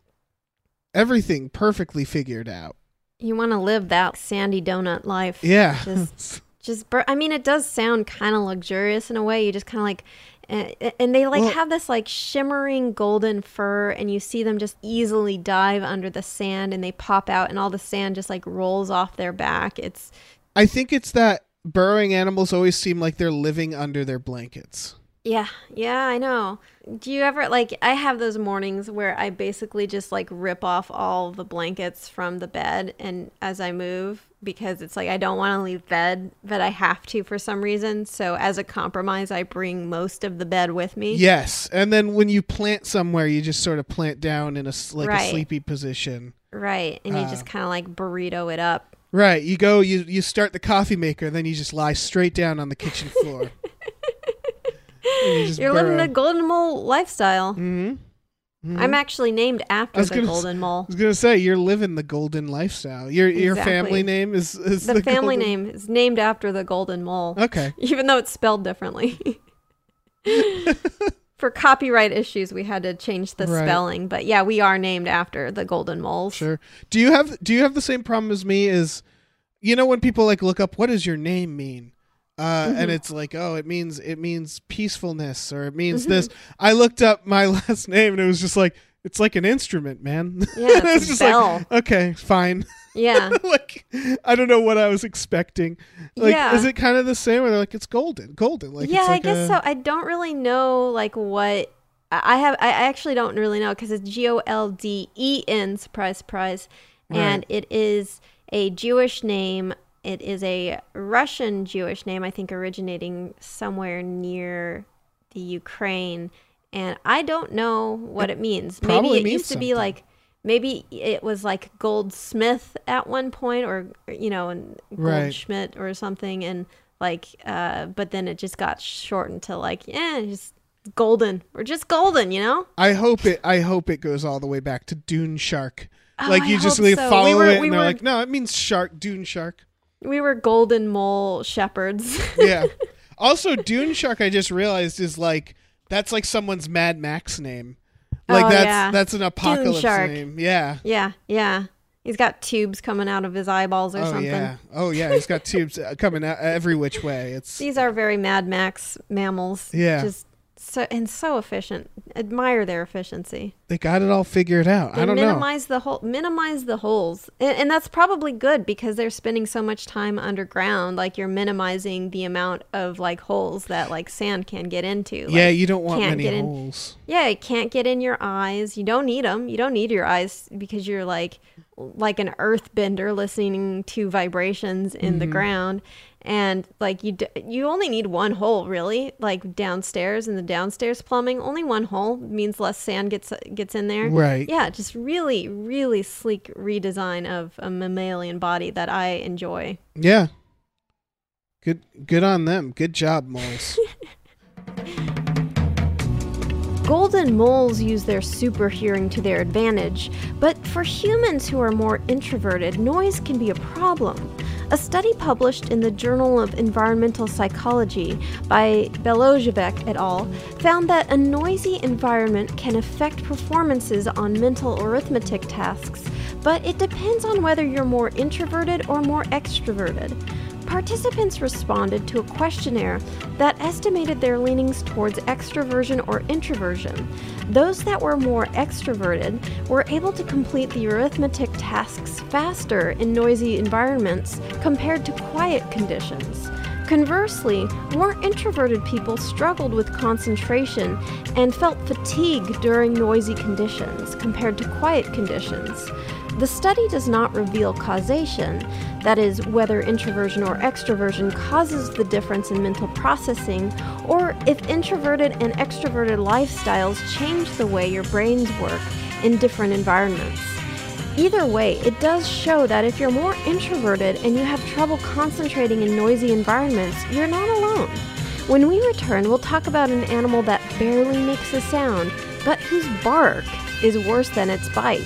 everything 0.93 1.49
perfectly 1.49 2.05
figured 2.05 2.47
out. 2.47 2.75
you 3.19 3.35
want 3.35 3.51
to 3.51 3.57
live 3.57 3.89
that 3.89 4.15
sandy 4.17 4.61
donut 4.61 5.05
life 5.05 5.39
Yeah. 5.43 5.79
just 5.83 6.41
just 6.61 6.89
bur- 6.89 7.05
i 7.07 7.15
mean 7.15 7.31
it 7.31 7.43
does 7.43 7.65
sound 7.67 8.05
kind 8.07 8.35
of 8.35 8.43
luxurious 8.43 9.09
in 9.09 9.17
a 9.17 9.23
way 9.23 9.45
you 9.45 9.51
just 9.51 9.65
kind 9.65 9.79
of 9.79 9.85
like 9.85 10.03
uh, 10.49 10.91
and 10.99 11.15
they 11.15 11.25
like 11.25 11.41
Well- 11.41 11.53
have 11.53 11.69
this 11.69 11.89
like 11.89 12.07
shimmering 12.07 12.93
golden 12.93 13.41
fur 13.41 13.89
and 13.91 14.11
you 14.11 14.19
see 14.19 14.43
them 14.43 14.59
just 14.59 14.77
easily 14.83 15.37
dive 15.37 15.81
under 15.83 16.09
the 16.11 16.21
sand 16.21 16.73
and 16.73 16.83
they 16.83 16.91
pop 16.91 17.27
out 17.29 17.49
and 17.49 17.57
all 17.57 17.69
the 17.71 17.79
sand 17.79 18.15
just 18.15 18.29
like 18.29 18.45
rolls 18.45 18.89
off 18.91 19.15
their 19.15 19.33
back 19.33 19.79
it's 19.79 20.11
I 20.55 20.67
think 20.67 20.93
it's 20.93 21.11
that 21.13 21.41
burrowing 21.65 22.13
animals 22.13 22.53
always 22.53 22.75
seem 22.75 22.99
like 22.99 23.17
they're 23.17 23.31
living 23.31 23.73
under 23.73 24.05
their 24.05 24.19
blankets. 24.19 24.93
Yeah, 25.23 25.47
yeah, 25.73 26.05
I 26.05 26.17
know. 26.17 26.59
Do 26.99 27.09
you 27.09 27.21
ever 27.21 27.47
like 27.47 27.77
I 27.81 27.93
have 27.93 28.19
those 28.19 28.37
mornings 28.37 28.91
where 28.91 29.17
I 29.17 29.29
basically 29.29 29.87
just 29.87 30.11
like 30.11 30.27
rip 30.29 30.65
off 30.65 30.91
all 30.91 31.31
the 31.31 31.45
blankets 31.45 32.09
from 32.09 32.39
the 32.39 32.47
bed 32.47 32.93
and 32.99 33.31
as 33.41 33.61
I 33.61 33.71
move 33.71 34.27
because 34.43 34.81
it's 34.81 34.97
like 34.97 35.07
I 35.07 35.15
don't 35.15 35.37
want 35.37 35.57
to 35.57 35.63
leave 35.63 35.85
bed, 35.87 36.31
but 36.43 36.59
I 36.59 36.69
have 36.69 37.05
to 37.07 37.23
for 37.23 37.39
some 37.39 37.61
reason. 37.61 38.05
So 38.05 38.35
as 38.35 38.57
a 38.57 38.65
compromise, 38.65 39.31
I 39.31 39.43
bring 39.43 39.89
most 39.89 40.25
of 40.25 40.39
the 40.39 40.45
bed 40.45 40.71
with 40.71 40.97
me. 40.97 41.15
Yes, 41.15 41.69
and 41.71 41.93
then 41.93 42.15
when 42.15 42.27
you 42.27 42.41
plant 42.41 42.85
somewhere, 42.85 43.25
you 43.25 43.41
just 43.41 43.63
sort 43.63 43.79
of 43.79 43.87
plant 43.87 44.19
down 44.19 44.57
in 44.57 44.67
a 44.67 44.73
like 44.91 45.09
a 45.09 45.29
sleepy 45.29 45.61
position. 45.61 46.33
Right. 46.51 46.99
And 47.05 47.15
you 47.15 47.21
Uh, 47.21 47.29
just 47.29 47.45
kind 47.45 47.63
of 47.63 47.69
like 47.69 47.87
burrito 47.95 48.53
it 48.53 48.59
up. 48.59 48.97
Right, 49.13 49.43
you 49.43 49.57
go, 49.57 49.79
you 49.79 50.03
you 50.07 50.21
start 50.21 50.53
the 50.53 50.59
coffee 50.59 50.95
maker, 50.95 51.29
then 51.29 51.45
you 51.45 51.53
just 51.55 51.71
lie 51.71 51.93
straight 51.93 52.33
down 52.33 52.59
on 52.59 52.67
the 52.69 52.75
kitchen 52.75 53.07
floor. 53.09 53.51
You 55.03 55.55
You're 55.59 55.73
living 55.73 55.97
the 55.97 56.07
golden 56.07 56.47
mole 56.47 56.83
lifestyle. 56.85 57.53
Mhm. 57.55 57.97
I'm 58.77 58.93
actually 58.93 59.33
named 59.33 59.61
after 59.69 60.05
the 60.05 60.21
golden 60.21 60.57
mole. 60.59 60.83
I 60.83 60.85
was 60.87 60.95
gonna 60.95 61.13
say 61.13 61.35
you're 61.37 61.57
living 61.57 61.95
the 61.95 62.03
golden 62.03 62.47
lifestyle. 62.47 63.11
Your 63.11 63.27
your 63.27 63.57
family 63.57 64.03
name 64.03 64.33
is, 64.33 64.55
is 64.55 64.85
The, 64.85 64.93
the, 64.95 65.03
family 65.03 65.35
golden- 65.35 65.63
name 65.65 65.69
is 65.75 65.89
named 65.89 66.17
after 66.19 66.53
the 66.53 66.63
golden 66.63 67.03
mole. 67.03 67.35
Okay. 67.37 67.73
Even 67.79 68.07
though 68.07 68.17
it's 68.17 68.31
spelled 68.31 68.63
differently. 68.63 69.19
For 71.37 71.51
copyright 71.51 72.13
issues, 72.13 72.53
we 72.53 72.63
had 72.63 72.83
to 72.83 72.93
change 72.93 73.35
the 73.35 73.47
Right. 73.47 73.65
spelling. 73.65 74.07
But 74.07 74.23
yeah, 74.25 74.43
we 74.43 74.61
are 74.61 74.77
named 74.77 75.09
after 75.09 75.51
the 75.51 75.65
golden 75.65 75.99
moles. 75.99 76.33
Sure. 76.33 76.57
Do 76.89 77.01
you 77.01 77.11
have 77.11 77.37
do 77.43 77.53
you 77.53 77.63
have 77.63 77.73
the 77.73 77.81
same 77.81 78.01
problem 78.03 78.31
as 78.31 78.45
me? 78.45 78.67
Is 78.67 79.03
you 79.59 79.75
know 79.75 79.85
when 79.85 79.99
people 79.99 80.25
like 80.25 80.41
look 80.41 80.61
up 80.61 80.77
what 80.77 80.87
does 80.87 81.05
your 81.05 81.17
name 81.17 81.57
mean? 81.57 81.91
Uh, 82.37 82.65
Mm-hmm. 82.67 82.77
and 82.79 82.91
it's 82.91 83.11
like 83.11 83.35
oh 83.35 83.53
it 83.55 83.65
means 83.67 83.99
it 83.99 84.17
means 84.17 84.59
peacefulness 84.67 85.53
or 85.53 85.65
it 85.65 85.75
means 85.75 86.03
Mm-hmm. 86.03 86.11
this. 86.13 86.29
I 86.59 86.71
looked 86.71 87.01
up 87.01 87.27
my 87.27 87.45
last 87.67 87.87
name 87.87 88.13
and 88.13 88.21
it 88.21 88.25
was 88.25 88.41
just 88.41 88.57
like 88.57 88.75
it's 89.03 89.19
like 89.19 89.35
an 89.35 89.45
instrument, 89.45 90.01
man. 90.01 90.39
Yeah, 90.57 90.79
it's 90.83 91.07
just 91.07 91.19
bell. 91.19 91.57
like 91.69 91.71
okay, 91.71 92.13
fine. 92.13 92.65
Yeah. 92.95 93.29
like 93.43 93.85
I 94.25 94.33
don't 94.35 94.47
know 94.47 94.61
what 94.61 94.77
I 94.79 94.87
was 94.87 95.03
expecting. 95.03 95.77
Like 96.15 96.33
Yeah. 96.33 96.55
is 96.55 96.65
it 96.65 96.73
kind 96.73 96.97
of 96.97 97.05
the 97.05 97.13
same? 97.15 97.43
Or 97.43 97.49
they're 97.51 97.59
like 97.59 97.75
it's 97.75 97.85
golden, 97.85 98.33
golden. 98.33 98.73
Like 98.73 98.89
yeah, 98.89 98.99
it's 99.01 99.07
like 99.09 99.21
I 99.21 99.23
guess 99.33 99.37
a- 99.37 99.47
so. 99.53 99.61
I 99.63 99.73
don't 99.75 100.05
really 100.05 100.33
know 100.33 100.89
like 100.89 101.15
what 101.15 101.71
I 102.11 102.21
I 102.23 102.37
have. 102.37 102.55
I 102.59 102.69
actually 102.69 103.13
don't 103.15 103.35
really 103.35 103.59
know 103.59 103.69
because 103.75 103.91
it's 103.91 104.09
G 104.09 104.27
O 104.29 104.41
L 104.47 104.69
D 104.71 105.09
E 105.15 105.43
N. 105.47 105.77
Surprise, 105.77 106.17
surprise. 106.19 106.67
And 107.09 107.45
it 107.47 107.67
is 107.69 108.21
a 108.51 108.71
Jewish 108.71 109.23
name. 109.23 109.75
It 110.03 110.21
is 110.21 110.43
a 110.43 110.79
Russian 110.93 111.65
Jewish 111.65 112.05
name. 112.05 112.23
I 112.23 112.29
think 112.31 112.51
originating 112.51 113.33
somewhere 113.39 114.03
near 114.03 114.85
the 115.31 115.39
Ukraine. 115.39 116.29
And 116.73 116.97
I 117.05 117.21
don't 117.21 117.51
know 117.53 117.91
what 117.91 118.29
it, 118.29 118.39
means. 118.39 118.81
Maybe 118.81 119.07
it 119.09 119.23
means 119.23 119.31
used 119.31 119.51
to 119.51 119.57
be 119.57 119.73
like. 119.73 120.03
Maybe 120.45 120.85
it 120.91 121.23
was 121.23 121.45
like 121.45 121.71
goldsmith 121.79 122.75
at 122.85 123.07
one 123.07 123.31
point, 123.31 123.63
or 123.65 123.87
you 124.09 124.29
know, 124.29 124.49
and 124.49 124.77
Right. 124.91 125.21
Goldschmidt 125.23 125.77
or 125.77 125.93
something, 125.93 126.43
and 126.43 126.65
like, 126.99 127.27
uh, 127.45 127.85
but 127.85 128.11
then 128.11 128.27
it 128.27 128.37
just 128.37 128.57
got 128.57 128.81
shortened 128.81 129.41
to 129.43 129.55
like, 129.55 129.87
yeah, 129.87 130.19
just 130.25 130.53
golden 130.95 131.43
or 131.53 131.63
just 131.63 131.87
golden, 131.87 132.33
you 132.33 132.41
know? 132.41 132.67
I 132.77 132.91
hope 132.91 133.25
it. 133.25 133.39
I 133.41 133.61
hope 133.61 133.89
it 133.89 134.01
goes 134.01 134.25
all 134.25 134.41
the 134.41 134.47
way 134.47 134.59
back 134.59 134.85
to 134.87 134.95
Dune 134.95 135.37
Shark. 135.37 135.87
Oh, 136.19 136.27
like 136.29 136.43
I 136.43 136.47
you 136.47 136.59
just 136.59 136.77
hope 136.77 136.87
like, 136.87 136.95
so. 136.95 137.05
We 137.05 137.09
follow 137.09 137.35
were- 137.37 137.45
it, 137.49 137.61
we 137.61 137.67
and 137.67 137.73
they're 137.73 137.79
were- 137.79 137.85
like, 137.85 138.01
no, 138.01 138.19
it 138.19 138.27
means 138.27 138.53
shark, 138.53 138.99
Dune 138.99 139.23
Shark. 139.23 139.65
We 140.03 140.21
were 140.21 140.35
golden 140.35 140.87
mole 140.87 141.43
shepherds. 141.43 142.19
Yeah. 142.37 142.65
also, 143.17 143.55
Dune 143.55 143.93
Shark. 143.93 144.21
I 144.21 144.29
just 144.29 144.51
realized 144.51 144.99
is 144.99 145.17
like 145.17 145.55
that's 145.89 146.11
like 146.11 146.25
someone's 146.25 146.67
Mad 146.67 146.97
Max 146.97 147.39
name. 147.39 147.77
Like 148.27 148.45
Oh, 148.45 148.49
that's 148.49 148.65
yeah. 148.65 148.91
that's 148.91 149.13
an 149.13 149.21
apocalypse 149.21 149.83
name. 149.83 150.39
Yeah. 150.39 150.77
yeah, 150.83 151.11
yeah. 151.27 151.65
He's 152.03 152.17
got 152.17 152.41
tubes 152.41 152.81
coming 152.81 153.07
out 153.07 153.23
of 153.23 153.33
his 153.33 153.47
eyeballs 153.47 153.95
or 153.95 153.99
oh 153.99 154.05
something. 154.05 154.25
yeah. 154.25 154.57
Oh 154.73 154.89
yeah. 154.91 155.13
He's 155.13 155.27
got 155.27 155.45
tubes 155.45 155.77
uh, 155.77 155.95
coming 155.97 156.23
out 156.23 156.37
every 156.39 156.75
which 156.75 157.01
way. 157.03 157.31
It's 157.33 157.57
These 157.57 157.77
are 157.77 157.91
very 157.91 158.17
Mad 158.17 158.47
Max 158.47 158.97
mammals. 159.09 159.69
Yeah. 159.73 160.01
Just 160.01 160.27
so 160.55 160.85
and 160.91 161.09
so 161.09 161.37
efficient. 161.37 161.89
Admire 162.15 162.65
their 162.65 162.81
efficiency. 162.83 163.55
they 163.67 163.77
got 163.77 164.01
it 164.03 164.09
all 164.11 164.23
figured 164.23 164.67
out. 164.67 164.93
They 164.93 165.01
I 165.01 165.05
don't 165.05 165.15
know. 165.15 165.25
minimize 165.25 165.65
the 165.65 165.79
hole, 165.79 165.99
minimize 166.03 166.65
the 166.65 166.77
holes, 166.77 167.29
and, 167.39 167.57
and 167.57 167.71
that's 167.71 167.87
probably 167.87 168.31
good 168.31 168.65
because 168.65 168.95
they're 168.95 169.09
spending 169.09 169.45
so 169.47 169.61
much 169.63 169.85
time 169.87 170.19
underground. 170.19 170.95
Like 170.95 171.17
you're 171.17 171.27
minimizing 171.27 172.11
the 172.11 172.23
amount 172.23 172.63
of 172.71 172.99
like 172.99 173.21
holes 173.21 173.65
that 173.65 173.89
like 173.89 174.09
sand 174.09 174.45
can 174.47 174.65
get 174.69 174.85
into. 174.85 175.25
Yeah, 175.29 175.49
you 175.49 175.65
don't 175.65 175.83
want 175.83 176.01
can't 176.01 176.11
many 176.11 176.23
get 176.23 176.33
in- 176.35 176.45
holes. 176.45 176.97
Yeah, 177.07 177.27
it 177.27 177.41
can't 177.41 177.71
get 177.71 177.87
in 177.87 177.99
your 177.99 178.17
eyes. 178.21 178.77
You 178.77 178.83
don't 178.83 179.05
need 179.05 179.25
them. 179.25 179.49
You 179.49 179.57
don't 179.57 179.73
need 179.73 179.89
your 179.91 180.05
eyes 180.05 180.47
because 180.57 180.87
you're 180.87 181.05
like 181.05 181.39
like 181.75 182.19
an 182.19 182.35
earthbender 182.37 183.15
listening 183.15 183.83
to 183.85 184.07
vibrations 184.09 184.93
in 184.93 185.13
Mm-hmm. 185.13 185.19
the 185.19 185.27
ground. 185.27 185.81
And 186.25 186.67
like 186.79 187.03
you 187.03 187.13
d- 187.13 187.27
you 187.45 187.67
only 187.67 187.89
need 187.89 188.07
one 188.07 188.31
hole 188.33 188.67
really, 188.67 189.11
like 189.19 189.55
downstairs 189.55 190.27
in 190.27 190.35
the 190.35 190.41
downstairs 190.41 191.01
plumbing, 191.01 191.39
only 191.39 191.63
one 191.63 191.83
hole 191.85 192.17
means 192.17 192.59
less 192.59 192.77
sand 192.77 193.09
gets 193.09 193.33
gets 193.53 193.75
in 193.75 193.87
there. 193.87 194.09
Right. 194.09 194.47
Yeah, 194.47 194.69
just 194.69 194.95
really 194.95 195.47
really 195.47 196.03
sleek 196.03 196.51
redesign 196.55 197.29
of 197.29 197.53
a 197.57 197.69
mammalian 197.69 198.39
body 198.39 198.69
that 198.71 198.89
I 198.89 199.07
enjoy. 199.07 199.77
Yeah. 199.95 200.27
Good 201.63 201.81
good 202.05 202.23
on 202.23 202.45
them. 202.45 202.71
Good 202.71 202.93
job, 202.93 203.27
moles. 203.27 203.79
Golden 206.85 207.37
moles 207.37 207.81
use 207.81 208.03
their 208.03 208.21
super 208.21 208.67
hearing 208.67 209.09
to 209.11 209.21
their 209.21 209.39
advantage, 209.39 210.11
but 210.41 210.57
for 210.67 210.83
humans 210.83 211.47
who 211.47 211.61
are 211.61 211.71
more 211.71 212.01
introverted, 212.09 212.77
noise 212.77 213.21
can 213.21 213.37
be 213.37 213.49
a 213.51 213.55
problem. 213.55 214.17
A 214.73 214.77
study 214.77 215.13
published 215.19 215.69
in 215.69 215.81
the 215.81 215.91
Journal 215.91 216.41
of 216.41 216.55
Environmental 216.55 217.27
Psychology 217.27 218.17
by 218.47 218.89
Belojevic 219.03 219.87
et 219.87 219.95
al. 219.95 220.25
found 220.61 220.89
that 220.89 221.11
a 221.11 221.15
noisy 221.15 221.79
environment 221.83 222.57
can 222.57 222.77
affect 222.77 223.23
performances 223.23 224.07
on 224.07 224.33
mental 224.39 224.81
arithmetic 224.81 225.43
tasks, 225.43 226.09
but 226.41 226.65
it 226.65 226.79
depends 226.79 227.23
on 227.23 227.43
whether 227.43 227.63
you're 227.63 227.85
more 227.85 228.09
introverted 228.15 228.89
or 228.89 229.03
more 229.03 229.25
extroverted. 229.25 230.11
Participants 230.73 231.39
responded 231.39 232.07
to 232.07 232.19
a 232.19 232.23
questionnaire 232.23 232.97
that 233.37 233.61
estimated 233.61 234.19
their 234.19 234.39
leanings 234.39 234.81
towards 234.81 235.19
extroversion 235.19 236.03
or 236.07 236.23
introversion. 236.29 237.07
Those 237.51 237.83
that 237.83 238.01
were 238.01 238.17
more 238.17 238.47
extroverted 238.47 239.39
were 239.69 239.85
able 239.89 240.11
to 240.13 240.23
complete 240.23 240.71
the 240.71 240.87
arithmetic 240.87 241.51
tasks 241.59 242.21
faster 242.21 242.89
in 242.93 243.13
noisy 243.13 243.59
environments 243.59 244.41
compared 244.63 245.05
to 245.05 245.11
quiet 245.11 245.69
conditions. 245.69 246.49
Conversely, 246.87 247.65
more 247.93 248.19
introverted 248.23 248.83
people 248.83 249.15
struggled 249.15 249.75
with 249.75 249.93
concentration 249.93 250.97
and 251.35 251.53
felt 251.53 251.77
fatigue 251.87 252.59
during 252.61 252.93
noisy 252.93 253.35
conditions 253.35 254.15
compared 254.15 254.57
to 254.57 254.67
quiet 254.79 255.05
conditions. 255.13 255.91
The 256.39 256.47
study 256.47 256.87
does 256.87 257.07
not 257.07 257.35
reveal 257.35 257.73
causation, 257.73 258.67
that 259.03 259.19
is, 259.19 259.45
whether 259.45 259.81
introversion 259.81 260.41
or 260.41 260.55
extroversion 260.55 261.33
causes 261.33 261.91
the 261.91 262.03
difference 262.03 262.49
in 262.49 262.63
mental 262.63 262.87
processing, 262.89 263.71
or 264.07 264.35
if 264.47 264.67
introverted 264.67 265.33
and 265.43 265.53
extroverted 265.53 266.17
lifestyles 266.17 266.97
change 267.15 267.49
the 267.51 267.67
way 267.67 267.87
your 267.87 268.03
brains 268.05 268.49
work 268.59 268.81
in 269.23 269.37
different 269.37 269.73
environments. 269.73 270.41
Either 271.17 271.45
way, 271.45 271.77
it 271.81 271.97
does 271.99 272.27
show 272.27 272.65
that 272.65 272.83
if 272.83 272.99
you're 272.99 273.11
more 273.11 273.35
introverted 273.45 274.15
and 274.23 274.35
you 274.35 274.43
have 274.43 274.65
trouble 274.69 274.97
concentrating 274.97 275.83
in 275.83 275.95
noisy 275.95 276.31
environments, 276.31 276.97
you're 277.11 277.27
not 277.27 277.47
alone. 277.47 277.89
When 278.47 278.67
we 278.67 278.85
return, 278.87 279.29
we'll 279.29 279.37
talk 279.37 279.67
about 279.67 279.91
an 279.91 280.03
animal 280.05 280.41
that 280.43 280.61
barely 280.79 281.23
makes 281.23 281.53
a 281.53 281.61
sound, 281.61 282.11
but 282.43 282.59
whose 282.59 282.87
bark 283.03 283.45
is 283.83 284.03
worse 284.07 284.29
than 284.29 284.49
its 284.49 284.67
bite. 284.69 285.05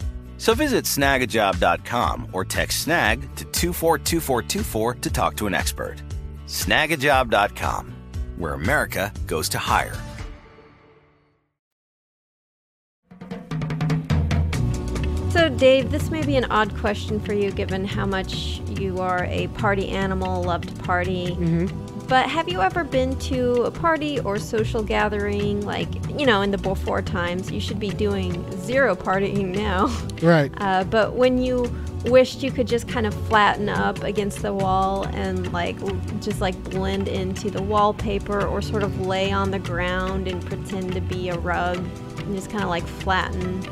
So 0.41 0.55
visit 0.55 0.85
snagajob.com 0.85 2.29
or 2.33 2.43
text 2.43 2.81
snag 2.81 3.21
to 3.35 3.45
242424 3.45 4.95
to 4.95 5.09
talk 5.11 5.35
to 5.35 5.45
an 5.45 5.53
expert. 5.53 6.01
Snagajob.com, 6.47 7.93
where 8.37 8.55
America 8.55 9.13
goes 9.27 9.47
to 9.49 9.59
hire. 9.59 9.95
So, 15.29 15.47
Dave, 15.49 15.91
this 15.91 16.09
may 16.09 16.25
be 16.25 16.37
an 16.37 16.45
odd 16.45 16.75
question 16.75 17.19
for 17.19 17.35
you 17.35 17.51
given 17.51 17.85
how 17.85 18.07
much 18.07 18.61
you 18.67 18.97
are 18.97 19.25
a 19.25 19.45
party 19.49 19.89
animal, 19.89 20.41
love 20.41 20.65
to 20.65 20.73
party. 20.81 21.35
Mm-hmm. 21.35 21.90
But 22.11 22.29
have 22.29 22.49
you 22.49 22.59
ever 22.59 22.83
been 22.83 23.17
to 23.19 23.63
a 23.63 23.71
party 23.71 24.19
or 24.19 24.37
social 24.37 24.83
gathering, 24.83 25.61
like, 25.61 25.87
you 26.19 26.25
know, 26.25 26.41
in 26.41 26.51
the 26.51 26.57
before 26.57 27.01
times? 27.01 27.49
You 27.49 27.61
should 27.61 27.79
be 27.79 27.89
doing 27.89 28.51
zero 28.57 28.97
partying 28.97 29.55
now. 29.55 29.87
Right. 30.21 30.51
Uh, 30.57 30.83
but 30.83 31.13
when 31.13 31.41
you 31.41 31.73
wished 32.05 32.43
you 32.43 32.51
could 32.51 32.67
just 32.67 32.87
kind 32.87 33.07
of 33.07 33.13
flatten 33.27 33.69
up 33.69 34.03
against 34.03 34.43
the 34.43 34.53
wall 34.53 35.05
and 35.13 35.51
like 35.51 35.77
just 36.21 36.41
like 36.41 36.61
blend 36.65 37.07
into 37.07 37.49
the 37.49 37.61
wallpaper 37.61 38.45
or 38.45 38.61
sort 38.61 38.83
of 38.83 39.01
lay 39.01 39.31
on 39.31 39.49
the 39.49 39.57
ground 39.57 40.27
and 40.27 40.45
pretend 40.45 40.93
to 40.93 41.01
be 41.01 41.29
a 41.29 41.39
rug 41.39 41.77
and 42.17 42.35
just 42.35 42.51
kind 42.51 42.63
of 42.63 42.69
like 42.69 42.85
flatten 42.85 43.63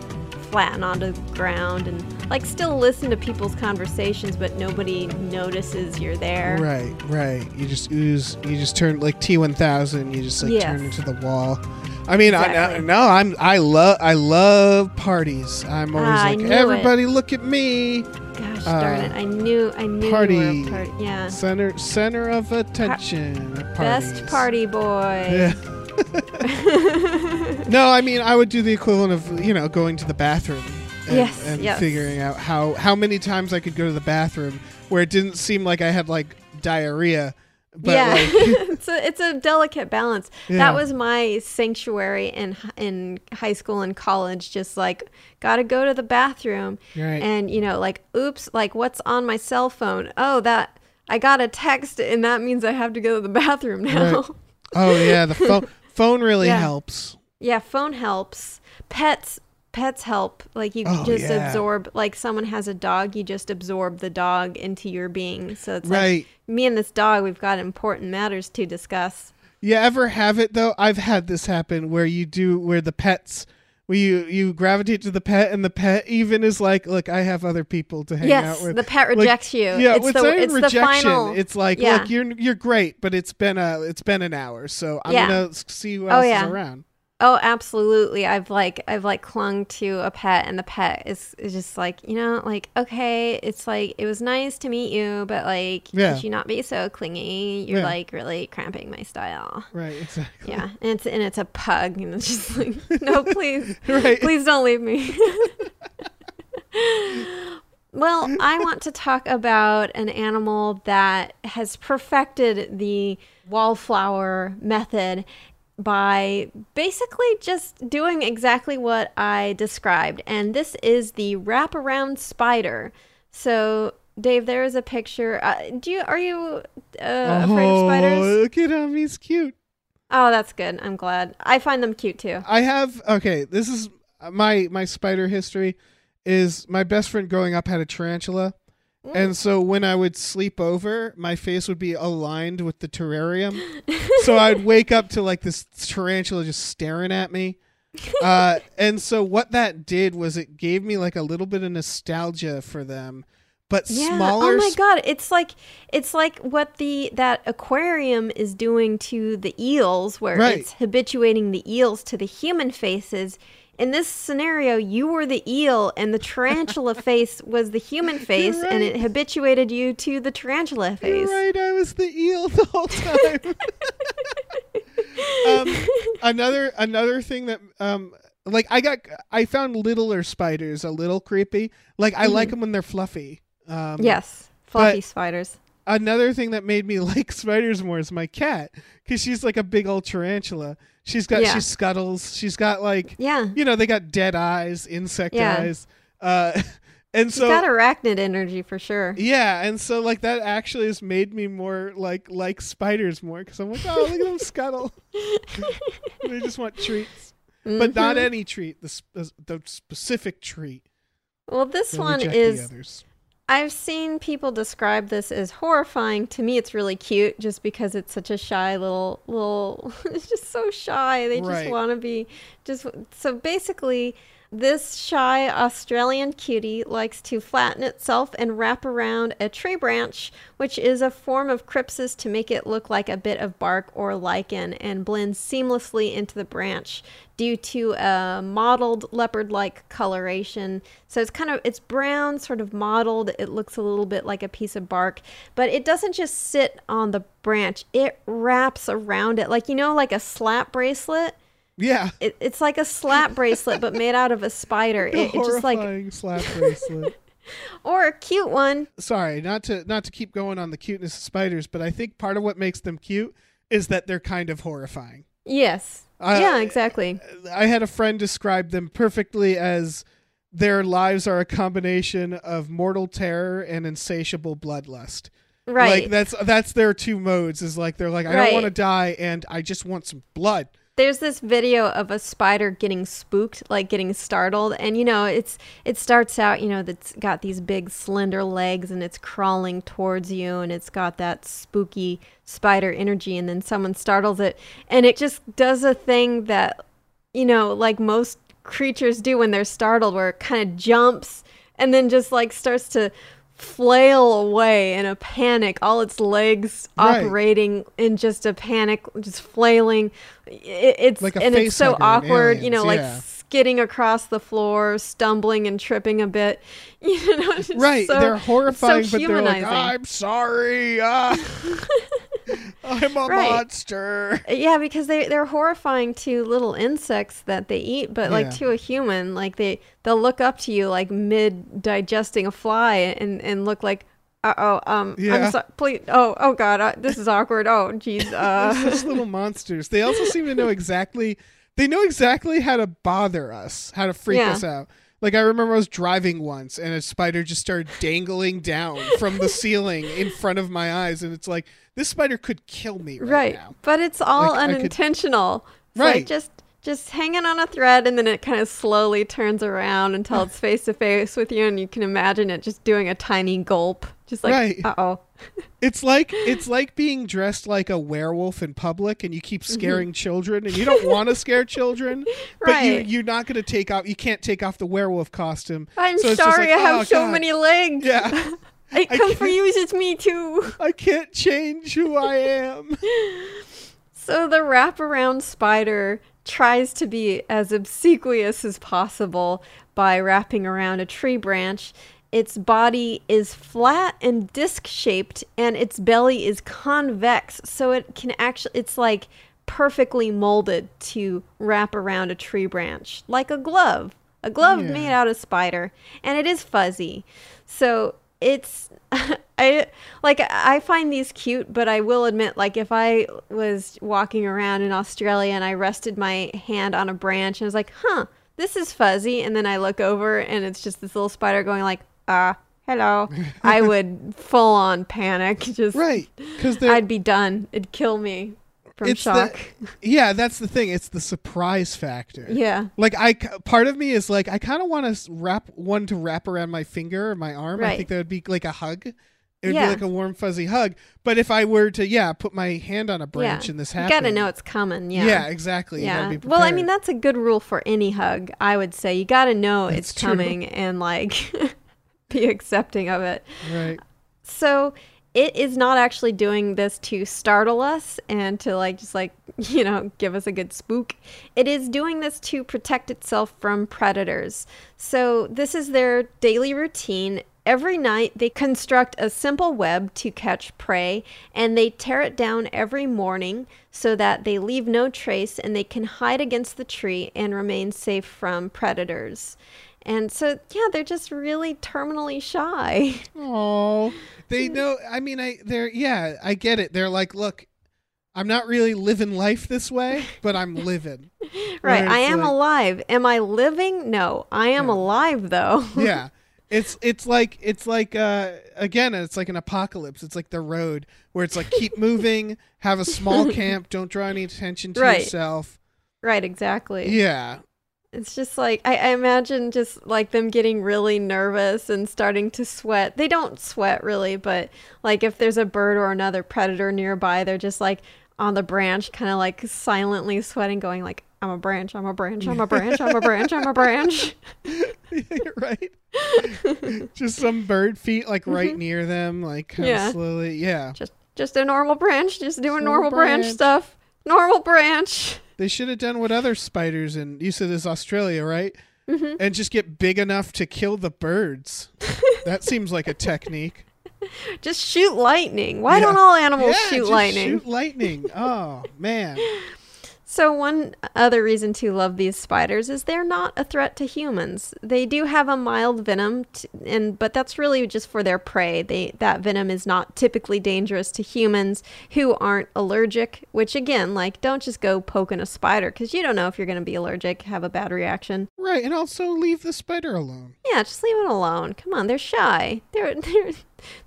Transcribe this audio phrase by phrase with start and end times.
[0.51, 6.17] flatten onto the ground and like still listen to people's conversations but nobody notices you're
[6.17, 7.47] there Right, right.
[7.55, 8.37] You just ooze.
[8.43, 10.13] You just turn like T one thousand.
[10.15, 10.63] You just like Yes.
[10.63, 11.59] turn into the wall.
[12.07, 15.63] I mean, I, I, no, I'm I love I love parties.
[15.65, 16.51] I'm always Ah, like, knew it.
[16.51, 18.01] everybody, look at me.
[18.01, 20.35] gosh darn Uh, it i knew i knew party.
[20.35, 23.57] you were a party yeah Center center of attention.
[23.59, 25.53] at best party boy Yeah.
[27.69, 30.63] no, I mean I would do the equivalent of you know going to the bathroom.
[31.07, 31.79] And, Yes, and yes.
[31.79, 35.35] figuring out how how many times I could go to the bathroom where it didn't
[35.37, 37.33] seem like I had like diarrhea,
[37.75, 40.29] but yeah, like it's a it's a delicate balance.
[40.47, 40.57] Yeah.
[40.59, 44.51] That was my sanctuary in in high school and college.
[44.51, 45.03] Just like
[45.39, 47.23] gotta go to the bathroom, Right.
[47.23, 50.13] and you know, like oops, like what's on my cell phone?
[50.15, 50.77] Oh, that
[51.09, 54.13] I got a text, and that means I have to go to the bathroom now.
[54.21, 54.29] Right.
[54.75, 55.67] oh yeah, the phone
[55.99, 56.59] phone really Yeah.
[56.59, 57.17] helps.
[57.41, 58.61] Yeah, phone helps.
[58.87, 59.39] Pets
[59.71, 60.43] pets help.
[60.55, 61.45] Like you Oh, just yeah.
[61.47, 65.55] absorb like someone has a dog, you just absorb the dog into your being.
[65.55, 66.25] So it's Right.
[66.25, 69.31] like me and this dog, we've got important matters to discuss.
[69.61, 70.73] You ever have it though?
[70.77, 73.45] I've had this happen where you do where the pets
[73.89, 77.21] where you you gravitate to the pet and the pet even is like, look, I
[77.21, 78.75] have other people to hang Yes, out with.
[78.75, 79.61] the pet Like, rejects you.
[79.63, 81.93] Yeah, It's it's, the- it's the final- It's like, Yeah.
[81.97, 85.27] look, you're you're great, but it's been a it's been an hour, so I'm Yeah.
[85.27, 86.45] gonna see who Oh, else yeah.
[86.45, 86.83] is around.
[87.21, 88.25] Oh, absolutely.
[88.25, 91.99] I've like I've like clung to a pet and the pet is, is just like,
[92.07, 96.13] you know, like, okay, it's like it was nice to meet you, but like Yeah.
[96.13, 97.65] could you not be so clingy?
[97.67, 97.83] You're Yeah.
[97.85, 99.65] like really cramping my style.
[99.73, 100.53] Right, exactly.
[100.53, 100.69] Yeah.
[100.81, 103.75] And it's and it's a pug and it's just like, no, please.
[103.87, 104.21] Right.
[104.21, 105.13] Please don't leave me.
[107.91, 113.17] well, I want to talk about an animal that has perfected the
[113.49, 115.25] wallflower method
[115.79, 120.21] by basically just doing exactly what I described.
[120.27, 122.91] And this is the wraparound spider.
[123.31, 125.39] So, Dave, there is a picture.
[125.41, 126.61] Uh, do you are you
[127.01, 128.19] uh, afraid of spiders?
[128.19, 129.55] look at him, he's cute.
[130.11, 130.79] Oh, that's good.
[130.81, 131.35] I'm glad.
[131.39, 132.43] I find them cute too.
[132.47, 133.45] I have okay.
[133.45, 133.89] This is
[134.31, 135.77] my my spider history.
[136.25, 138.53] Is my best friend growing up had a tarantula,
[139.13, 143.59] and so when I would sleep over, my face would be aligned with the terrarium.
[144.23, 147.57] so I'd wake up to like this tarantula just staring at me.
[148.21, 151.71] Uh, and so what that did was it gave me like a little bit of
[151.71, 153.25] nostalgia for them,
[153.67, 154.53] but smaller.
[154.53, 155.51] Oh my god, it's like
[155.91, 160.59] it's like what the that aquarium is doing to the eels where Right.
[160.59, 163.39] it's habituating the eels to the human faces.
[163.79, 168.61] In this scenario, you were the eel and the tarantula face was the human face
[168.61, 171.15] and it habituated you to the tarantula face.
[171.15, 171.55] You're right.
[171.55, 173.39] I was the eel the whole time.
[175.47, 175.73] um,
[176.21, 178.13] another another thing that um
[178.45, 178.99] like I got
[179.31, 181.71] I found littler spiders a little creepy.
[181.97, 183.41] Like I like them when they're fluffy.
[183.65, 185.57] Um, Yes, fluffy spiders.
[185.89, 188.71] Another thing that made me like spiders more is my cat
[189.03, 190.77] because she's like a big old tarantula.
[191.03, 191.53] She's got Yeah.
[191.55, 192.35] she scuttles.
[192.37, 193.47] She's got like Yeah.
[193.55, 195.57] you know they got dead eyes, insect Yeah.
[195.59, 195.87] eyes.
[196.21, 196.61] Uh,
[197.13, 199.15] and She's so got arachnid energy for sure.
[199.17, 203.59] yeah, and so like that actually has made me more like like spiders more because
[203.59, 204.93] I'm like, oh, look at them scuttle.
[206.27, 207.33] they just want treats,
[207.63, 208.19] but not Mhm.
[208.25, 208.81] any treat.
[208.81, 209.09] The sp-
[209.45, 210.83] the specific treat.
[211.49, 213.05] Well, this They'll one is others.
[213.49, 216.27] I've seen people describe this as horrifying.
[216.27, 219.91] To me, it's really cute just because it's such a shy little little.
[220.05, 221.27] it's just so shy.
[221.27, 222.27] They just want to be
[222.63, 222.85] just.
[223.09, 224.15] So basically,
[224.51, 230.79] this shy Australian cutie likes to flatten itself and wrap around a tree branch, which
[230.79, 234.15] is a form of crypsis to make it look like a bit of bark or
[234.15, 237.03] lichen and blend seamlessly into the branch
[237.37, 240.81] due to a mottled leopard-like coloration.
[241.07, 243.31] So it's kind of it's brown, sort of mottled.
[243.37, 245.21] It looks a little bit like a piece of bark,
[245.53, 247.85] but it doesn't just sit on the branch.
[247.93, 251.35] It wraps around it like you know like a slap bracelet.
[251.81, 255.07] Yeah, It, it's like a slap bracelet but made out of a spider.
[255.07, 257.19] It, it just like slap bracelet.
[257.83, 258.87] or a cute one.
[258.99, 262.17] Sorry, not to not to keep going on the cuteness of spiders, but I think
[262.17, 263.33] part of what makes them cute
[263.69, 265.25] is that they're kind of horrifying.
[265.45, 266.03] Yes.
[266.21, 267.19] Yeah, exactly.
[267.49, 270.03] I had a friend describe them perfectly as
[270.51, 275.29] their lives are a combination of mortal terror and insatiable bloodlust.
[275.65, 276.03] Right.
[276.03, 277.61] Like that's that's their two modes.
[277.61, 278.45] Is like they're like I Right.
[278.45, 280.67] don't want to die and I just want some blood.
[280.99, 285.57] There's this video of a spider getting spooked like getting startled and you know it's
[285.85, 290.29] it starts out you know that's got these big slender legs and it's crawling towards
[290.29, 295.15] you and it's got that spooky spider energy and then someone startles it and it
[295.15, 296.83] just does a thing that
[297.33, 301.45] you know like most creatures do when they're startled where it kind of jumps
[301.75, 303.09] and then just like starts to
[303.61, 307.23] flail away in a panic all its legs Right.
[307.23, 310.11] operating in just a panic just flailing.
[310.47, 314.39] It, it's Like a and it's so awkward you know Aliens, like skidding across the
[314.39, 316.59] floor stumbling and tripping a bit.
[317.01, 319.63] You know it's Right, so- they're horrifying, so but they're like.
[319.63, 321.35] I'm sorry, uh,
[322.83, 323.49] I'm a Right.
[323.51, 324.41] monster.
[324.49, 328.51] Yeah, because they they're horrifying to little insects that they eat, but like Yeah.
[328.57, 332.95] to a human, like they they'll look up to you like mid digesting a fly
[332.95, 334.05] and and look like,
[334.43, 335.35] uh oh, um, Yeah.
[335.45, 337.67] I'm sorry, please, oh oh god, uh, this is awkward.
[337.67, 339.89] Oh jeez, uh, such little monsters.
[339.89, 341.37] They also seem to know exactly.
[341.75, 344.51] They know exactly how to bother us, how to freak Yeah.
[344.51, 344.89] us out.
[345.21, 349.37] Like I remember I was driving once and a spider just started dangling down from
[349.37, 351.65] the ceiling in front of my eyes, and it's like
[351.95, 353.75] this spider could kill me right, right, now.
[353.81, 355.65] but it's all Like, could- unintentional.
[355.97, 356.25] So Right.
[356.25, 356.51] just
[356.81, 360.59] just hanging on a thread and then it kind of slowly turns around until it's
[360.67, 364.05] face to face with you and you can imagine it just doing a tiny gulp
[364.27, 364.79] just like Right.
[364.85, 365.19] uh-oh
[365.81, 369.73] It's like it's like being dressed like a werewolf in public, and you keep Mm-hmm.
[369.73, 372.25] scaring children, and you don't want to scare children,
[372.65, 374.05] but you you're not going to take off.
[374.05, 375.87] You can't take off the werewolf costume.
[375.97, 377.31] i'm So sorry like, i have oh, so God.
[377.31, 378.29] many legs Yeah,
[378.91, 382.97] i I come for you it's me too I can't change who I am.
[384.11, 389.63] So the wraparound spider tries to be as obsequious as possible
[389.95, 391.93] by wrapping around a tree branch.
[392.31, 398.33] Its body is flat and disc shaped, and its belly is convex, so it can
[398.37, 399.27] actually, it's like
[399.65, 404.15] perfectly molded to wrap around a tree branch, like a glove.
[404.43, 404.91] A glove Yeah.
[404.91, 405.91] made out of spider,
[406.23, 407.23] and it is fuzzy.
[407.65, 408.89] So it's
[409.59, 409.87] I
[410.23, 414.81] like I find these cute, but I will admit like if I was walking around
[414.81, 418.75] in Australia and I rested my hand on a branch and was like, "Huh, this
[418.75, 421.99] is fuzzy." And then I look over and it's just this little spider going like,
[422.27, 422.57] "Ah,
[422.87, 423.29] hello."
[423.61, 425.59] I would full on panic.
[425.59, 427.67] Just Right, because I'd be done.
[427.73, 428.53] It'd kill me
[428.99, 429.57] from it's shock.
[429.79, 430.33] the yeah.
[430.33, 430.89] That's the thing.
[430.89, 432.45] It's the surprise factor.
[432.49, 432.87] yeah.
[432.97, 436.15] Like I, part of me is like I kind of want to wrap one to
[436.15, 437.79] wrap around my finger or my arm.
[437.79, 437.93] right.
[437.93, 439.13] I think that would be like a hug.
[439.61, 439.85] It would Yeah.
[439.87, 440.95] be like a warm fuzzy hug.
[441.23, 443.71] But if I were to yeah put my hand on a branch yeah.
[443.71, 444.13] and this happened.
[444.13, 445.11] you gotta know it's coming.
[445.11, 445.47] yeah, Yeah.
[445.47, 446.03] exactly.
[446.03, 446.35] Yeah.
[446.45, 449.13] Well, I mean, that's a good rule for any hug, I would say.
[449.15, 450.29] You got to know That's it's true.
[450.29, 451.53] coming and like
[452.29, 453.43] be accepting of it.
[453.73, 453.99] right.
[454.43, 454.93] So
[455.35, 459.83] it is not actually doing this to startle us and to like just like, you
[459.83, 461.15] know, give us a good spook.
[461.55, 464.65] It is doing this to protect itself from predators.
[464.97, 467.43] So this is their daily routine.
[467.69, 472.67] Every night, they construct a simple web to catch prey, and they tear it down
[472.73, 477.29] every morning so that they leave no trace and they can hide against the tree
[477.35, 479.55] and remain safe from predators.
[480.01, 483.21] And so, yeah, they're just really terminally shy.
[483.37, 484.11] Oh,
[484.47, 484.97] they know.
[485.07, 486.37] I mean, I they're yeah.
[486.43, 486.91] I get it.
[486.91, 487.67] They're like, look,
[488.33, 491.29] I'm not really living life this way, but I'm living.
[491.83, 492.07] Right.
[492.07, 493.03] I am like- alive.
[493.09, 494.09] Am I living?
[494.09, 494.47] No.
[494.51, 494.93] I am Yeah.
[494.93, 495.85] alive though.
[495.95, 496.29] yeah
[496.69, 501.05] it's it's like it's like uh again it's like an apocalypse it's like the road
[501.31, 505.21] where it's like keep moving have a small camp don't draw any attention to Right.
[505.21, 505.79] yourself
[506.21, 507.09] right, exactly.
[507.09, 507.59] yeah
[508.11, 512.65] It's just like I, I imagine just like them getting really nervous and starting to
[512.65, 513.17] sweat.
[513.17, 514.69] They don't sweat really, but
[515.03, 518.01] like if there's a bird or another predator nearby, they're just like
[518.39, 522.13] on the branch, kind of like silently sweating, going like, I'm a branch, I'm a
[522.13, 524.35] branch, I'm a branch, I'm a branch, I'm a branch.
[525.11, 525.91] You're right
[527.15, 530.05] just some bird feet like right near them like kind of Mm-hmm.
[530.05, 530.11] Yeah.
[530.11, 533.53] slowly yeah Just just a normal branch, just doing Normal normal branch branch.
[533.53, 533.95] stuff.
[534.25, 535.39] Normal branch.
[535.57, 538.75] they should have done what other spiders in you said this australia right
[539.09, 539.37] Mm-hmm.
[539.39, 541.89] and just get big enough to kill the birds
[542.45, 543.85] that seems like a technique
[544.61, 545.81] Just shoot lightning.
[545.81, 546.03] Why Yeah.
[546.05, 547.49] don't all animals Yeah, shoot just lightning?
[547.59, 549.39] shoot lightning oh man
[550.31, 554.75] So one other reason to love these spiders is they're not a threat to humans.
[554.79, 558.83] They do have a mild venom, t- and but that's really just for their prey.
[558.83, 563.45] They that venom is not typically dangerous to humans who aren't allergic.
[563.53, 566.67] Which again, like, don't just go poking a spider because you don't know if you're
[566.67, 568.49] going to be allergic, have a bad reaction.
[568.55, 571.73] right and also leave the spider alone Yeah, just leave it alone.
[571.73, 572.83] Come on, they're shy.
[572.91, 573.53] They're they're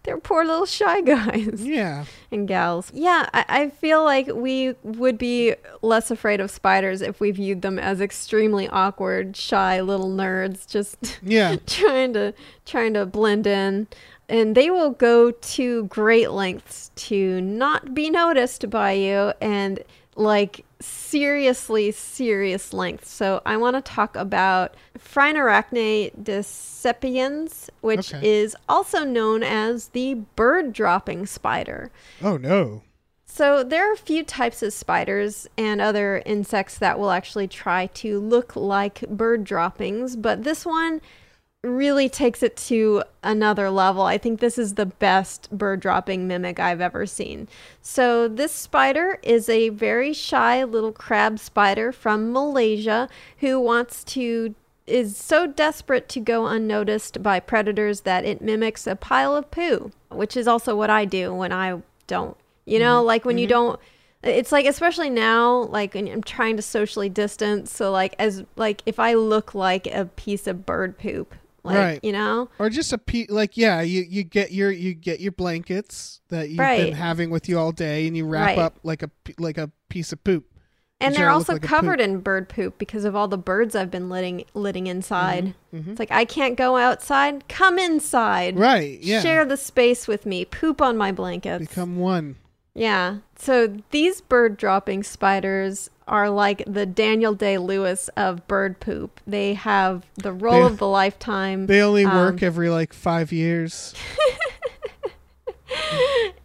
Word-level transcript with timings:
they're 0.02 0.18
poor 0.18 0.44
little 0.44 0.66
shy 0.66 1.00
guys 1.00 1.60
yeah 1.64 2.04
and 2.32 2.48
gals. 2.48 2.90
Yeah, 2.94 3.28
I, 3.32 3.44
I 3.48 3.70
feel 3.70 4.02
like 4.04 4.28
we 4.32 4.74
would 4.82 5.18
be 5.18 5.54
less 5.82 6.10
afraid 6.10 6.40
of 6.40 6.50
spiders 6.50 7.02
if 7.02 7.20
we 7.20 7.30
viewed 7.30 7.62
them 7.62 7.78
as 7.78 8.00
extremely 8.00 8.68
awkward, 8.68 9.36
shy 9.36 9.80
little 9.80 10.10
nerds 10.10 10.66
just 10.66 11.20
yeah 11.22 11.56
trying 11.66 12.14
to 12.14 12.34
trying 12.64 12.94
to 12.94 13.06
blend 13.06 13.46
in. 13.46 13.86
And 14.28 14.56
they 14.56 14.70
will 14.70 14.90
go 14.90 15.30
to 15.30 15.84
great 15.84 16.30
lengths 16.30 16.90
to 16.94 17.40
not 17.42 17.92
be 17.92 18.08
noticed 18.08 18.70
by 18.70 18.92
you 18.92 19.34
and 19.42 19.82
like 20.16 20.64
seriously 20.84 21.92
serious 21.92 22.72
length. 22.72 23.06
So 23.06 23.40
I 23.46 23.56
want 23.56 23.76
to 23.76 23.82
talk 23.82 24.16
about 24.16 24.74
Phrynorachne 24.98 26.12
decipiens, 26.22 27.68
which 27.80 28.12
Okay. 28.14 28.26
is 28.42 28.56
also 28.68 29.04
known 29.04 29.42
as 29.42 29.88
the 29.88 30.14
bird 30.14 30.72
dropping 30.72 31.26
spider. 31.26 31.90
Oh 32.22 32.36
no. 32.36 32.82
So 33.24 33.64
there 33.64 33.88
are 33.88 33.94
a 33.94 33.96
few 33.96 34.24
types 34.24 34.62
of 34.62 34.74
spiders 34.74 35.46
and 35.56 35.80
other 35.80 36.22
insects 36.26 36.76
that 36.78 36.98
will 36.98 37.10
actually 37.10 37.48
try 37.48 37.86
to 37.94 38.20
look 38.20 38.54
like 38.54 39.00
bird 39.08 39.44
droppings, 39.44 40.16
but 40.16 40.44
this 40.44 40.66
one 40.66 41.00
really 41.64 42.08
takes 42.08 42.42
it 42.42 42.56
to 42.56 43.04
another 43.22 43.70
level. 43.70 44.02
I 44.02 44.18
think 44.18 44.40
this 44.40 44.58
is 44.58 44.74
the 44.74 44.86
best 44.86 45.48
bird 45.56 45.78
dropping 45.80 46.26
mimic 46.26 46.58
I've 46.58 46.80
ever 46.80 47.06
seen. 47.06 47.46
So 47.80 48.26
this 48.26 48.50
spider 48.50 49.20
is 49.22 49.48
a 49.48 49.68
very 49.68 50.12
shy 50.12 50.64
little 50.64 50.92
crab 50.92 51.38
spider 51.38 51.92
from 51.92 52.32
Malaysia 52.32 53.08
who 53.38 53.60
wants 53.60 54.02
to 54.04 54.54
is 54.88 55.16
so 55.16 55.46
desperate 55.46 56.08
to 56.08 56.18
go 56.18 56.46
unnoticed 56.46 57.22
by 57.22 57.38
predators 57.38 58.00
that 58.00 58.24
it 58.24 58.42
mimics 58.42 58.84
a 58.86 58.96
pile 58.96 59.36
of 59.36 59.48
poo, 59.52 59.92
which 60.10 60.36
is 60.36 60.48
also 60.48 60.74
what 60.74 60.90
I 60.90 61.04
do 61.04 61.32
when 61.32 61.52
I 61.52 61.80
don't. 62.08 62.36
You 62.64 62.80
know, 62.80 62.98
mm-hmm. 62.98 63.06
like 63.06 63.24
when 63.24 63.38
you 63.38 63.46
mm-hmm. 63.46 63.50
don't 63.50 63.80
it's 64.24 64.52
like 64.52 64.66
especially 64.66 65.10
now 65.10 65.62
like 65.64 65.94
when 65.94 66.08
I'm 66.08 66.22
trying 66.22 66.56
to 66.56 66.62
socially 66.62 67.08
distance, 67.08 67.72
so 67.72 67.90
like 67.90 68.14
as 68.18 68.44
like 68.56 68.82
if 68.86 68.98
I 68.98 69.14
look 69.14 69.54
like 69.54 69.86
a 69.86 70.06
piece 70.06 70.46
of 70.46 70.66
bird 70.66 70.98
poop, 70.98 71.34
like, 71.64 71.76
Right. 71.78 72.00
you 72.02 72.12
know? 72.12 72.48
Or 72.58 72.68
just 72.70 72.92
a 72.92 72.98
pe- 72.98 73.26
like 73.28 73.56
yeah, 73.56 73.80
you 73.82 74.02
you 74.08 74.24
get 74.24 74.52
your 74.52 74.70
you 74.70 74.94
get 74.94 75.20
your 75.20 75.32
blankets 75.32 76.20
that 76.28 76.48
you've 76.48 76.58
been 76.58 76.92
having 76.94 77.30
with 77.30 77.48
you 77.48 77.58
all 77.58 77.72
day 77.72 78.06
and 78.06 78.16
you 78.16 78.26
wrap 78.26 78.46
Right. 78.48 78.58
up 78.58 78.78
like 78.82 79.02
a 79.02 79.10
like 79.38 79.58
a 79.58 79.70
piece 79.88 80.12
of 80.12 80.22
poop. 80.24 80.46
And 81.00 81.16
they're 81.16 81.30
also 81.30 81.54
like 81.54 81.62
covered 81.62 82.00
in 82.00 82.20
bird 82.20 82.48
poop 82.48 82.78
because 82.78 83.04
of 83.04 83.16
all 83.16 83.26
the 83.26 83.36
birds 83.36 83.74
I've 83.74 83.90
been 83.90 84.08
letting 84.08 84.44
letting 84.54 84.86
inside. 84.86 85.54
Mhm, 85.74 85.82
mhm. 85.84 85.88
It's 85.90 85.98
like 85.98 86.12
I 86.12 86.24
can't 86.24 86.56
go 86.56 86.76
outside. 86.76 87.48
Come 87.48 87.76
inside. 87.78 88.56
Right, 88.56 89.00
yeah. 89.00 89.20
Share 89.20 89.44
the 89.44 89.56
space 89.56 90.06
with 90.06 90.26
me. 90.26 90.44
Poop 90.44 90.80
on 90.80 90.96
my 90.96 91.10
blankets. 91.10 91.66
Become 91.68 91.96
one. 91.98 92.36
Yeah. 92.74 93.16
So 93.36 93.76
these 93.90 94.20
bird 94.20 94.56
dropping 94.56 95.02
spiders 95.02 95.90
are 96.08 96.28
like 96.30 96.62
the 96.66 96.84
Daniel 96.86 97.34
Day 97.34 97.58
Lewis 97.58 98.08
of 98.16 98.46
bird 98.48 98.80
poop. 98.80 99.20
They 99.26 99.54
have 99.54 100.04
the 100.16 100.32
role 100.32 100.60
They- 100.60 100.66
of 100.66 100.78
the 100.78 100.88
lifetime. 100.88 101.66
They 101.66 101.80
only 101.82 102.04
Um, 102.04 102.14
work 102.16 102.42
every 102.42 102.68
like 102.70 102.92
five 102.92 103.32
years. 103.32 103.94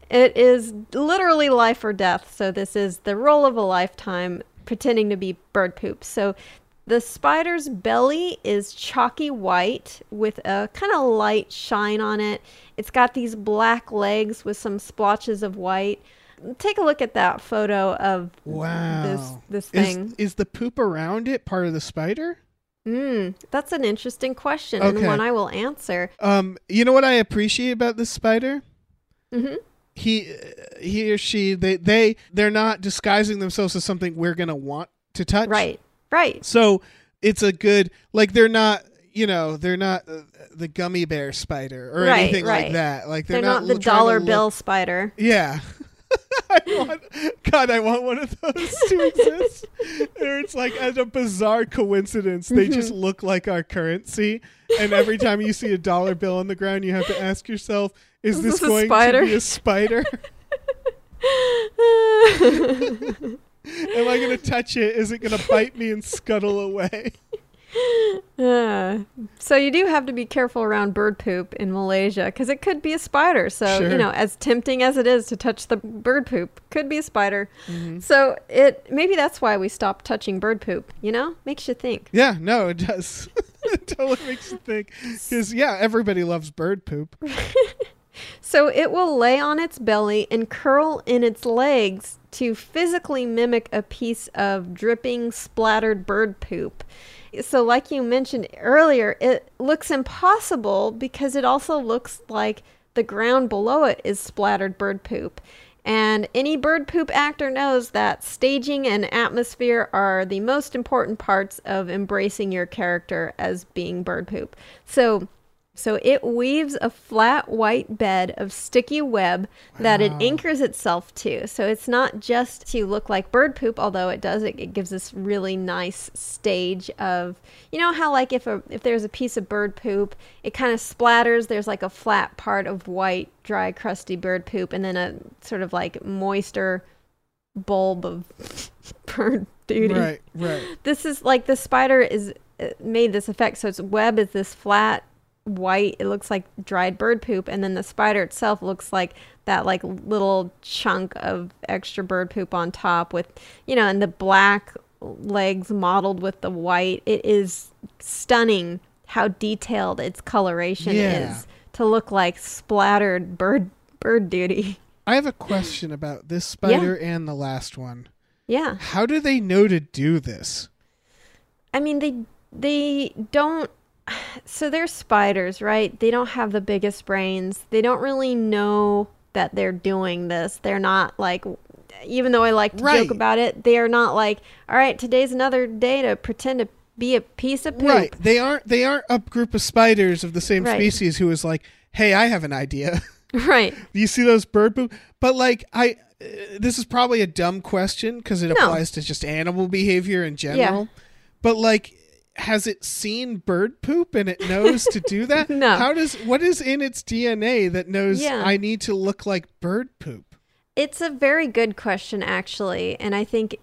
It 0.10 0.38
is 0.38 0.74
literally 0.94 1.50
life 1.50 1.84
or 1.84 1.92
death. 1.92 2.34
So 2.34 2.50
this 2.50 2.78
is 2.78 3.00
the 3.00 3.18
role 3.18 3.46
of 3.46 3.58
a 3.58 3.62
lifetime 3.62 4.42
pretending 4.64 5.10
to 5.10 5.18
be 5.18 5.38
bird 5.52 5.76
poop. 5.76 6.02
So 6.02 6.34
the 6.86 7.02
spider's 7.02 7.68
belly 7.68 8.38
is 8.46 8.72
chalky 8.74 9.30
white 9.30 10.02
with 10.10 10.40
a 10.46 10.70
kind 10.72 10.94
of 10.94 11.02
light 11.10 11.52
shine 11.52 12.00
on 12.00 12.22
it. 12.22 12.42
It's 12.78 12.90
got 12.90 13.16
these 13.16 13.36
black 13.36 13.92
legs 13.92 14.46
with 14.46 14.56
some 14.56 14.80
splotches 14.80 15.44
of 15.44 15.58
white. 15.58 16.02
Take 16.59 16.77
a 16.77 16.81
look 16.81 17.01
at 17.01 17.14
that 17.15 17.41
photo 17.41 17.93
of 17.95 18.30
Wow. 18.45 19.03
this 19.03 19.31
this 19.49 19.69
thing. 19.69 20.14
Is, 20.18 20.35
the 20.35 20.45
poop 20.45 20.77
around 20.80 21.27
it 21.27 21.45
part 21.45 21.65
of 21.65 21.73
the 21.73 21.81
spider? 21.81 22.39
Mm, 22.88 23.35
that's 23.51 23.72
an 23.73 23.84
interesting 23.84 24.34
question 24.35 24.81
and 24.81 25.05
one 25.05 25.19
I 25.19 25.31
will 25.31 25.49
answer. 25.49 26.09
Um, 26.19 26.57
you 26.69 26.85
know 26.85 26.93
what 26.93 27.03
I 27.03 27.14
appreciate 27.14 27.72
about 27.72 27.97
this 27.97 28.09
spider? 28.09 28.61
Mm-hmm. 29.34 29.55
He, 29.93 30.31
he 30.80 31.11
or 31.11 31.18
she, 31.18 31.53
they, 31.55 31.76
they, 31.77 32.15
they're 32.31 32.51
not 32.51 32.81
disguising 32.81 33.39
themselves 33.39 33.76
as 33.76 33.84
something 33.84 34.15
we're 34.15 34.35
gonna 34.35 34.55
want 34.55 34.89
to 35.15 35.26
touch. 35.26 35.49
Right, 35.49 35.80
right. 36.11 36.45
So 36.45 36.81
it's 37.22 37.41
a 37.43 37.51
good, 37.51 37.89
like 38.14 38.31
they're 38.34 38.47
not, 38.47 38.84
you 39.11 39.26
know, 39.27 39.57
they're 39.57 39.76
not 39.76 40.07
uh, 40.07 40.22
the 40.55 40.68
gummy 40.68 41.03
bear 41.05 41.34
spider 41.34 41.91
or 41.91 42.03
Right, 42.05 42.19
anything 42.19 42.45
like 42.45 42.73
that. 42.73 43.09
Like 43.09 43.26
They're, 43.27 43.41
they're, 43.41 43.49
not, 43.49 43.61
the 43.64 43.69
trying 43.69 43.80
to 43.80 43.85
dollar 43.85 44.19
look- 44.19 44.27
bill 44.27 44.51
spider. 44.51 45.11
Yeah. 45.18 45.59
I 46.50 46.62
want, 46.68 47.04
God, 47.44 47.70
I 47.70 47.80
want 47.80 48.04
one 48.04 48.20
of 48.20 48.40
those 48.42 48.76
to 48.88 49.08
exist. 49.08 49.66
Where 50.18 50.40
it's 50.40 50.56
like 50.56 50.74
as 50.78 50.98
a 50.98 51.06
bizarre 51.06 51.66
coincidence, 51.66 52.48
they 52.50 52.68
just 52.70 52.92
Mm-hmm. 52.92 53.02
look 53.02 53.24
like 53.24 53.48
our 53.48 53.64
currency. 53.64 54.42
And 54.80 54.94
every 54.94 55.18
time 55.18 55.42
you 55.42 55.52
see 55.54 55.74
a 55.74 55.78
dollar 55.78 56.16
bill 56.16 56.38
on 56.38 56.48
the 56.48 56.56
ground, 56.56 56.86
you 56.86 56.94
have 56.94 57.08
to 57.08 57.22
ask 57.22 57.48
yourself, 57.50 57.92
is 58.24 58.38
Is 58.38 58.44
this, 58.44 58.60
this 58.60 58.70
going 58.70 58.90
to 58.90 59.22
be 59.26 59.34
a 59.34 59.42
spider? 59.42 60.04
Am 63.66 64.08
I 64.08 64.18
going 64.18 64.30
to 64.30 64.38
touch 64.38 64.78
it? 64.78 64.96
Is 64.96 65.12
it 65.12 65.20
going 65.20 65.38
to 65.38 65.48
bite 65.50 65.78
me 65.78 65.92
and 65.92 66.04
scuttle 66.04 66.60
away? 66.60 67.12
Uh, 68.40 68.99
so 69.40 69.56
you 69.56 69.72
do 69.72 69.88
have 69.88 70.06
to 70.06 70.14
be 70.14 70.24
careful 70.26 70.62
around 70.62 70.94
bird 70.94 71.18
poop 71.18 71.56
in 71.56 71.72
Malaysia 71.74 72.26
because 72.26 72.49
it 72.49 72.62
could 72.62 72.82
be 72.82 72.94
a 72.94 72.99
spider. 72.99 73.49
So 73.49 73.80
Sure. 73.80 73.90
you 73.90 73.98
know, 73.98 74.12
as 74.12 74.36
tempting 74.36 74.84
as 74.84 74.95
it 74.95 75.08
is 75.08 75.26
to 75.28 75.36
touch 75.36 75.68
the 75.68 75.78
bird 75.78 76.28
poop, 76.28 76.62
could 76.70 76.88
be 76.88 76.99
a 76.99 77.04
spider. 77.04 77.49
Mm-hmm. 77.68 77.99
So 77.99 78.38
it 78.48 78.88
maybe 78.91 79.16
that's 79.16 79.41
why 79.41 79.58
we 79.58 79.70
stopped 79.70 80.06
touching 80.06 80.40
bird 80.40 80.62
poop. 80.62 80.94
You 81.02 81.12
know, 81.12 81.36
makes 81.45 81.68
you 81.68 81.74
think. 81.74 82.10
Yeah, 82.12 82.38
no, 82.40 82.68
it 82.70 82.78
does. 82.78 83.28
it 83.64 83.88
totally 83.88 84.28
makes 84.28 84.52
you 84.52 84.60
think. 84.60 84.91
Because, 85.02 85.54
yeah, 85.54 85.76
everybody 85.80 86.24
loves 86.24 86.52
bird 86.52 86.86
poop. 86.86 87.16
So 88.41 88.68
it 88.68 88.91
will 88.91 89.16
lay 89.16 89.40
on 89.40 89.60
its 89.60 89.78
belly 89.78 90.26
and 90.32 90.49
curl 90.49 91.04
in 91.06 91.24
its 91.24 91.45
legs 91.45 92.18
to 92.32 92.56
physically 92.56 93.28
mimic 93.28 93.70
a 93.72 93.84
piece 93.84 94.28
of 94.34 94.74
dripping, 94.74 95.32
splattered 95.32 96.06
bird 96.08 96.40
poop. 96.40 96.84
So, 97.41 97.64
like 97.64 97.91
you 97.91 98.03
mentioned 98.03 98.47
earlier, 98.57 99.18
it 99.19 99.51
looks 99.59 99.91
impossible 99.91 100.91
because 100.91 101.35
it 101.35 101.45
also 101.45 101.80
looks 101.80 102.22
like 102.30 102.64
the 102.93 103.03
ground 103.03 103.49
below 103.49 103.84
it 103.84 104.01
is 104.03 104.19
splattered 104.19 104.77
bird 104.77 105.03
poop. 105.03 105.39
And 105.85 106.27
any 106.35 106.57
bird 106.57 106.85
poop 106.85 107.09
actor 107.15 107.49
knows 107.49 107.91
that 107.91 108.22
staging 108.22 108.85
and 108.85 109.11
atmosphere 109.14 109.89
are 109.93 110.26
the 110.26 110.41
most 110.41 110.76
important 110.76 111.18
parts 111.18 111.59
of 111.59 111.89
embracing 111.89 112.51
your 112.51 112.65
character 112.65 113.34
as 113.39 113.64
being 113.64 114.03
bird 114.03 114.27
poop. 114.27 114.57
So, 114.85 115.30
so 115.78 115.99
it 116.02 116.24
weaves 116.24 116.76
a 116.82 116.90
flat 116.90 117.49
white 117.49 117.99
bed 117.99 118.34
of 118.36 118.52
sticky 118.52 118.99
web 118.99 119.48
that 119.80 120.02
it 120.02 120.12
anchors 120.20 120.60
itself 120.60 121.14
to. 121.16 121.48
So 121.48 121.68
it's 121.68 121.88
not 121.88 122.20
just 122.20 122.66
to 122.72 122.88
look 122.88 123.10
like 123.10 123.32
bird 123.32 123.56
poop, 123.56 123.80
although 123.80 124.10
it 124.10 124.20
does. 124.20 124.41
It, 124.41 124.60
it 124.60 124.74
gives 124.74 124.90
this 124.90 125.14
really 125.14 125.56
nice 125.56 126.10
stage 126.16 126.90
of, 126.98 127.40
you 127.72 127.78
know 127.78 127.94
how 127.94 128.12
like 128.12 128.34
if 128.34 128.48
a 128.48 128.64
if 128.72 128.82
there's 128.82 129.04
a 129.04 129.10
piece 129.10 129.38
of 129.38 129.48
bird 129.48 129.76
poop, 129.76 130.16
it 130.44 130.56
kind 130.56 130.74
of 130.74 130.80
splatters. 130.80 131.48
There's 131.48 131.68
like 131.68 131.84
a 131.84 131.90
flat 131.90 132.36
part 132.38 132.66
of 132.66 132.88
white, 132.88 133.30
dry, 133.44 133.72
crusty 133.72 134.16
bird 134.16 134.48
poop, 134.48 134.74
and 134.74 134.84
then 134.84 134.98
a 134.98 135.14
sort 135.45 135.62
of 135.62 135.74
like 135.74 136.04
moister 136.04 136.84
bulb 137.56 138.04
of 138.04 138.24
bird 139.06 139.45
duty 139.68 139.94
Right, 139.94 140.22
right. 140.34 140.64
this 140.84 141.06
is 141.06 141.24
like 141.24 141.45
the 141.45 141.56
spider 141.56 142.02
is 142.02 142.34
uh, 142.60 142.70
made 142.80 143.14
this 143.14 143.28
effect 143.28 143.58
so 143.58 143.68
its 143.68 143.82
web 143.82 144.18
is 144.18 144.30
this 144.30 144.54
flat 144.54 145.04
white 145.48 145.95
it 145.99 146.06
looks 146.07 146.30
like 146.30 146.44
dried 146.65 146.98
bird 146.98 147.22
poop 147.22 147.48
and 147.48 147.64
then 147.64 147.74
the 147.74 147.84
spider 147.84 148.22
itself 148.22 148.61
looks 148.61 148.91
like 148.91 149.14
that 149.45 149.65
like 149.65 149.82
little 149.84 150.52
chunk 150.61 151.14
of 151.15 151.52
extra 151.69 152.03
bird 152.03 152.30
poop 152.30 152.53
on 152.53 152.72
top 152.72 153.14
with 153.14 153.28
you 153.65 153.76
know 153.76 153.88
and 153.88 154.02
the 154.02 154.07
black 154.07 154.74
legs 154.99 155.69
mottled 155.72 156.22
with 156.22 156.41
the 156.41 156.49
white 156.49 157.02
it 157.06 157.24
is 157.24 157.69
stunning 157.99 158.80
how 159.06 159.28
detailed 159.30 159.99
its 159.99 160.19
coloration 160.22 160.95
Yeah. 160.95 161.32
is 161.32 161.48
to 161.74 161.86
look 161.86 162.11
like 162.11 162.38
splattered 162.38 163.38
bird 163.38 163.69
bird 163.99 164.30
duty 164.30 164.80
I 165.07 165.15
have 165.15 165.26
a 165.26 165.32
question 165.32 165.91
about 165.94 166.28
this 166.28 166.44
spider 166.45 166.98
and 166.98 167.26
the 167.28 167.34
last 167.34 167.78
one. 167.78 168.10
yeah 168.48 168.76
How 168.80 169.06
do 169.06 169.22
they 169.22 169.40
know 169.40 169.65
to 169.69 169.80
do 169.80 170.19
this? 170.19 170.68
I 171.74 171.80
mean, 171.80 171.99
they 171.99 172.15
they 172.52 173.14
don't. 173.32 173.69
So 174.46 174.70
they're 174.70 174.88
spiders, 174.88 175.62
right? 175.62 175.98
They 176.00 176.12
don't 176.12 176.30
have 176.30 176.52
the 176.52 176.62
biggest 176.62 177.06
brains. 177.06 177.66
They 177.70 177.82
don't 177.82 178.00
really 178.02 178.36
know 178.36 179.08
that 179.34 179.54
they're 179.56 179.72
doing 179.74 180.30
this. 180.30 180.60
They're 180.64 180.80
not 180.80 181.14
like, 181.20 181.44
even 182.06 182.32
though 182.32 182.44
I 182.44 182.52
like 182.52 182.78
to 182.78 182.84
Right. 182.84 183.02
joke 183.04 183.12
about 183.12 183.38
it, 183.40 183.64
they 183.64 183.78
are 183.78 183.88
not 183.90 184.16
like, 184.16 184.40
all 184.70 184.78
right, 184.78 184.98
today's 184.98 185.32
another 185.32 185.68
day 185.68 186.02
to 186.04 186.16
pretend 186.16 186.60
to 186.60 186.68
be 186.98 187.16
a 187.16 187.22
piece 187.22 187.66
of 187.66 187.78
poop. 187.78 187.88
Right. 187.90 188.16
They 188.20 188.40
aren't 188.40 188.68
they 188.68 188.84
aren't 188.84 189.04
a 189.10 189.20
group 189.20 189.54
of 189.54 189.62
spiders 189.62 190.24
of 190.24 190.34
the 190.34 190.42
same 190.42 190.64
Right. 190.64 190.76
species 190.78 191.18
who 191.18 191.30
is 191.30 191.44
like, 191.44 191.62
"Hey, 191.92 192.14
I 192.14 192.26
have 192.28 192.44
an 192.44 192.54
idea." 192.54 193.02
Right. 193.34 193.76
you 193.94 194.08
see 194.08 194.24
those 194.24 194.46
bird 194.46 194.74
poop? 194.76 194.94
But 195.20 195.36
like 195.36 195.66
I 195.74 195.98
uh, 196.22 196.26
this 196.60 196.80
is 196.80 196.86
probably 196.86 197.22
a 197.22 197.28
dumb 197.28 197.62
question 197.62 198.18
because 198.20 198.42
it 198.42 198.48
No. 198.48 198.54
applies 198.54 198.90
to 198.92 199.02
just 199.02 199.24
animal 199.26 199.68
behavior 199.68 200.24
in 200.24 200.38
general. 200.38 200.88
But 201.44 201.58
like 201.58 201.94
has 202.38 202.68
it 202.68 202.84
seen 202.84 203.38
bird 203.38 203.81
poop 203.81 204.15
and 204.15 204.30
it 204.30 204.39
knows 204.47 204.84
to 204.85 204.99
do 204.99 205.26
that? 205.26 205.49
No. 205.57 205.76
How 205.77 205.93
does 205.93 206.15
what 206.26 206.41
is 206.41 206.61
in 206.61 206.81
its 206.81 207.01
DNA 207.01 207.72
that 207.72 207.88
knows 207.88 208.22
Yeah. 208.22 208.43
I 208.45 208.57
need 208.57 208.81
to 208.81 208.93
look 208.93 209.26
like 209.26 209.47
bird 209.59 209.89
poop? 209.99 210.23
It's 210.76 211.01
a 211.01 211.09
very 211.09 211.47
good 211.47 211.76
question, 211.76 212.22
actually. 212.22 212.99
And 212.99 213.15
I 213.15 213.23
think 213.23 213.55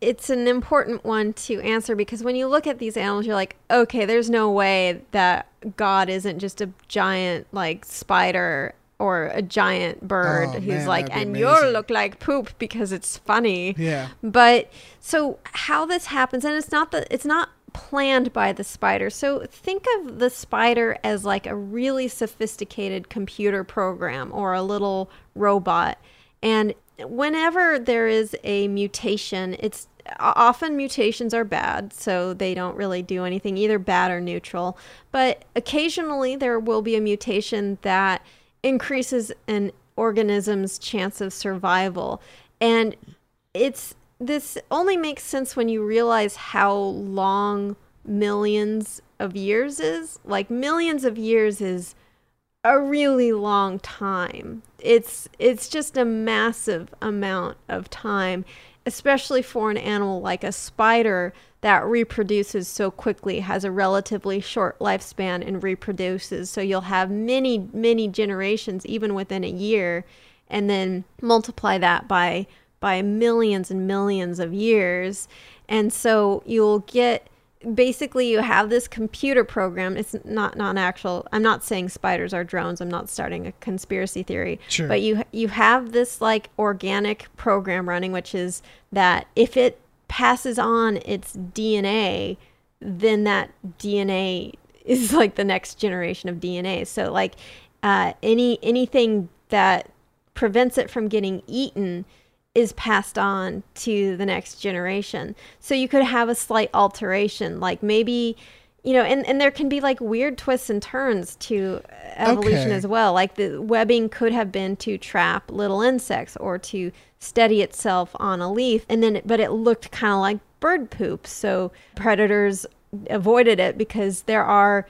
it's 0.00 0.30
an 0.30 0.48
important 0.48 1.04
one 1.04 1.34
to 1.34 1.60
answer 1.60 1.94
because 1.94 2.22
when 2.24 2.34
you 2.34 2.46
look 2.46 2.66
at 2.66 2.78
these 2.78 2.96
animals, 2.96 3.26
you're 3.26 3.34
like, 3.34 3.56
okay, 3.70 4.06
there's 4.06 4.30
no 4.30 4.50
way 4.50 5.02
that 5.10 5.46
God 5.76 6.08
isn't 6.08 6.38
just 6.38 6.62
a 6.62 6.70
giant, 6.88 7.46
like, 7.52 7.84
spider 7.84 8.74
or 8.98 9.26
a 9.34 9.42
giant 9.42 10.08
bird 10.08 10.48
Oh, 10.50 10.60
who's 10.60 10.66
man, 10.66 10.86
like, 10.86 11.14
and 11.14 11.36
you'll 11.36 11.70
look 11.72 11.90
like 11.90 12.20
poop 12.20 12.56
because 12.58 12.90
it's 12.92 13.18
funny. 13.18 13.74
Yeah. 13.76 14.08
But 14.22 14.70
so 14.98 15.40
how 15.44 15.84
this 15.84 16.06
happens, 16.06 16.44
and 16.44 16.54
it's 16.54 16.70
not 16.72 16.90
that 16.92 17.06
it's 17.10 17.24
not 17.26 17.50
planned 17.72 18.32
by 18.32 18.52
the 18.52 18.64
spider. 18.64 19.10
So 19.10 19.44
think 19.46 19.86
of 19.98 20.18
the 20.18 20.30
spider 20.30 20.96
as 21.02 21.24
like 21.24 21.46
a 21.46 21.54
really 21.54 22.08
sophisticated 22.08 23.08
computer 23.08 23.64
program 23.64 24.30
or 24.32 24.52
a 24.52 24.62
little 24.62 25.10
robot. 25.34 25.98
And 26.42 26.74
whenever 26.98 27.78
there 27.78 28.08
is 28.08 28.36
a 28.44 28.68
mutation, 28.68 29.56
it's 29.58 29.88
often 30.18 30.76
mutations 30.76 31.32
are 31.32 31.44
bad, 31.44 31.92
so 31.92 32.34
they 32.34 32.54
don't 32.54 32.76
really 32.76 33.02
do 33.02 33.24
anything 33.24 33.56
either 33.56 33.78
bad 33.78 34.10
or 34.10 34.20
neutral. 34.20 34.76
But 35.10 35.44
occasionally 35.54 36.36
there 36.36 36.58
will 36.58 36.82
be 36.82 36.96
a 36.96 37.00
mutation 37.00 37.78
that 37.82 38.24
increases 38.62 39.32
an 39.46 39.72
organism's 39.96 40.78
chance 40.78 41.20
of 41.20 41.32
survival. 41.32 42.20
And 42.60 42.96
it's 43.54 43.94
this 44.26 44.58
only 44.70 44.96
makes 44.96 45.22
sense 45.24 45.56
when 45.56 45.68
you 45.68 45.84
realize 45.84 46.36
how 46.36 46.74
long 46.74 47.76
millions 48.04 49.00
of 49.18 49.36
years 49.36 49.80
is. 49.80 50.18
Like 50.24 50.50
millions 50.50 51.04
of 51.04 51.18
years 51.18 51.60
is 51.60 51.94
a 52.64 52.80
really 52.80 53.32
long 53.32 53.78
time. 53.80 54.62
It's 54.78 55.28
it's 55.38 55.68
just 55.68 55.96
a 55.96 56.04
massive 56.04 56.94
amount 57.00 57.58
of 57.68 57.90
time. 57.90 58.44
especially 58.86 59.42
for 59.42 59.70
an 59.70 59.76
animal 59.76 60.20
like 60.20 60.44
a 60.44 60.52
spider 60.52 61.32
that 61.60 61.84
reproduces 61.84 62.66
so 62.66 62.90
quickly, 62.90 63.40
has 63.40 63.64
a 63.64 63.70
relatively 63.70 64.40
short 64.40 64.76
lifespan 64.80 65.46
and 65.46 65.62
reproduces. 65.62 66.50
So 66.50 66.60
you'll 66.60 66.82
have 66.82 67.08
many, 67.10 67.68
many 67.72 68.08
generations 68.08 68.84
even 68.86 69.14
within 69.14 69.44
a 69.44 69.48
year, 69.48 70.04
and 70.48 70.68
then 70.68 71.04
multiply 71.20 71.78
that 71.78 72.08
by 72.08 72.48
by 72.82 73.00
millions 73.00 73.70
and 73.70 73.86
millions 73.86 74.38
of 74.38 74.52
years. 74.52 75.26
And 75.70 75.90
so 75.90 76.42
you'll 76.44 76.80
get 76.80 77.28
basically 77.74 78.28
you 78.28 78.40
have 78.40 78.70
this 78.70 78.88
computer 78.88 79.44
program 79.44 79.96
it's 79.96 80.16
not 80.24 80.56
not 80.56 80.76
actual 80.76 81.24
i'm 81.30 81.42
not 81.42 81.62
saying 81.62 81.88
spiders 81.88 82.34
are 82.34 82.42
drones 82.42 82.80
i'm 82.80 82.90
not 82.90 83.08
starting 83.08 83.46
a 83.46 83.52
conspiracy 83.60 84.24
theory 84.24 84.58
Sure. 84.68 84.88
but 84.88 85.00
you 85.00 85.22
you 85.30 85.46
have 85.46 85.92
this 85.92 86.20
like 86.20 86.50
organic 86.58 87.28
program 87.36 87.88
running 87.88 88.10
which 88.10 88.34
is 88.34 88.62
that 88.90 89.28
if 89.36 89.56
it 89.56 89.80
passes 90.08 90.58
on 90.58 90.96
its 91.04 91.36
dna 91.36 92.36
then 92.80 93.22
that 93.22 93.52
dna 93.78 94.52
is 94.84 95.12
like 95.12 95.36
the 95.36 95.44
next 95.44 95.76
generation 95.76 96.28
of 96.28 96.38
dna 96.40 96.84
so 96.84 97.12
like 97.12 97.34
uh, 97.84 98.12
any 98.24 98.58
anything 98.62 99.28
that 99.50 99.88
prevents 100.34 100.78
it 100.78 100.90
from 100.90 101.06
getting 101.06 101.42
eaten 101.46 102.04
is 102.54 102.72
passed 102.74 103.18
on 103.18 103.62
to 103.74 104.16
the 104.16 104.26
next 104.26 104.56
generation. 104.56 105.34
So 105.60 105.74
you 105.74 105.88
could 105.88 106.02
have 106.04 106.28
a 106.28 106.34
slight 106.34 106.70
alteration, 106.74 107.60
like 107.60 107.82
maybe, 107.82 108.36
you 108.84 108.92
know, 108.92 109.02
and, 109.02 109.26
and 109.26 109.40
there 109.40 109.50
can 109.50 109.68
be 109.68 109.80
like 109.80 110.00
weird 110.00 110.36
twists 110.36 110.68
and 110.68 110.82
turns 110.82 111.36
to 111.36 111.80
evolution 112.16 112.68
Okay. 112.68 112.72
as 112.72 112.86
well. 112.86 113.14
Like 113.14 113.36
the 113.36 113.62
webbing 113.62 114.10
could 114.10 114.32
have 114.32 114.52
been 114.52 114.76
to 114.76 114.98
trap 114.98 115.50
little 115.50 115.80
insects 115.80 116.36
or 116.36 116.58
to 116.58 116.92
steady 117.18 117.62
itself 117.62 118.10
on 118.16 118.40
a 118.42 118.52
leaf, 118.52 118.84
and 118.88 119.02
then, 119.02 119.22
but 119.24 119.40
it 119.40 119.52
looked 119.52 119.90
kind 119.90 120.12
of 120.12 120.20
like 120.20 120.38
bird 120.60 120.90
poop. 120.90 121.26
So 121.26 121.72
predators 121.94 122.66
avoided 123.08 123.60
it 123.60 123.78
because 123.78 124.22
there 124.22 124.44
are 124.44 124.86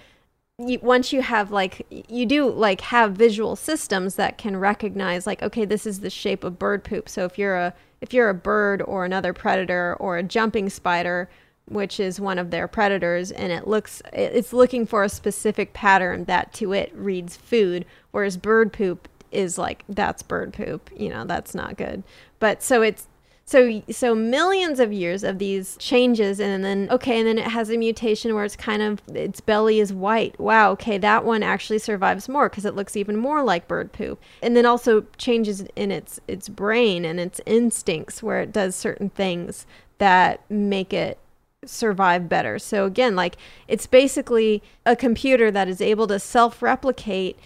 you, 0.58 0.78
once 0.82 1.12
you 1.12 1.22
have 1.22 1.50
like 1.50 1.86
you 2.08 2.26
do 2.26 2.48
like 2.50 2.80
have 2.82 3.12
visual 3.12 3.56
systems 3.56 4.16
that 4.16 4.38
can 4.38 4.56
recognize 4.56 5.26
like 5.26 5.42
okay 5.42 5.64
this 5.64 5.86
is 5.86 6.00
the 6.00 6.10
shape 6.10 6.44
of 6.44 6.58
bird 6.58 6.84
poop. 6.84 7.08
So 7.08 7.24
if 7.24 7.38
you're 7.38 7.56
a 7.56 7.74
if 8.00 8.12
you're 8.12 8.28
a 8.28 8.34
bird 8.34 8.82
or 8.82 9.04
another 9.04 9.32
predator 9.32 9.96
or 9.98 10.18
a 10.18 10.22
jumping 10.22 10.68
spider 10.68 11.28
which 11.66 12.00
is 12.00 12.20
one 12.20 12.38
of 12.38 12.50
their 12.50 12.66
predators 12.66 13.30
and 13.30 13.52
it 13.52 13.66
looks 13.66 14.02
it's 14.12 14.52
looking 14.52 14.84
for 14.84 15.04
a 15.04 15.08
specific 15.08 15.72
pattern 15.72 16.24
that 16.24 16.52
to 16.52 16.72
it 16.72 16.92
reads 16.94 17.36
food 17.36 17.86
whereas 18.10 18.36
bird 18.36 18.72
poop 18.72 19.08
is 19.30 19.56
like 19.56 19.84
that's 19.88 20.22
bird 20.22 20.52
poop 20.52 20.90
you 20.94 21.08
know 21.08 21.24
that's 21.24 21.54
not 21.54 21.76
good. 21.76 22.02
But 22.38 22.62
so 22.62 22.82
it's 22.82 23.06
so 23.44 23.82
so 23.90 24.14
millions 24.14 24.78
of 24.78 24.92
years 24.92 25.24
of 25.24 25.38
these 25.38 25.76
changes 25.78 26.40
and 26.40 26.64
then 26.64 26.88
okay 26.90 27.18
and 27.18 27.26
then 27.26 27.38
it 27.38 27.48
has 27.48 27.70
a 27.70 27.76
mutation 27.76 28.34
where 28.34 28.44
it's 28.44 28.56
kind 28.56 28.82
of 28.82 29.00
its 29.14 29.40
belly 29.40 29.80
is 29.80 29.92
white. 29.92 30.38
Wow 30.38 30.70
okay 30.72 30.96
that 30.98 31.24
one 31.24 31.42
actually 31.42 31.78
survives 31.78 32.28
more 32.28 32.48
because 32.48 32.64
it 32.64 32.76
looks 32.76 32.96
even 32.96 33.16
more 33.16 33.42
like 33.42 33.68
bird 33.68 33.92
poop. 33.92 34.20
And 34.42 34.56
then 34.56 34.64
also 34.64 35.06
changes 35.18 35.64
in 35.74 35.90
its 35.90 36.20
its 36.28 36.48
brain 36.48 37.04
and 37.04 37.18
its 37.18 37.40
instincts 37.44 38.22
where 38.22 38.40
it 38.40 38.52
does 38.52 38.76
certain 38.76 39.10
things 39.10 39.66
that 39.98 40.48
make 40.50 40.92
it 40.92 41.18
survive 41.64 42.28
better. 42.28 42.58
So 42.58 42.86
again 42.86 43.16
like 43.16 43.36
it's 43.66 43.86
basically 43.86 44.62
a 44.86 44.94
computer 44.94 45.50
that 45.50 45.68
is 45.68 45.80
able 45.80 46.06
to 46.06 46.18
self-replicate 46.18 47.38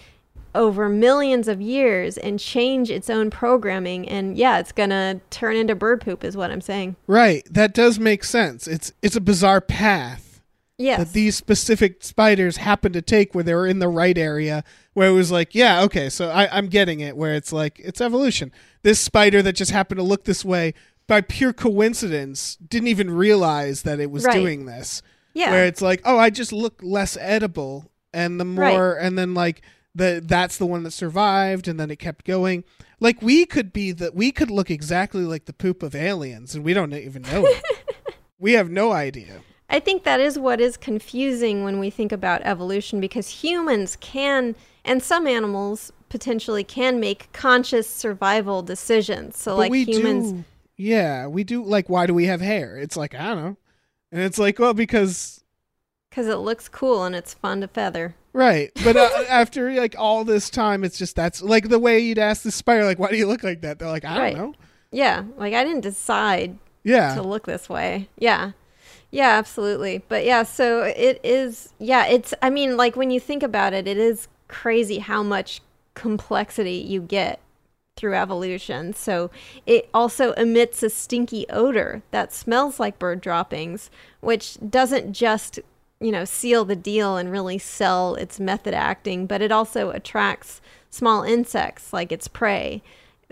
over 0.57 0.89
millions 0.89 1.47
of 1.47 1.61
years 1.61 2.17
and 2.19 2.41
change 2.41 2.91
its 2.91 3.09
own 3.11 3.31
programming 3.31 4.09
and 4.09 4.37
yeah 4.37 4.59
it's 4.59 4.73
gonna 4.73 5.21
turn 5.31 5.55
into 5.57 5.75
bird 5.75 6.01
poop 6.01 6.25
is 6.25 6.37
what 6.37 6.51
i'm 6.51 6.61
saying 6.61 6.97
Right. 7.07 7.47
That 7.51 7.75
does 7.75 7.99
make 8.01 8.25
sense. 8.25 8.67
It's 8.67 8.93
it's 9.03 9.15
a 9.17 9.21
bizarre 9.21 9.61
path 9.61 10.43
yes 10.79 10.99
that 10.99 11.13
these 11.13 11.37
specific 11.37 12.03
spiders 12.03 12.57
happen 12.59 12.93
to 12.93 13.01
take 13.03 13.35
where 13.35 13.45
they 13.45 13.55
were 13.55 13.67
in 13.67 13.79
the 13.79 13.89
right 13.89 14.19
area 14.19 14.65
where 14.95 15.09
it 15.09 15.13
was 15.13 15.31
like, 15.31 15.55
yeah, 15.55 15.83
okay, 15.83 16.09
so 16.09 16.31
I, 16.31 16.49
I'm 16.57 16.69
getting 16.69 17.01
it 17.01 17.17
where 17.17 17.35
it's 17.35 17.53
like 17.53 17.79
it's 17.85 18.01
evolution. 18.01 18.51
This 18.83 18.99
spider 19.01 19.43
that 19.43 19.53
just 19.55 19.71
happened 19.71 19.99
to 19.99 20.03
look 20.05 20.25
this 20.25 20.45
way 20.45 20.73
by 21.07 21.21
pure 21.21 21.53
coincidence 21.53 22.57
didn't 22.57 22.89
even 22.89 23.11
realize 23.11 23.83
that 23.83 24.01
it 24.01 24.11
was 24.11 24.25
Right. 24.25 24.35
doing 24.35 24.67
this. 24.67 25.03
yeah 25.35 25.51
Where 25.51 25.67
it's 25.67 25.83
like, 25.83 26.01
oh, 26.05 26.19
I 26.19 26.31
just 26.31 26.53
look 26.53 26.81
less 26.83 27.17
edible 27.21 27.91
and 28.13 28.41
the 28.41 28.45
Right. 28.47 28.73
more 28.73 28.95
and 28.95 29.19
then 29.19 29.35
like 29.35 29.63
the 29.97 30.23
that's 30.25 30.59
the 30.59 30.67
one 30.67 30.83
that 30.83 30.91
survived 30.91 31.67
and 31.67 31.81
then 31.81 31.91
it 31.91 31.99
kept 31.99 32.25
going. 32.25 32.65
Like 33.01 33.21
we 33.23 33.47
could 33.47 33.73
be 33.73 33.93
that 33.93 34.15
we 34.15 34.31
could 34.31 34.51
look 34.51 34.71
exactly 34.71 35.23
like 35.23 35.47
the 35.47 35.53
poop 35.53 35.83
of 35.83 35.95
aliens 35.95 36.55
and 36.55 36.65
we 36.65 36.75
don't 36.75 36.93
even 36.93 37.23
know 37.23 37.45
it. 37.47 37.65
we 38.39 38.53
have 38.53 38.71
no 38.71 38.93
idea. 38.93 39.41
I 39.69 39.81
think 39.81 40.05
that 40.05 40.21
is 40.21 40.39
what 40.39 40.61
is 40.61 40.77
confusing 40.77 41.65
when 41.65 41.79
we 41.81 41.91
think 41.91 42.13
about 42.13 42.43
evolution 42.43 43.01
because 43.01 43.29
humans 43.29 43.97
can, 44.01 44.55
and 44.85 45.03
some 45.03 45.27
animals 45.27 45.93
potentially 46.09 46.63
can 46.63 47.01
make 47.01 47.33
conscious 47.33 47.89
survival 47.91 48.63
decisions. 48.63 49.37
So, 49.37 49.53
But 49.53 49.59
like 49.59 49.71
we 49.73 49.85
humans, 49.85 50.33
do, 50.33 50.45
yeah, 50.77 51.27
we 51.27 51.43
do. 51.43 51.65
Like, 51.65 51.89
why 51.89 52.07
do 52.07 52.15
we 52.15 52.27
have 52.27 52.41
hair? 52.41 52.79
It's 52.79 52.97
like 52.97 53.15
I 53.15 53.25
don't 53.25 53.43
know, 53.43 53.57
and 54.13 54.23
it's 54.23 54.39
like, 54.39 54.59
well, 54.61 54.75
because 54.75 55.43
because 56.17 56.29
it 56.29 56.37
looks 56.37 56.67
cool 56.67 57.05
and 57.05 57.15
it's 57.15 57.35
fun 57.35 57.61
to 57.61 57.69
feather. 57.69 58.15
right. 58.33 58.73
But 58.83 58.97
uh, 58.97 59.11
after 59.29 59.71
like 59.75 59.95
all 59.99 60.25
this 60.25 60.49
time, 60.49 60.83
it's 60.83 60.97
just 60.97 61.15
that's 61.15 61.43
like 61.43 61.69
the 61.69 61.79
way 61.79 61.99
you'd 61.99 62.19
ask 62.19 62.43
the 62.43 62.51
spider, 62.51 62.85
like, 62.87 62.99
why 62.99 63.11
do 63.11 63.17
you 63.19 63.27
look 63.27 63.43
like 63.43 63.61
that? 63.61 63.79
They're 63.79 63.89
like, 63.89 64.07
I 64.07 64.19
Right. 64.19 64.35
don't 64.35 64.53
know. 64.53 64.55
Yeah, 64.91 65.25
like 65.37 65.53
I 65.53 65.63
didn't 65.63 65.83
decide 65.83 66.57
Yeah, 66.85 67.15
to 67.17 67.23
look 67.23 67.45
this 67.45 67.69
way. 67.69 68.09
Yeah. 68.17 68.53
Yeah, 69.11 69.29
absolutely. 69.31 70.03
But 70.09 70.25
yeah, 70.25 70.43
so 70.43 70.85
it 70.85 71.21
is 71.23 71.75
yeah, 71.79 72.07
it's 72.07 72.33
I 72.41 72.49
mean, 72.49 72.79
like 72.79 72.97
when 72.97 73.11
you 73.11 73.21
think 73.21 73.43
about 73.43 73.75
it, 73.75 73.87
it 73.87 73.99
is 73.99 74.27
crazy 74.49 75.01
how 75.01 75.23
much 75.23 75.61
complexity 75.95 76.77
you 76.77 77.03
get 77.03 77.41
through 77.95 78.15
evolution. 78.15 78.95
So 78.95 79.31
it 79.67 79.91
also 79.93 80.33
emits 80.33 80.83
a 80.83 80.89
stinky 80.89 81.45
odor 81.51 82.03
that 82.11 82.33
smells 82.33 82.81
like 82.81 82.99
bird 82.99 83.21
droppings, 83.21 83.91
which 84.21 84.57
doesn't 84.71 85.13
just, 85.13 85.61
you 86.01 86.13
know, 86.13 86.25
seal 86.25 86.65
the 86.65 86.77
deal 86.77 87.17
and 87.17 87.31
really 87.31 87.59
sell 87.59 88.15
its 88.17 88.39
method 88.39 88.75
acting, 88.75 89.27
but 89.27 89.43
it 89.43 89.51
also 89.53 89.91
attracts 89.91 90.61
small 90.91 91.23
insects 91.23 91.93
like 91.93 92.13
its 92.13 92.29
prey 92.29 92.83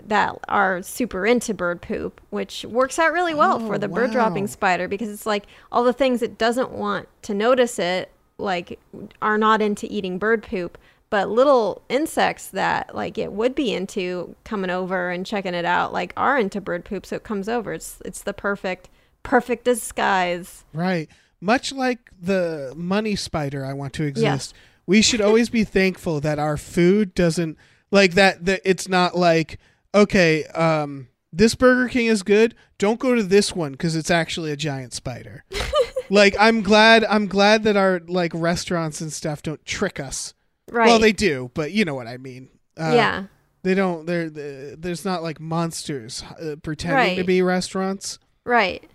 that 0.03 0.37
are 0.49 0.81
super 0.81 1.25
into 1.25 1.53
bird 1.53 1.81
poop, 1.81 2.19
which 2.29 2.65
works 2.65 2.99
out 2.99 3.13
really 3.13 3.33
well 3.33 3.61
Oh, 3.61 3.67
for 3.67 3.77
the 3.77 3.87
oh, 3.87 3.93
bird 3.93 4.11
dropping 4.11 4.47
spider 4.47 4.87
because 4.87 5.09
it's 5.09 5.25
like 5.25 5.45
all 5.71 5.83
the 5.83 5.93
things 5.93 6.21
it 6.21 6.37
doesn't 6.37 6.71
want 6.71 7.07
to 7.23 7.33
notice 7.33 7.79
it 7.79 8.11
like 8.37 8.77
are 9.21 9.37
not 9.37 9.61
into 9.61 9.87
eating 9.89 10.17
bird 10.19 10.43
poop 10.43 10.77
but 11.09 11.29
little 11.29 11.81
insects 11.87 12.47
that 12.49 12.93
like 12.93 13.17
it 13.17 13.31
would 13.31 13.55
be 13.55 13.73
into 13.73 14.35
coming 14.43 14.69
over 14.69 15.11
and 15.11 15.25
checking 15.25 15.53
it 15.53 15.63
out 15.65 15.93
like 15.93 16.11
are 16.17 16.37
into 16.37 16.59
bird 16.59 16.83
poop 16.83 17.05
so 17.05 17.15
it 17.15 17.23
comes 17.23 17.47
over. 17.47 17.73
It's 17.73 18.01
it's 18.03 18.21
the 18.23 18.33
perfect 18.33 18.89
perfect 19.23 19.63
disguise. 19.65 20.65
Right. 20.73 21.09
Much 21.41 21.71
like 21.71 22.11
the 22.19 22.73
money 22.75 23.15
spider, 23.15 23.65
I 23.65 23.73
want 23.73 23.93
to 23.93 24.03
exist. 24.03 24.53
We 24.87 25.01
should 25.01 25.21
always 25.21 25.49
be 25.49 25.63
thankful 25.63 26.21
that 26.21 26.39
our 26.39 26.57
food 26.57 27.13
doesn't 27.13 27.57
like 27.91 28.13
that. 28.13 28.45
That 28.45 28.61
it's 28.63 28.87
not 28.87 29.15
like 29.15 29.59
okay, 29.93 30.45
um, 30.47 31.07
this 31.31 31.55
Burger 31.55 31.89
King 31.89 32.07
is 32.07 32.23
good. 32.23 32.55
Don't 32.77 32.99
go 32.99 33.15
to 33.15 33.23
this 33.23 33.55
one 33.55 33.71
because 33.71 33.95
it's 33.95 34.11
actually 34.11 34.51
a 34.51 34.57
giant 34.57 34.93
spider. 34.93 35.43
like 36.09 36.35
I'm 36.39 36.61
glad 36.61 37.03
I'm 37.05 37.27
glad 37.27 37.63
that 37.63 37.77
our 37.77 38.01
like 38.07 38.31
restaurants 38.33 39.01
and 39.01 39.11
stuff 39.11 39.41
don't 39.41 39.63
trick 39.65 39.99
us. 39.99 40.33
right 40.71 40.87
Well, 40.87 40.99
they 40.99 41.13
do, 41.13 41.51
but 41.53 41.71
you 41.71 41.85
know 41.85 41.95
what 41.95 42.07
I 42.07 42.17
mean. 42.17 42.49
Uh, 42.77 42.91
yeah 42.93 43.23
They 43.63 43.73
don't. 43.73 44.05
They're, 44.05 44.29
they 44.29 44.75
there's 44.77 45.05
not 45.05 45.23
like 45.23 45.39
monsters 45.39 46.23
uh, 46.41 46.55
pretending 46.61 47.17
to 47.17 47.23
be 47.23 47.41
restaurants. 47.41 48.19
Right. 48.43 48.87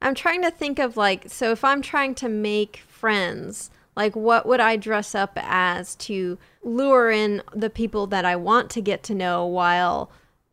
I'm 0.00 0.14
trying 0.14 0.42
to 0.42 0.50
think 0.50 0.78
of 0.78 0.96
like, 0.96 1.24
so 1.28 1.52
if 1.52 1.64
I'm 1.64 1.82
trying 1.82 2.14
to 2.16 2.28
make 2.28 2.78
friends, 2.88 3.70
like 3.96 4.14
what 4.14 4.46
would 4.46 4.60
I 4.60 4.76
dress 4.76 5.14
up 5.14 5.32
as 5.36 5.94
to 5.96 6.38
lure 6.62 7.10
in 7.10 7.42
the 7.54 7.70
people 7.70 8.06
that 8.08 8.24
I 8.24 8.36
want 8.36 8.70
to 8.72 8.80
get 8.80 9.02
to 9.04 9.14
know 9.14 9.46
while 9.46 10.10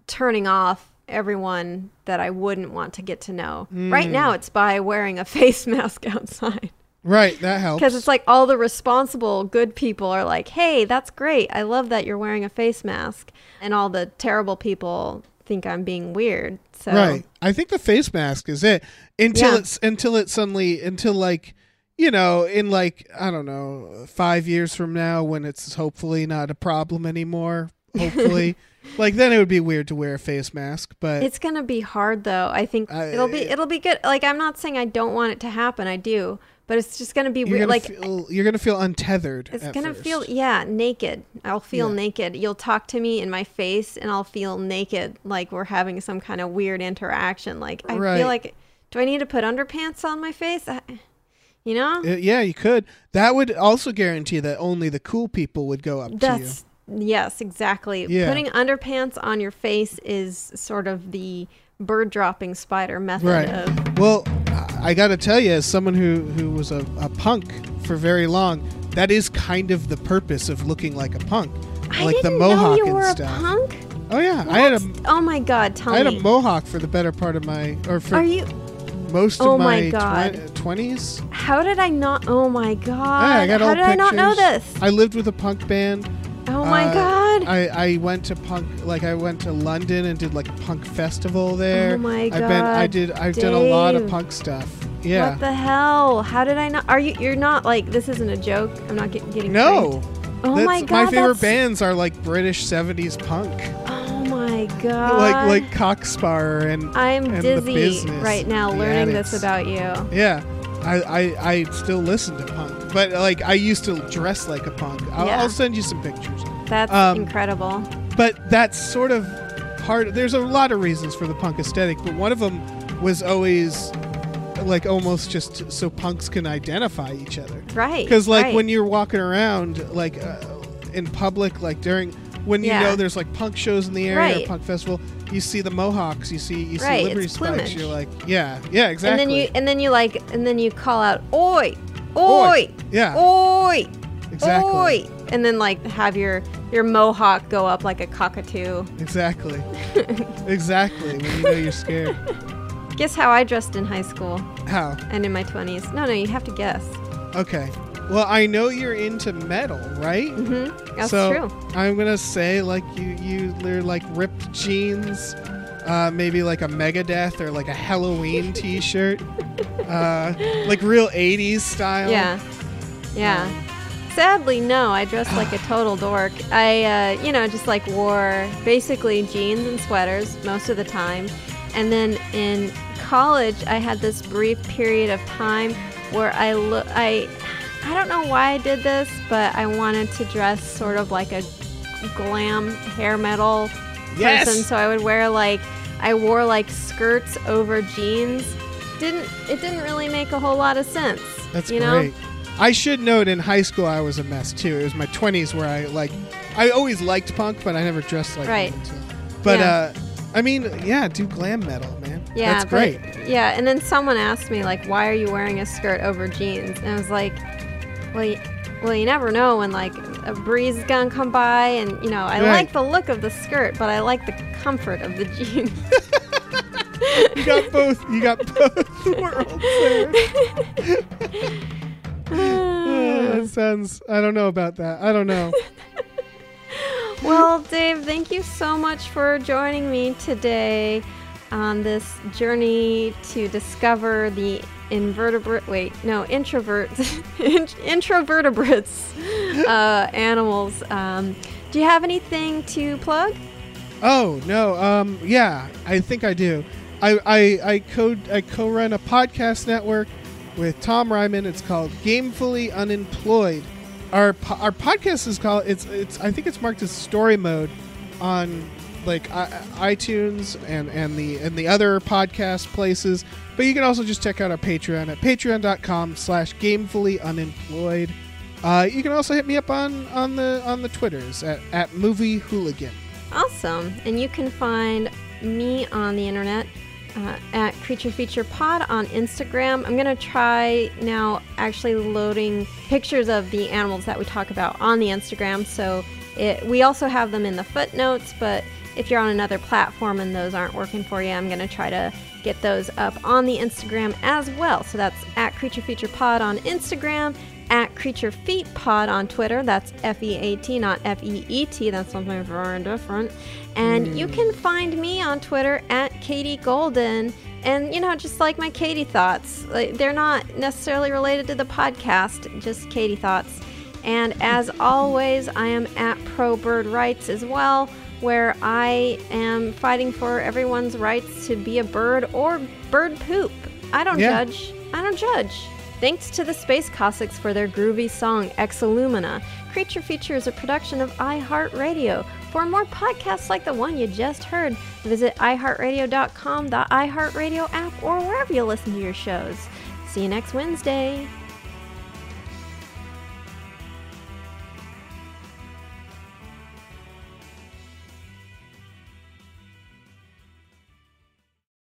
turning 0.08 0.48
off 0.48 0.92
everyone 1.08 1.90
that 2.06 2.20
I 2.20 2.30
wouldn't 2.30 2.72
want 2.72 2.94
to 2.94 3.02
get 3.02 3.20
to 3.22 3.34
know? 3.34 3.68
Right 3.72 4.08
mm. 4.08 4.12
now, 4.12 4.32
it's 4.32 4.50
by 4.50 4.80
wearing 4.80 5.20
a 5.20 5.26
face 5.26 5.68
mask 5.68 6.06
outside. 6.08 6.72
Right. 7.04 7.38
That 7.42 7.60
helps. 7.60 7.82
Because 7.82 7.96
it's 7.96 8.08
like 8.08 8.24
all 8.28 8.46
the 8.46 8.58
responsible, 8.58 9.44
good 9.44 9.76
people 9.76 10.08
are 10.08 10.24
like, 10.24 10.48
hey, 10.48 10.86
that's 10.86 11.10
great. 11.10 11.50
I 11.52 11.64
love 11.64 11.90
that 11.90 12.06
you're 12.06 12.18
wearing 12.18 12.46
a 12.46 12.50
face 12.50 12.86
mask. 12.86 13.32
And 13.62 13.74
all 13.74 13.90
the 13.90 14.06
terrible 14.18 14.56
people 14.56 15.24
think 15.46 15.66
I'm 15.66 15.84
being 15.84 16.14
weird. 16.14 16.60
So, 16.80 16.92
Right. 16.92 17.26
I 17.42 17.54
think 17.54 17.70
the 17.70 17.80
face 17.80 18.14
mask 18.14 18.50
is 18.50 18.64
it 18.64 18.84
until 19.20 19.54
Yeah. 19.54 19.58
it's 19.60 19.80
until 19.84 20.16
it 20.16 20.30
suddenly 20.30 20.82
until 20.82 21.14
like 21.14 21.54
you 21.98 22.12
know 22.12 22.44
in 22.44 22.70
like 22.70 23.10
I 23.20 23.30
don't 23.32 23.46
know 23.46 24.06
five 24.08 24.48
years 24.48 24.76
from 24.76 24.94
now 24.94 25.24
when 25.24 25.46
it's 25.46 25.76
hopefully 25.76 26.26
not 26.26 26.50
a 26.52 26.56
problem 26.56 27.06
anymore. 27.06 27.70
hopefully. 27.98 28.56
like 28.98 29.14
then 29.16 29.32
it 29.32 29.38
would 29.38 29.48
be 29.48 29.60
weird 29.62 29.88
to 29.88 29.96
wear 29.96 30.16
a 30.16 30.20
face 30.20 30.54
mask, 30.54 30.94
but 31.00 31.24
It's 31.24 31.40
gonna 31.40 31.64
be 31.64 31.80
hard 31.82 32.24
though. 32.24 32.50
I 32.52 32.66
think 32.66 32.92
I- 32.92 33.12
it'll 33.14 33.28
be 33.28 33.40
it'll 33.42 33.66
be 33.66 33.80
good. 33.80 34.00
Like 34.04 34.24
I'm 34.24 34.38
not 34.38 34.58
saying 34.58 34.78
I 34.78 34.86
don't 34.86 35.14
want 35.14 35.32
it 35.32 35.40
to 35.42 35.50
happen. 35.50 35.88
I 35.88 35.96
do, 35.98 36.40
but 36.68 36.78
it's 36.78 36.98
just 36.98 37.14
gonna 37.16 37.30
be 37.30 37.42
you're 37.42 37.50
weird. 37.50 37.60
gonna 37.62 37.70
Like 37.70 37.84
feel, 37.86 38.28
you're 38.32 38.46
gonna 38.46 38.58
feel 38.58 38.80
untethered. 38.80 39.50
it's 39.54 39.68
gonna 39.70 39.94
first. 39.94 40.04
feel 40.04 40.24
yeah 40.26 40.64
naked. 40.68 41.24
I'll 41.44 41.60
feel 41.60 41.90
Yeah. 41.90 41.96
naked. 41.96 42.36
You'll 42.36 42.56
talk 42.56 42.88
to 42.88 43.00
me 43.00 43.20
in 43.22 43.30
my 43.30 43.44
face, 43.44 43.98
and 43.98 44.10
I'll 44.12 44.24
feel 44.24 44.58
naked. 44.58 45.18
Like 45.24 45.52
we're 45.52 45.66
having 45.66 46.00
some 46.02 46.20
kind 46.22 46.40
of 46.42 46.50
weird 46.52 46.82
interaction. 46.82 47.60
Like 47.60 47.82
I 47.90 47.98
Right. 47.98 48.18
feel 48.18 48.28
like 48.28 48.56
do 48.92 49.00
I 49.00 49.06
need 49.06 49.20
to 49.20 49.26
put 49.26 49.44
underpants 49.44 50.04
on 50.06 50.22
my 50.22 50.32
face? 50.32 50.68
I, 50.68 50.82
you 51.66 51.74
know. 51.76 52.02
Uh, 52.04 52.16
yeah, 52.18 52.42
you 52.42 52.54
could. 52.54 52.86
That 53.14 53.36
would 53.36 53.52
also 53.52 53.92
guarantee 53.92 54.40
that 54.42 54.58
only 54.60 54.90
the 54.90 55.00
cool 55.00 55.28
people 55.28 55.66
would 55.68 55.82
go 55.82 56.02
up 56.02 56.20
to 56.20 56.38
you. 56.38 56.48
Yes, 57.08 57.40
exactly. 57.40 58.06
Yeah. 58.08 58.28
Putting 58.28 58.48
underpants 58.48 59.18
on 59.24 59.40
your 59.40 59.52
face 59.52 59.98
is 60.04 60.52
sort 60.56 60.86
of 60.88 61.12
the 61.14 61.48
bird 61.84 62.10
dropping 62.10 62.56
spider 62.56 63.00
method 63.00 63.28
Right. 63.28 63.50
of 63.50 64.00
Well, 64.00 64.24
I- 64.82 64.94
got 64.94 65.08
to 65.10 65.18
tell 65.18 65.40
you, 65.40 65.52
as 65.52 65.66
someone 65.66 65.94
who 65.94 66.22
who 66.38 66.50
was 66.52 66.72
a, 66.72 66.86
a 67.00 67.10
punk 67.10 67.52
for 67.86 67.96
very 67.96 68.28
long, 68.28 68.62
that 68.92 69.12
is 69.12 69.30
kind 69.30 69.72
of 69.72 69.88
the 69.90 69.98
purpose 69.98 70.50
of 70.50 70.66
looking 70.68 70.96
like 70.96 71.16
a 71.16 71.20
punk, 71.26 71.52
I 71.92 72.04
like 72.06 72.22
the 72.22 72.32
mohawk 72.32 72.72
know 72.72 72.76
you 72.78 72.86
and 72.86 72.94
were 72.96 73.12
stuff. 73.12 73.40
a 73.40 73.42
punk. 73.44 73.78
Oh 74.12 74.20
yeah, 74.20 74.46
I 74.50 74.60
had 74.60 74.74
a 74.74 74.82
oh 75.06 75.22
my 75.22 75.40
god, 75.40 75.76
tell 75.76 75.94
I 75.94 75.98
had 75.98 76.08
a 76.08 76.20
mohawk 76.20 76.66
for 76.66 76.78
the 76.80 76.88
better 76.88 77.12
part 77.12 77.36
of 77.36 77.46
my 77.46 77.78
or 77.88 78.00
for 78.00 78.16
Are 78.16 78.24
you 78.24 78.46
most 79.12 79.42
Oh 79.42 79.54
of 79.54 79.60
my 79.60 79.82
my 79.84 79.90
God. 79.90 80.56
twenties. 80.56 81.22
How 81.32 81.62
did 81.64 81.80
I 81.80 81.90
not? 81.90 82.28
Oh 82.28 82.50
my 82.50 82.74
god! 82.76 83.24
Yeah, 83.24 83.42
I 83.42 83.48
got 83.48 83.62
How 83.62 83.68
old 83.70 83.78
did 83.78 83.86
I 83.86 83.96
not 83.96 84.16
know 84.16 84.34
this? 84.36 84.64
I 84.82 84.90
lived 84.90 85.14
with 85.16 85.28
a 85.28 85.32
punk 85.32 85.68
band. 85.68 86.10
Oh 86.48 86.66
my 86.66 86.86
Uh, 86.86 86.94
god! 86.94 87.44
I, 87.48 87.68
I 87.68 87.98
went 87.98 88.26
to 88.26 88.36
punk 88.36 88.68
like 88.86 89.04
I 89.04 89.14
went 89.14 89.40
to 89.42 89.52
London 89.52 90.06
and 90.06 90.18
did 90.20 90.34
like 90.34 90.50
a 90.50 90.54
punk 90.54 90.86
festival 90.86 91.56
there. 91.56 91.94
Oh 91.96 91.98
my 91.98 92.24
I've 92.26 92.32
been 92.32 92.64
I 92.66 92.88
did 92.88 93.12
I've 93.12 93.36
done 93.36 93.54
a 93.54 93.60
lot 93.60 93.96
of 93.96 94.08
punk 94.10 94.32
stuff. 94.32 94.68
Yeah. 95.02 95.32
What 95.32 95.40
the 95.40 95.54
hell? 95.54 96.22
How 96.24 96.44
did 96.44 96.58
I 96.58 96.70
not? 96.70 96.86
Are 96.90 97.00
you? 97.00 97.16
You're 97.20 97.36
not 97.36 97.66
like 97.66 97.88
this 97.88 98.08
isn't 98.10 98.30
a 98.30 98.38
joke. 98.38 98.72
I'm 98.90 98.96
not 98.96 99.12
get, 99.12 99.30
getting. 99.32 99.52
no. 99.52 100.00
pranked. 100.02 100.08
Oh 100.46 100.56
That's- 100.56 100.66
my 100.66 100.82
god! 100.82 101.06
My 101.06 101.12
favorite 101.12 101.42
bands 101.42 101.82
are 101.82 101.94
like 101.94 102.22
British 102.24 102.66
70s 102.66 103.18
punk. 103.26 103.54
Oh 103.88 104.26
my 104.26 104.66
god! 104.82 105.18
like 105.48 105.64
like 105.64 105.72
Cock 105.72 106.06
Sparrer 106.06 106.68
and 106.68 106.84
I'm 106.98 107.26
and 107.34 107.42
dizzy 107.42 108.06
right 108.20 108.46
now 108.48 108.70
learning 108.72 109.10
Adicts. 109.16 109.32
this 109.32 109.42
about 109.42 109.68
you. 109.68 109.80
Yeah. 110.16 110.44
I, 110.84 111.02
I, 111.02 111.52
I 111.52 111.64
still 111.72 112.00
listen 112.00 112.36
to 112.36 112.46
punk, 112.46 112.73
but 112.94 113.12
like 113.12 113.42
I 113.42 113.54
used 113.54 113.84
to 113.86 113.96
dress 114.10 114.48
like 114.48 114.66
a 114.68 114.72
punk. 114.72 115.02
I'll, 115.12 115.26
Yeah. 115.26 115.42
I'll 115.42 115.50
send 115.50 115.76
you 115.76 115.82
some 115.82 116.02
pictures. 116.02 116.42
That's 116.68 116.92
Um, 116.94 117.18
incredible. 117.18 117.84
But 118.16 118.50
that's 118.50 118.78
sort 118.80 119.12
of 119.12 119.26
part. 119.80 120.14
There's 120.14 120.34
a 120.34 120.40
lot 120.40 120.72
of 120.72 120.80
reasons 120.82 121.16
for 121.16 121.28
the 121.28 121.34
punk 121.36 121.60
aesthetic, 121.60 121.98
but 122.04 122.14
one 122.14 122.32
of 122.32 122.40
them 122.40 122.62
was 123.02 123.22
always 123.24 123.92
like 124.64 124.86
almost 124.86 125.30
just 125.30 125.70
so 125.72 125.90
punks 125.90 126.30
can 126.30 126.48
identify 126.48 127.12
each 127.14 127.38
other. 127.38 127.62
Right. 127.74 128.06
Because 128.06 128.28
like 128.28 128.46
right. 128.46 128.56
when 128.56 128.70
you're 128.70 128.86
walking 128.86 129.20
around 129.20 129.80
like 129.90 130.24
uh, 130.24 130.38
in 130.94 131.08
public, 131.08 131.62
like 131.62 131.82
during 131.82 132.12
when 132.46 132.64
you 132.64 132.70
Yeah. 132.72 132.84
know 132.84 132.96
there's 132.96 133.16
like 133.18 133.32
punk 133.34 133.58
shows 133.58 133.88
in 133.88 133.94
the 133.94 134.08
area, 134.08 134.18
Right. 134.20 134.44
or 134.46 134.48
punk 134.48 134.64
festival, 134.64 135.02
you 135.32 135.42
see 135.42 135.62
the 135.62 135.72
Mohawks, 135.72 136.32
you 136.32 136.40
see 136.40 136.62
you 136.64 136.78
Right, 136.80 137.00
see 137.00 137.04
Liberty 137.08 137.26
it's 137.26 137.34
Spikes. 137.34 137.74
You're 137.74 137.88
like, 137.92 138.10
yeah, 138.28 138.60
yeah, 138.72 138.90
exactly. 138.90 139.22
And 139.22 139.30
then 139.32 139.38
you 139.38 139.50
and 139.56 139.68
then 139.68 139.80
you 139.80 139.90
like 139.90 140.22
and 140.34 140.46
then 140.48 140.60
you 140.60 140.70
call 140.72 141.02
out 141.02 141.22
oi, 141.34 141.74
oi, 142.18 142.70
Yeah. 142.92 143.16
oi, 143.18 143.88
Exactly. 144.32 144.72
oi, 144.72 145.08
and 145.30 145.44
then 145.46 145.60
like 145.60 145.84
have 145.86 146.16
your 146.18 146.42
your 146.72 146.84
mohawk 146.84 147.48
go 147.50 147.66
up 147.68 147.84
like 147.84 148.00
a 148.02 148.08
cockatoo. 148.08 148.84
Exactly. 149.00 149.62
exactly. 150.48 151.18
When 151.18 151.26
you 151.38 151.44
know 151.44 151.50
you're 151.52 151.72
scared. 151.72 152.16
Guess 152.98 153.16
how 153.16 153.30
I 153.32 153.44
dressed 153.44 153.76
in 153.76 153.86
high 153.86 154.04
school 154.04 154.38
How? 154.68 154.96
and 155.10 155.26
in 155.26 155.32
my 155.34 155.44
twenties? 155.44 155.92
No, 155.94 156.06
no, 156.06 156.14
you 156.14 156.28
have 156.28 156.44
to 156.44 156.52
guess. 156.52 156.86
Okay. 157.36 157.70
Well, 158.10 158.26
I 158.28 158.46
know 158.46 158.68
you're 158.68 158.94
into 158.94 159.34
metal, 159.34 159.80
right? 159.98 160.30
Mm-hmm. 160.30 160.96
That's 160.98 161.10
so 161.10 161.32
true. 161.48 161.60
I'm 161.76 161.98
gonna 161.98 162.18
say 162.18 162.62
like 162.62 162.84
you 162.96 163.16
you 163.22 163.52
they're 163.54 163.82
like 163.82 164.04
ripped 164.10 164.52
jeans, 164.52 165.36
uh, 165.86 166.12
maybe 166.12 166.44
like 166.44 166.62
a 166.62 166.68
Megadeth 166.68 167.40
or 167.40 167.52
like 167.52 167.68
a 167.68 167.74
Halloween 167.74 168.54
T-shirt, 168.54 169.22
uh, 169.88 170.34
like 170.66 170.82
real 170.82 171.10
'80s 171.10 171.62
style. 171.62 172.12
Yeah, 172.12 172.40
yeah. 173.16 173.64
Sadly, 174.14 174.60
no. 174.60 174.92
I 174.92 175.06
dressed 175.06 175.34
like 175.34 175.52
a 175.54 175.58
total 175.70 175.96
dork. 175.96 176.32
I, 176.52 176.84
uh, 176.84 177.24
you 177.24 177.32
know, 177.32 177.48
just 177.48 177.68
like 177.68 177.86
wore 177.88 178.48
basically 178.64 179.24
jeans 179.24 179.66
and 179.66 179.80
sweaters 179.80 180.44
most 180.44 180.70
of 180.70 180.78
the 180.78 180.84
time. 180.84 181.28
And 181.74 181.92
then 181.92 182.18
in 182.34 182.72
college, 183.00 183.56
I 183.66 183.78
had 183.78 184.00
this 184.00 184.22
brief 184.22 184.62
period 184.68 185.10
of 185.10 185.20
time 185.22 185.74
where 186.12 186.32
I 186.34 186.54
look. 186.54 186.86
I, 186.92 187.28
I 187.84 187.94
don't 187.94 188.08
know 188.08 188.26
why 188.28 188.52
I 188.52 188.58
did 188.60 188.84
this, 188.84 189.10
but 189.30 189.54
I 189.56 189.66
wanted 189.66 190.12
to 190.14 190.26
dress 190.26 190.64
sort 190.64 190.98
of 190.98 191.12
like 191.12 191.32
a 191.32 191.42
glam 192.16 192.72
hair 192.76 193.18
metal 193.18 193.70
Yes! 194.18 194.46
person. 194.46 194.64
So 194.64 194.76
I 194.76 194.88
would 194.88 195.02
wear 195.02 195.30
like 195.30 195.62
I 196.00 196.14
wore 196.14 196.44
like 196.46 196.70
skirts 196.70 197.38
over 197.48 197.82
jeans. 197.82 198.44
Didn't 199.00 199.28
it 199.50 199.60
didn't 199.62 199.82
really 199.84 200.10
make 200.10 200.32
a 200.32 200.40
whole 200.40 200.58
lot 200.58 200.78
of 200.78 200.86
sense. 200.86 201.22
That's 201.52 201.70
you 201.72 201.80
know? 201.80 202.00
great. 202.00 202.14
I 202.60 202.72
should 202.72 203.00
note 203.00 203.28
in 203.28 203.40
high 203.40 203.64
school 203.64 203.86
I 203.88 204.00
was 204.02 204.20
a 204.20 204.24
mess 204.24 204.54
too. 204.54 204.78
It 204.80 204.84
was 204.84 204.96
my 204.96 205.08
20s 205.08 205.54
where 205.54 205.68
I 205.68 205.86
like 205.86 206.12
I 206.56 206.70
always 206.70 207.02
liked 207.02 207.36
punk, 207.36 207.64
but 207.64 207.76
I 207.76 207.84
never 207.84 208.02
dressed 208.02 208.38
like 208.38 208.48
Right. 208.48 208.74
until. 208.74 208.96
But 209.44 209.60
Yeah. 209.60 209.66
uh, 209.72 209.94
I 210.36 210.42
mean, 210.42 210.64
yeah, 210.84 211.08
do 211.08 211.26
glam 211.28 211.60
metal, 211.62 211.96
man. 212.02 212.24
Yeah, 212.36 212.54
that's 212.54 212.66
but- 212.66 212.70
great. 212.70 213.28
yeah, 213.28 213.52
and 213.58 213.68
then 213.68 213.80
someone 213.82 214.18
asked 214.18 214.50
me 214.50 214.64
like, 214.64 214.86
"Why 214.88 215.08
are 215.08 215.14
you 215.14 215.32
wearing 215.32 215.60
a 215.60 215.66
skirt 215.66 216.02
over 216.02 216.28
jeans?" 216.28 216.80
And 216.80 216.88
I 216.90 216.94
was 216.96 217.10
like, 217.12 217.34
"Well, 218.16 218.36
well, 218.84 218.94
you 218.94 219.06
never 219.06 219.32
know 219.32 219.58
when 219.58 219.72
like 219.72 219.96
a 220.26 220.34
breeze 220.34 220.78
is 220.78 220.84
gonna 220.84 221.10
come 221.10 221.32
by, 221.32 221.68
and 221.68 222.04
you 222.04 222.10
know, 222.10 222.24
I 222.26 222.40
Right. 222.42 222.50
like 222.52 222.74
the 222.74 222.82
look 222.84 223.10
of 223.10 223.22
the 223.22 223.30
skirt, 223.30 223.78
but 223.80 223.90
I 223.90 224.00
like 224.02 224.26
the 224.26 224.34
comfort 224.62 225.02
of 225.02 225.18
the 225.18 225.26
jeans." 225.26 225.72
You 227.36 227.46
got 227.46 227.72
both. 227.72 228.02
You 228.10 228.22
got 228.22 228.38
both 228.56 229.06
worlds 229.20 229.62
there. 229.62 230.12
Uh, 232.32 232.32
that 232.32 233.50
sounds. 233.52 234.02
I 234.08 234.22
don't 234.22 234.34
know 234.34 234.48
about 234.48 234.78
that. 234.78 235.02
I 235.02 235.12
don't 235.12 235.28
know. 235.28 235.52
well, 237.24 237.60
Dave, 237.60 238.04
thank 238.06 238.32
you 238.32 238.42
so 238.42 238.78
much 238.78 239.10
for 239.10 239.38
joining 239.40 239.92
me 239.92 240.14
today 240.20 241.04
on 241.52 241.84
this 241.84 242.18
journey 242.34 243.14
to 243.32 243.48
discover 243.50 244.30
the 244.32 244.62
invertebrate. 244.94 245.68
Wait, 245.68 246.04
no, 246.04 246.24
introverts, 246.26 247.00
int- 247.40 247.78
introvertebrates, 247.80 249.14
uh, 249.68 250.10
animals. 250.14 250.84
Um, 250.90 251.36
do 251.72 251.80
you 251.80 251.86
have 251.86 252.04
anything 252.04 252.64
to 252.64 252.98
plug? 252.98 253.36
Oh 254.02 254.42
no. 254.46 254.76
Um. 254.76 255.20
Yeah. 255.24 255.68
I 255.86 256.00
think 256.00 256.24
I 256.24 256.34
do. 256.34 256.64
I 257.02 257.20
I 257.26 257.60
I 257.74 257.80
co 257.80 258.16
I 258.32 258.42
co-run 258.42 258.94
a 258.94 259.00
podcast 259.00 259.66
network 259.68 260.08
with 260.58 260.80
Tom 260.82 261.12
Ryman. 261.12 261.46
It's 261.46 261.62
called 261.62 261.90
Gamefully 262.04 262.74
Unemployed. 262.74 263.64
Our 264.12 264.34
po- 264.34 264.56
our 264.56 264.72
podcast 264.72 265.28
is 265.28 265.40
called. 265.40 265.64
It's 265.66 265.86
it's. 265.86 266.20
I 266.20 266.32
think 266.32 266.48
it's 266.48 266.62
marked 266.62 266.84
as 266.84 266.92
story 266.92 267.38
mode 267.38 267.70
on 268.22 268.70
like 269.06 269.30
iTunes 269.30 270.58
and 270.68 270.90
and 270.90 271.16
the 271.18 271.38
and 271.38 271.56
the 271.56 271.68
other 271.68 272.00
podcast 272.00 272.68
places. 272.68 273.26
But 273.56 273.66
you 273.66 273.74
can 273.74 273.84
also 273.84 274.04
just 274.04 274.24
check 274.24 274.42
out 274.42 274.52
our 274.52 274.58
Patreon 274.58 275.10
at 275.10 275.20
patreon.com 275.20 276.16
slash 276.16 276.56
gamefully 276.56 277.22
unemployed. 277.22 278.10
Uh, 278.64 278.88
you 278.90 279.04
can 279.04 279.12
also 279.12 279.34
hit 279.34 279.46
me 279.46 279.58
up 279.58 279.70
on, 279.70 280.08
on 280.08 280.36
the 280.36 280.62
on 280.66 280.82
the 280.82 280.90
Twitters 280.90 281.44
at, 281.44 281.60
at 281.72 281.94
movie 281.94 282.38
hooligan. 282.38 282.94
Awesome. 283.32 283.94
And 284.06 284.20
you 284.20 284.30
can 284.30 284.50
find 284.50 285.10
me 285.42 285.86
on 285.88 286.16
the 286.16 286.28
internet 286.28 286.68
uh, 287.16 287.38
at 287.52 287.74
Creature 287.76 288.12
Feature 288.12 288.44
Pod 288.44 288.86
on 288.90 289.06
Instagram. 289.08 289.86
I'm 289.86 289.96
going 289.96 290.06
to 290.06 290.16
try 290.16 290.90
now 291.02 291.42
actually 291.58 291.96
loading 291.96 292.66
pictures 292.88 293.30
of 293.30 293.50
the 293.52 293.70
animals 293.70 294.06
that 294.06 294.18
we 294.18 294.26
talk 294.26 294.50
about 294.50 294.80
on 294.80 295.00
the 295.00 295.08
Instagram. 295.08 295.66
So 295.66 296.04
it, 296.38 296.66
we 296.66 296.82
also 296.82 297.08
have 297.08 297.32
them 297.32 297.46
in 297.46 297.56
the 297.56 297.64
footnotes, 297.64 298.34
but 298.40 298.64
if 298.96 299.10
you're 299.10 299.20
on 299.20 299.30
another 299.30 299.58
platform 299.58 300.20
and 300.20 300.36
those 300.36 300.54
aren't 300.54 300.74
working 300.74 301.04
for 301.04 301.22
you, 301.22 301.32
I'm 301.32 301.48
going 301.48 301.60
to 301.60 301.68
try 301.68 301.90
to 301.90 302.14
get 302.44 302.62
those 302.62 302.90
up 302.98 303.14
on 303.24 303.46
the 303.46 303.58
Instagram 303.58 304.16
as 304.22 304.50
well. 304.52 304.84
So 304.84 304.98
that's 304.98 305.26
at 305.36 305.56
Creature 305.56 305.82
Feature 305.82 306.08
Pod 306.10 306.42
on 306.42 306.58
Instagram, 306.60 307.36
at 307.70 307.96
Creature 307.96 308.32
Feet 308.32 308.72
Pod 308.74 309.10
on 309.10 309.28
Twitter. 309.28 309.64
That's 309.64 309.94
F 310.04 310.22
E 310.22 310.36
A 310.36 310.56
T, 310.58 310.80
not 310.80 311.00
F 311.06 311.24
E 311.24 311.46
E 311.48 311.66
T. 311.66 311.90
That's 311.90 312.12
something 312.12 312.44
very 312.44 312.84
different. 312.84 313.32
And 313.76 314.18
you 314.18 314.28
hmm. 314.28 314.34
can 314.34 314.54
find 314.54 314.98
me 314.98 315.22
on 315.22 315.40
Twitter 315.40 315.82
at 315.90 316.12
Katie 316.22 316.58
Golden. 316.58 317.34
And 317.64 317.94
you 317.94 318.02
know, 318.02 318.16
just 318.16 318.40
like 318.40 318.58
my 318.58 318.70
Katie 318.70 319.06
thoughts, 319.06 319.66
like, 319.68 319.94
they're 319.96 320.14
not 320.14 320.58
necessarily 320.58 321.12
related 321.12 321.48
to 321.48 321.56
the 321.56 321.66
podcast, 321.66 322.62
just 322.62 322.90
Katie 322.90 323.16
thoughts. 323.16 323.62
And 324.04 324.36
as 324.42 324.70
always, 324.80 325.48
I 325.48 325.68
am 325.68 325.88
at 325.98 326.24
Pro 326.26 326.58
Bird 326.58 326.86
Rights 326.86 327.30
as 327.30 327.46
well, 327.46 327.90
where 328.24 328.56
I 328.62 329.20
am 329.30 329.74
fighting 329.74 330.12
for 330.12 330.40
everyone's 330.40 330.98
rights 330.98 331.46
to 331.48 331.56
be 331.56 331.78
a 331.80 331.84
bird 331.84 332.30
or 332.34 332.60
bird 332.90 333.20
poop. 333.22 333.52
I 333.92 334.04
don't 334.04 334.18
Yeah. 334.20 334.44
judge. 334.44 334.74
I 334.94 335.02
don't 335.04 335.18
judge. 335.18 335.68
Thanks 336.00 336.30
to 336.32 336.44
the 336.44 336.54
Space 336.54 336.90
Cossacks 336.90 337.38
for 337.38 337.54
their 337.54 337.68
groovy 337.68 338.10
song 338.10 338.50
Exalumina. 338.58 339.42
Creature 339.72 340.02
Feature 340.02 340.36
is 340.36 340.48
a 340.48 340.52
production 340.52 341.00
of 341.02 341.12
iHeartRadio. 341.18 342.26
For 342.52 342.66
more 342.66 342.86
podcasts 342.86 343.50
like 343.50 343.64
the 343.66 343.74
one 343.74 343.98
you 343.98 344.08
just 344.08 344.44
heard, 344.44 344.74
visit 345.04 345.36
iHeartRadio.com, 345.38 346.68
the 346.68 346.86
iHeartRadio 346.92 347.70
app, 347.74 348.04
or 348.04 348.20
wherever 348.20 348.54
you 348.54 348.64
listen 348.64 348.94
to 348.94 349.00
your 349.00 349.14
shows. 349.14 349.56
See 350.08 350.22
you 350.24 350.30
next 350.30 350.54
Wednesday. 350.54 351.28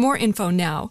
more 0.00 0.16
info 0.16 0.48
now. 0.50 0.88